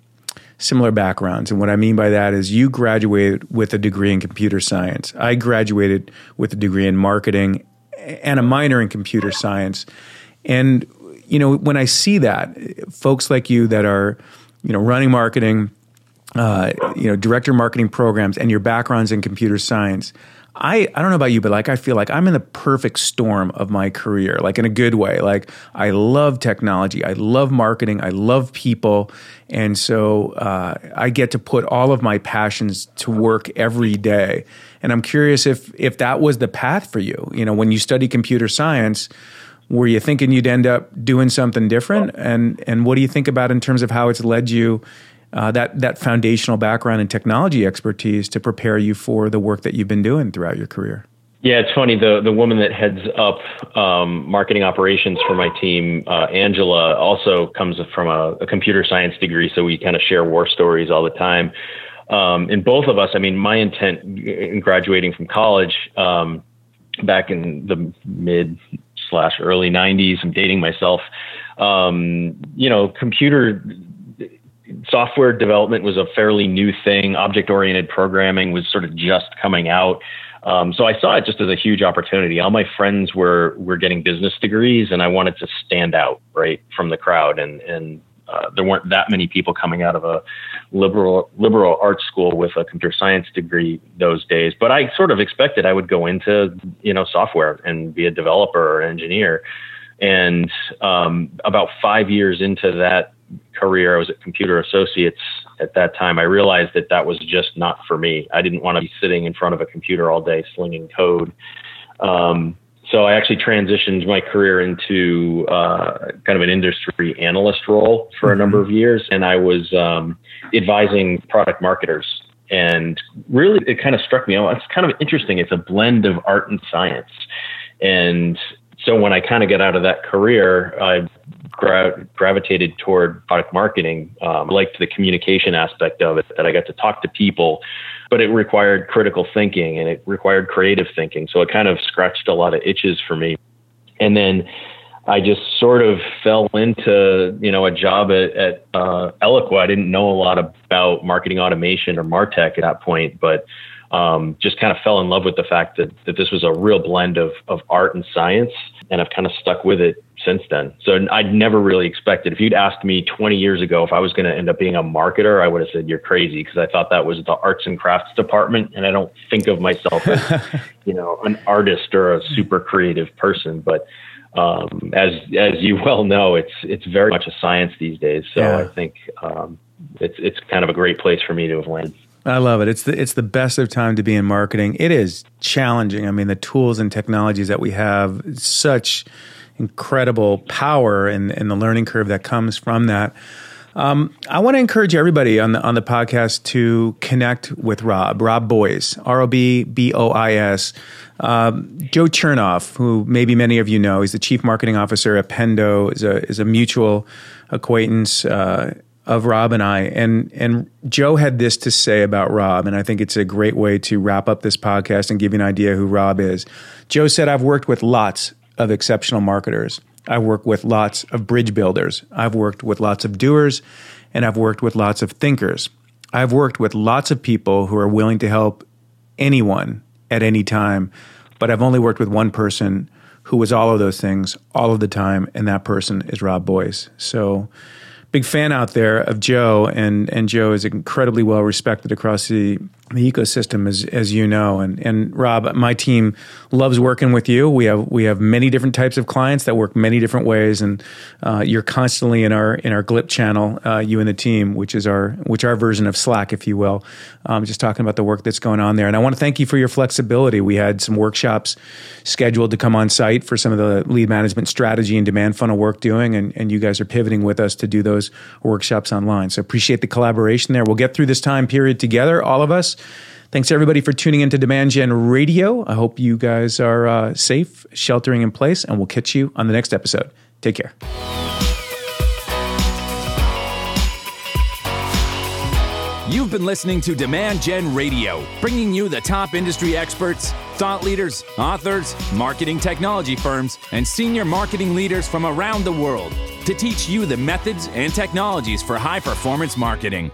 similar 0.58 0.92
backgrounds, 0.92 1.52
and 1.52 1.60
what 1.60 1.70
I 1.70 1.76
mean 1.76 1.96
by 1.96 2.10
that 2.10 2.34
is 2.34 2.52
you 2.52 2.70
graduated 2.70 3.50
with 3.52 3.74
a 3.74 3.78
degree 3.78 4.12
in 4.12 4.20
computer 4.20 4.60
science. 4.60 5.14
I 5.16 5.36
graduated 5.36 6.12
with 6.38 6.54
a 6.54 6.56
degree 6.56 6.88
in 6.88 6.98
marketing 6.98 7.66
and 7.98 8.40
a 8.40 8.44
minor 8.44 8.82
in 8.82 8.90
computer 8.90 9.32
science. 9.32 9.86
And 10.46 10.86
you 11.28 11.40
know, 11.40 11.58
when 11.58 11.78
I 11.78 11.86
see 11.86 12.18
that, 12.20 12.58
folks 12.92 13.30
like 13.30 13.50
you 13.50 13.68
that 13.68 13.86
are, 13.86 14.18
you 14.64 14.72
know, 14.72 14.80
running 14.80 15.12
marketing, 15.12 15.70
uh, 16.36 16.72
you 16.96 17.08
know, 17.08 17.16
director 17.16 17.54
marketing 17.54 17.90
programs, 17.90 18.38
and 18.38 18.50
your 18.50 18.60
backgrounds 18.60 19.12
in 19.12 19.22
computer 19.22 19.58
science 19.58 20.14
I, 20.60 20.88
I 20.96 21.02
don't 21.02 21.10
know 21.10 21.16
about 21.16 21.32
you, 21.32 21.42
but 21.42 21.52
like 21.52 21.70
I 21.70 21.76
feel 21.76 21.96
like 21.96 22.10
I'm 22.10 22.28
in 22.28 22.34
the 22.34 22.40
perfect 22.40 23.00
storm 23.00 23.52
of 23.52 23.70
my 23.70 23.90
career, 23.90 24.40
like 24.42 24.58
in 24.58 24.66
a 24.66 24.70
good 24.70 24.96
way. 24.96 25.20
Like 25.20 25.50
I 25.76 25.92
love 25.92 26.40
technology, 26.40 27.04
I 27.04 27.14
love 27.14 27.52
marketing, 27.52 28.04
I 28.04 28.10
love 28.10 28.54
people, 28.54 29.12
and 29.50 29.78
so 29.78 30.32
uh, 30.34 30.76
I 30.96 31.10
get 31.10 31.32
to 31.32 31.40
put 31.40 31.66
all 31.66 31.92
of 31.92 32.02
my 32.02 32.18
passions 32.20 32.88
to 32.98 33.12
work 33.12 33.50
every 33.56 33.96
day. 33.96 34.46
And 34.82 34.92
I'm 34.92 35.02
curious 35.02 35.46
if 35.46 35.72
if 35.80 35.98
that 36.00 36.20
was 36.20 36.40
the 36.40 36.48
path 36.48 36.92
for 36.92 37.00
you. 37.00 37.30
You 37.34 37.46
know, 37.46 37.54
when 37.54 37.72
you 37.72 37.80
study 37.80 38.08
computer 38.08 38.48
science, 38.48 39.10
were 39.70 39.88
you 39.88 40.00
thinking 40.00 40.32
you'd 40.32 40.48
end 40.48 40.66
up 40.66 40.90
doing 41.04 41.30
something 41.30 41.68
different? 41.68 42.12
And 42.16 42.64
and 42.68 42.86
what 42.86 42.96
do 42.96 43.02
you 43.02 43.08
think 43.08 43.28
about 43.28 43.52
in 43.52 43.60
terms 43.60 43.82
of 43.82 43.92
how 43.92 44.10
it's 44.10 44.24
led 44.24 44.50
you 44.50 44.82
uh, 45.38 45.52
that 45.52 45.80
that 45.80 45.98
foundational 45.98 46.58
background 46.58 47.00
and 47.00 47.10
technology 47.10 47.66
expertise 47.66 48.28
to 48.30 48.40
prepare 48.40 48.78
you 48.78 48.94
for 48.94 49.30
the 49.30 49.40
work 49.40 49.62
that 49.62 49.76
you've 49.76 49.88
been 49.88 50.02
doing 50.02 50.32
throughout 50.32 50.58
your 50.58 50.68
career. 50.68 51.06
Yeah, 51.42 51.60
it's 51.60 51.72
funny. 51.76 51.96
The 51.96 52.20
the 52.24 52.32
woman 52.32 52.58
that 52.60 52.74
heads 52.74 53.00
up 53.16 53.78
um, 53.78 54.28
marketing 54.30 54.64
operations 54.64 55.20
for 55.28 55.36
my 55.36 55.50
team, 55.62 56.04
uh, 56.08 56.26
Angela, 56.26 56.96
also 56.96 57.48
comes 57.56 57.78
from 57.94 58.08
a, 58.08 58.32
a, 58.42 58.48
computer 58.48 58.84
science 58.84 59.14
degree, 59.20 59.52
so 59.54 59.64
we 59.64 59.78
kind 59.78 59.96
of 59.96 60.02
share 60.02 60.26
war 60.26 60.48
stories 60.48 60.90
all 60.90 61.04
the 61.04 61.12
time. 61.12 61.52
Um, 62.10 62.50
and 62.50 62.66
both 62.66 62.86
of 62.88 62.98
us, 62.98 63.12
I 63.14 63.20
mean, 63.20 63.38
my 63.38 63.58
intent 63.58 64.00
in 64.04 64.60
graduating 64.60 65.14
from 65.14 65.28
college 65.28 65.76
um, 65.96 66.44
back 67.04 67.30
in 67.30 67.68
the 67.68 67.94
mid 68.06 68.58
slash 69.10 69.34
early 69.40 69.70
'90s, 69.70 70.18
I'm 70.24 70.32
dating 70.32 70.60
myself. 70.60 71.02
Um, 71.60 72.42
you 72.56 72.70
know, 72.70 72.90
computer 73.00 73.64
software 74.90 75.34
development 75.34 75.84
was 75.84 75.98
a 75.98 76.06
fairly 76.16 76.48
new 76.48 76.72
thing. 76.84 77.16
Object 77.16 77.50
oriented 77.50 77.90
programming 77.90 78.52
was 78.52 78.68
sort 78.72 78.84
of 78.84 78.96
just 78.96 79.28
coming 79.42 79.70
out. 79.70 80.02
Um, 80.44 80.74
so 80.74 80.86
I 80.86 81.00
saw 81.00 81.16
it 81.16 81.26
just 81.26 81.42
as 81.42 81.50
a 81.50 81.56
huge 81.56 81.82
opportunity. 81.82 82.40
All 82.40 82.52
my 82.52 82.66
friends 82.78 83.14
were 83.14 83.56
were 83.58 83.78
getting 83.78 84.04
business 84.04 84.34
degrees, 84.40 84.90
and 84.92 85.02
I 85.02 85.08
wanted 85.08 85.38
to 85.38 85.48
stand 85.66 85.96
out 85.96 86.22
right 86.34 86.62
from 86.76 86.90
the 86.90 86.98
crowd. 86.98 87.40
And 87.40 87.62
and 87.62 88.02
uh, 88.28 88.50
there 88.56 88.64
weren't 88.64 88.90
that 88.90 89.10
many 89.10 89.28
people 89.28 89.54
coming 89.54 89.84
out 89.84 89.96
of 89.96 90.04
a 90.04 90.22
liberal 90.72 91.30
liberal 91.38 91.78
arts 91.82 92.06
school 92.06 92.38
with 92.38 92.52
a 92.56 92.66
computer 92.66 92.96
science 92.98 93.28
degree 93.34 93.82
those 94.00 94.26
days. 94.26 94.54
But 94.60 94.72
I 94.72 94.94
sort 94.96 95.12
of 95.12 95.20
expected 95.20 95.66
I 95.66 95.74
would 95.74 95.88
go 95.88 96.06
into 96.06 96.56
you 96.82 96.94
know 96.94 97.06
software 97.12 97.60
and 97.66 97.94
be 97.94 98.06
a 98.06 98.12
developer 98.12 98.78
or 98.78 98.82
engineer. 98.82 99.44
And 100.00 100.52
um, 100.82 101.32
about 101.44 101.70
five 101.82 102.10
years 102.10 102.40
into 102.40 102.72
that 102.72 103.14
career, 103.60 103.96
I 103.96 104.00
was 104.00 104.10
at 104.10 104.22
Computer 104.22 104.60
Associates 104.60 105.20
at 105.60 105.74
that 105.74 105.96
time. 105.96 106.20
I 106.20 106.24
realized 106.24 106.72
that 106.76 106.88
that 106.90 107.06
was 107.06 107.18
just 107.20 107.58
not 107.58 107.80
for 107.88 107.98
me. 107.98 108.28
I 108.34 108.42
didn't 108.42 108.62
want 108.62 108.76
to 108.76 108.82
be 108.82 108.92
sitting 109.02 109.26
in 109.26 109.34
front 109.34 109.56
of 109.56 109.62
a 109.62 109.66
computer 109.66 110.12
all 110.12 110.22
day 110.22 110.44
slinging 110.56 110.90
code. 110.96 111.32
Um, 112.00 112.58
so 112.92 113.04
I 113.04 113.14
actually 113.14 113.38
transitioned 113.38 114.08
my 114.08 114.22
career 114.22 114.62
into 114.62 115.46
uh, 115.50 116.12
kind 116.26 116.38
of 116.38 116.42
an 116.42 116.50
industry 116.50 117.20
analyst 117.20 117.68
role 117.68 118.10
for 118.20 118.28
a 118.28 118.32
mm-hmm. 118.32 118.40
number 118.40 118.62
of 118.62 118.72
years, 118.72 119.06
and 119.12 119.26
I 119.26 119.36
was 119.36 119.74
um, 119.74 120.18
advising 120.54 121.22
product 121.30 121.62
marketers. 121.62 122.06
And 122.50 123.00
really, 123.28 123.60
it 123.68 123.82
kind 123.82 123.94
of 123.94 124.00
struck 124.02 124.26
me. 124.28 124.38
Oh, 124.38 124.48
it's 124.48 124.64
kind 124.74 124.90
of 124.90 124.96
interesting. 125.02 125.38
It's 125.38 125.52
a 125.52 125.58
blend 125.58 126.06
of 126.06 126.18
art 126.26 126.50
and 126.50 126.62
science. 126.72 127.10
And 127.82 128.40
so 128.86 128.98
when 128.98 129.12
I 129.12 129.20
kind 129.20 129.44
of 129.44 129.50
get 129.50 129.60
out 129.60 129.76
of 129.76 129.84
that 129.84 130.04
career, 130.04 130.74
I 130.82 131.10
gra- 131.52 132.06
gravitated 132.16 132.78
toward 132.78 133.26
product 133.28 133.54
marketing. 133.54 134.16
Um, 134.22 134.50
I 134.50 134.54
liked 134.54 134.80
the 134.80 134.88
communication 134.88 135.54
aspect 135.56 136.02
of 136.02 136.18
it, 136.18 136.26
that 136.36 136.46
I 136.46 136.52
got 136.52 136.66
to 136.68 136.74
talk 136.74 137.02
to 137.02 137.08
people, 137.08 137.62
but 138.10 138.22
it 138.22 138.28
required 138.28 138.88
critical 138.88 139.28
thinking 139.34 139.80
and 139.80 139.90
it 139.90 140.04
required 140.06 140.48
creative 140.48 140.88
thinking. 140.96 141.28
So 141.32 141.42
it 141.42 141.50
kind 141.52 141.68
of 141.68 141.80
scratched 141.82 142.28
a 142.28 142.34
lot 142.34 142.54
of 142.54 142.62
itches 142.66 143.00
for 143.08 143.16
me. 143.16 143.38
And 144.00 144.16
then 144.16 144.48
I 145.08 145.22
just 145.22 145.42
sort 145.60 145.82
of 145.82 146.00
fell 146.22 146.50
into, 146.54 147.38
you 147.42 147.52
know, 147.52 147.66
a 147.66 147.72
job 147.72 148.12
at, 148.12 148.36
at 148.36 148.66
uh, 148.74 149.12
Eloqua. 149.22 149.60
I 149.60 149.68
didn't 149.68 149.90
know 149.90 150.10
a 150.10 150.18
lot 150.18 150.38
about 150.38 151.06
marketing 151.06 151.40
automation 151.40 151.98
or 151.98 152.04
Martech 152.04 152.58
at 152.58 152.62
that 152.62 152.82
point, 152.82 153.20
but 153.20 153.46
um, 153.92 154.36
just 154.42 154.60
kind 154.60 154.76
of 154.76 154.84
fell 154.84 155.00
in 155.00 155.08
love 155.08 155.24
with 155.24 155.38
the 155.38 155.46
fact 155.46 155.78
that, 155.78 155.92
that 156.06 156.18
this 156.18 156.30
was 156.30 156.44
a 156.44 156.52
real 156.52 156.80
blend 156.80 157.18
of, 157.18 157.32
of 157.48 157.62
art 157.70 157.96
and 157.96 158.06
science. 158.14 158.52
And 158.90 159.00
I've 159.00 159.10
kind 159.10 159.26
of 159.26 159.32
stuck 159.40 159.64
with 159.64 159.80
it 159.80 160.04
since 160.24 160.42
then. 160.50 160.74
So 160.84 160.98
I'd 161.12 161.34
never 161.34 161.60
really 161.60 161.88
expected. 161.88 162.34
If 162.34 162.40
you'd 162.40 162.54
asked 162.54 162.84
me 162.84 163.04
20 163.04 163.36
years 163.36 163.62
ago 163.62 163.84
if 163.84 163.94
I 163.94 164.00
was 164.00 164.14
going 164.14 164.26
to 164.26 164.36
end 164.36 164.50
up 164.50 164.60
being 164.60 164.76
a 164.76 164.84
marketer, 164.84 165.44
I 165.44 165.48
would 165.48 165.62
have 165.62 165.70
said 165.72 165.88
you're 165.88 166.00
crazy 166.00 166.44
because 166.44 166.58
I 166.58 166.68
thought 166.68 166.90
that 166.90 167.06
was 167.06 167.24
the 167.26 167.34
arts 167.34 167.66
and 167.66 167.80
crafts 167.80 168.14
department, 168.16 168.74
and 168.76 168.86
I 168.86 168.92
don't 168.92 169.12
think 169.30 169.48
of 169.48 169.60
myself 169.60 170.08
as 170.08 170.44
you 170.86 170.94
know 170.94 171.20
an 171.24 171.40
artist 171.48 171.94
or 171.94 172.16
a 172.16 172.22
super 172.36 172.60
creative 172.60 173.16
person. 173.18 173.62
But 173.62 173.88
um, 174.36 174.92
as 174.94 175.14
as 175.38 175.54
you 175.60 175.76
well 175.76 176.04
know, 176.04 176.36
it's 176.36 176.54
it's 176.64 176.86
very 176.86 177.10
much 177.10 177.28
a 177.28 177.32
science 177.40 177.74
these 177.80 178.00
days. 178.00 178.24
So 178.34 178.42
yeah. 178.42 178.58
I 178.58 178.68
think 178.68 178.96
um, 179.22 179.60
it's 180.00 180.16
it's 180.18 180.40
kind 180.50 180.64
of 180.64 180.70
a 180.70 180.74
great 180.74 181.00
place 181.00 181.22
for 181.26 181.34
me 181.34 181.48
to 181.48 181.58
have 181.58 181.68
landed. 181.68 181.96
I 182.26 182.40
love 182.40 182.62
it. 182.62 182.68
It's 182.68 182.84
the 182.84 183.00
it's 183.00 183.14
the 183.14 183.24
best 183.24 183.58
of 183.58 183.70
time 183.70 183.96
to 183.96 184.04
be 184.04 184.14
in 184.14 184.26
marketing. 184.26 184.76
It 184.80 184.92
is 184.92 185.24
challenging. 185.40 186.08
I 186.08 186.12
mean, 186.12 186.28
the 186.28 186.36
tools 186.36 186.80
and 186.80 186.92
technologies 186.92 187.48
that 187.48 187.62
we 187.62 187.72
have, 187.72 188.22
such 188.38 189.06
incredible 189.60 190.40
power 190.50 191.08
and, 191.08 191.32
and 191.32 191.50
the 191.50 191.56
learning 191.56 191.86
curve 191.86 192.08
that 192.08 192.24
comes 192.24 192.58
from 192.58 192.88
that. 192.88 193.14
Um, 193.76 194.16
I 194.28 194.40
want 194.40 194.56
to 194.56 194.60
encourage 194.60 194.96
everybody 194.96 195.40
on 195.40 195.52
the 195.52 195.62
on 195.62 195.76
the 195.76 195.84
podcast 195.84 196.42
to 196.46 196.96
connect 197.00 197.52
with 197.52 197.84
Rob, 197.84 198.20
Rob 198.24 198.48
Bois, 198.48 198.96
R 199.06 199.22
O 199.22 199.28
B 199.28 199.64
B 199.66 199.94
O 199.94 200.10
I 200.10 200.34
S. 200.34 200.74
Um, 201.20 201.78
Joe 201.92 202.06
Chernov, 202.06 202.76
who 202.76 203.06
maybe 203.08 203.36
many 203.36 203.60
of 203.60 203.70
you 203.70 203.78
know, 203.78 204.02
he's 204.02 204.14
the 204.14 204.20
chief 204.20 204.44
marketing 204.44 204.76
officer 204.76 205.16
at 205.16 205.30
Pendo, 205.30 205.94
is 205.94 206.02
a 206.02 206.28
is 206.28 206.40
a 206.40 206.46
mutual 206.46 207.06
acquaintance. 207.52 208.26
Uh, 208.26 208.74
of 209.08 209.26
Rob 209.26 209.54
and 209.54 209.64
I. 209.64 209.84
And 209.84 210.32
and 210.34 210.70
Joe 210.88 211.16
had 211.16 211.40
this 211.40 211.56
to 211.58 211.72
say 211.72 212.04
about 212.04 212.30
Rob, 212.30 212.68
and 212.68 212.76
I 212.76 212.84
think 212.84 213.00
it's 213.00 213.16
a 213.16 213.24
great 213.24 213.56
way 213.56 213.80
to 213.80 214.00
wrap 214.00 214.28
up 214.28 214.42
this 214.42 214.58
podcast 214.58 215.10
and 215.10 215.18
give 215.18 215.34
you 215.34 215.40
an 215.40 215.46
idea 215.46 215.76
who 215.76 215.86
Rob 215.86 216.20
is. 216.20 216.46
Joe 216.90 217.08
said, 217.08 217.30
I've 217.30 217.42
worked 217.42 217.70
with 217.70 217.82
lots 217.82 218.34
of 218.58 218.72
exceptional 218.72 219.22
marketers. 219.22 219.82
I've 220.08 220.24
worked 220.24 220.46
with 220.46 220.64
lots 220.64 221.04
of 221.06 221.28
bridge 221.28 221.54
builders. 221.54 222.04
I've 222.12 222.36
worked 222.36 222.64
with 222.64 222.80
lots 222.80 223.06
of 223.06 223.18
doers, 223.18 223.62
and 224.14 224.26
I've 224.26 224.38
worked 224.38 224.62
with 224.62 224.76
lots 224.76 225.02
of 225.02 225.12
thinkers. 225.12 225.70
I've 226.14 226.32
worked 226.32 226.60
with 226.60 226.74
lots 226.74 227.12
of 227.12 227.22
people 227.22 227.68
who 227.68 227.78
are 227.78 227.88
willing 227.88 228.20
to 228.20 228.30
help 228.30 228.66
anyone 229.18 229.84
at 230.10 230.24
any 230.24 230.44
time, 230.44 230.92
but 231.40 231.52
I've 231.52 231.62
only 231.62 231.80
worked 231.80 232.00
with 232.00 232.08
one 232.08 232.32
person 232.32 232.90
who 233.24 233.38
was 233.38 233.52
all 233.52 233.72
of 233.72 233.80
those 233.80 234.00
things 234.00 234.38
all 234.56 234.72
of 234.72 234.80
the 234.80 234.88
time, 234.88 235.30
and 235.34 235.48
that 235.48 235.66
person 235.66 236.02
is 236.08 236.22
Rob 236.22 236.46
Bois. 236.46 236.88
So 236.98 237.50
big 238.12 238.24
fan 238.24 238.54
out 238.54 238.74
there 238.74 239.00
of 239.00 239.20
Joe, 239.20 239.68
and 239.68 240.10
and 240.12 240.30
Joe 240.30 240.54
is 240.54 240.64
incredibly 240.64 241.24
well 241.24 241.42
respected 241.42 241.92
across 241.92 242.30
the 242.30 242.58
the 242.90 243.12
ecosystem, 243.12 243.68
as 243.68 243.84
as 243.86 244.14
you 244.14 244.28
know. 244.28 244.60
And 244.60 244.80
and 244.86 245.16
Rob, 245.16 245.54
my 245.56 245.74
team 245.74 246.16
loves 246.52 246.80
working 246.80 247.12
with 247.12 247.28
you. 247.28 247.50
We 247.50 247.66
have 247.66 247.88
we 247.90 248.06
have 248.06 248.22
many 248.22 248.50
different 248.50 248.76
types 248.76 248.98
of 248.98 249.08
clients 249.08 249.44
that 249.44 249.56
work 249.56 249.76
many 249.76 250.00
different 250.00 250.26
ways, 250.26 250.62
and 250.62 250.82
uh, 251.24 251.44
you're 251.46 251.62
constantly 251.62 252.24
in 252.24 252.32
our 252.32 252.56
in 252.56 252.72
our 252.72 252.84
Glip 252.84 253.08
channel, 253.10 253.60
uh, 253.66 253.80
you 253.80 254.00
and 254.00 254.08
the 254.08 254.14
team, 254.14 254.56
which 254.56 254.74
is 254.74 254.88
our 254.88 255.12
which 255.26 255.44
our 255.44 255.56
version 255.56 255.86
of 255.88 255.98
Slack, 255.98 256.32
if 256.32 256.48
you 256.48 256.56
will. 256.56 256.84
Um, 257.26 257.44
just 257.44 257.60
talking 257.60 257.82
about 257.82 257.98
the 257.98 258.04
work 258.04 258.24
that's 258.24 258.40
going 258.40 258.60
on 258.60 258.78
there, 258.78 258.88
and 258.88 258.96
I 258.96 259.00
want 259.00 259.16
to 259.16 259.20
thank 259.20 259.40
you 259.40 259.46
for 259.46 259.58
your 259.58 259.68
flexibility. 259.68 260.40
We 260.40 260.56
had 260.56 260.82
some 260.82 260.96
workshops 260.96 261.58
scheduled 262.06 262.52
to 262.52 262.58
come 262.58 262.76
on 262.76 262.90
site 262.90 263.24
for 263.24 263.36
some 263.36 263.52
of 263.52 263.58
the 263.58 263.84
lead 263.92 264.08
management 264.08 264.48
strategy 264.48 264.96
and 264.98 265.06
demand 265.06 265.36
funnel 265.36 265.58
work 265.58 265.82
doing, 265.82 266.16
and 266.16 266.32
and 266.38 266.52
you 266.52 266.60
guys 266.60 266.80
are 266.80 266.86
pivoting 266.86 267.24
with 267.24 267.40
us 267.40 267.56
to 267.56 267.68
do 267.68 267.84
those 267.84 268.12
workshops 268.44 268.94
online. 268.94 269.30
So 269.30 269.42
appreciate 269.42 269.82
the 269.82 269.88
collaboration 269.88 270.54
there. 270.54 270.64
We'll 270.64 270.76
get 270.76 270.94
through 270.94 271.08
this 271.08 271.20
time 271.20 271.48
period 271.48 271.80
together, 271.80 272.24
all 272.24 272.42
of 272.42 272.52
Thanks 273.32 273.52
everybody 273.52 273.82
for 273.82 273.92
tuning 273.92 274.22
into 274.22 274.38
Demand 274.38 274.72
Gen 274.72 274.94
Radio. 274.94 275.66
I 275.68 275.74
hope 275.74 276.00
you 276.00 276.18
guys 276.18 276.60
are 276.60 276.88
uh, 276.88 277.14
safe, 277.14 277.66
sheltering 277.74 278.22
in 278.22 278.32
place, 278.32 278.64
and 278.64 278.78
we'll 278.78 278.88
catch 278.88 279.16
you 279.16 279.34
on 279.36 279.48
the 279.48 279.54
next 279.54 279.74
episode. 279.74 280.12
Take 280.42 280.56
care. 280.56 280.74
You've 286.10 286.32
been 286.32 286.46
listening 286.46 286.80
to 286.82 286.96
Demand 286.96 287.42
Gen 287.42 287.76
Radio, 287.76 288.26
bringing 288.40 288.74
you 288.74 288.88
the 288.88 289.02
top 289.02 289.34
industry 289.34 289.76
experts, 289.76 290.32
thought 290.56 290.82
leaders, 290.82 291.22
authors, 291.38 291.96
marketing 292.14 292.62
technology 292.62 293.18
firms, 293.18 293.58
and 293.74 293.86
senior 293.86 294.24
marketing 294.24 294.74
leaders 294.74 295.06
from 295.06 295.26
around 295.26 295.66
the 295.66 295.72
world 295.72 296.14
to 296.46 296.54
teach 296.54 296.88
you 296.88 297.06
the 297.06 297.18
methods 297.18 297.68
and 297.74 297.94
technologies 297.94 298.64
for 298.64 298.78
high 298.78 299.02
performance 299.02 299.58
marketing. 299.58 300.10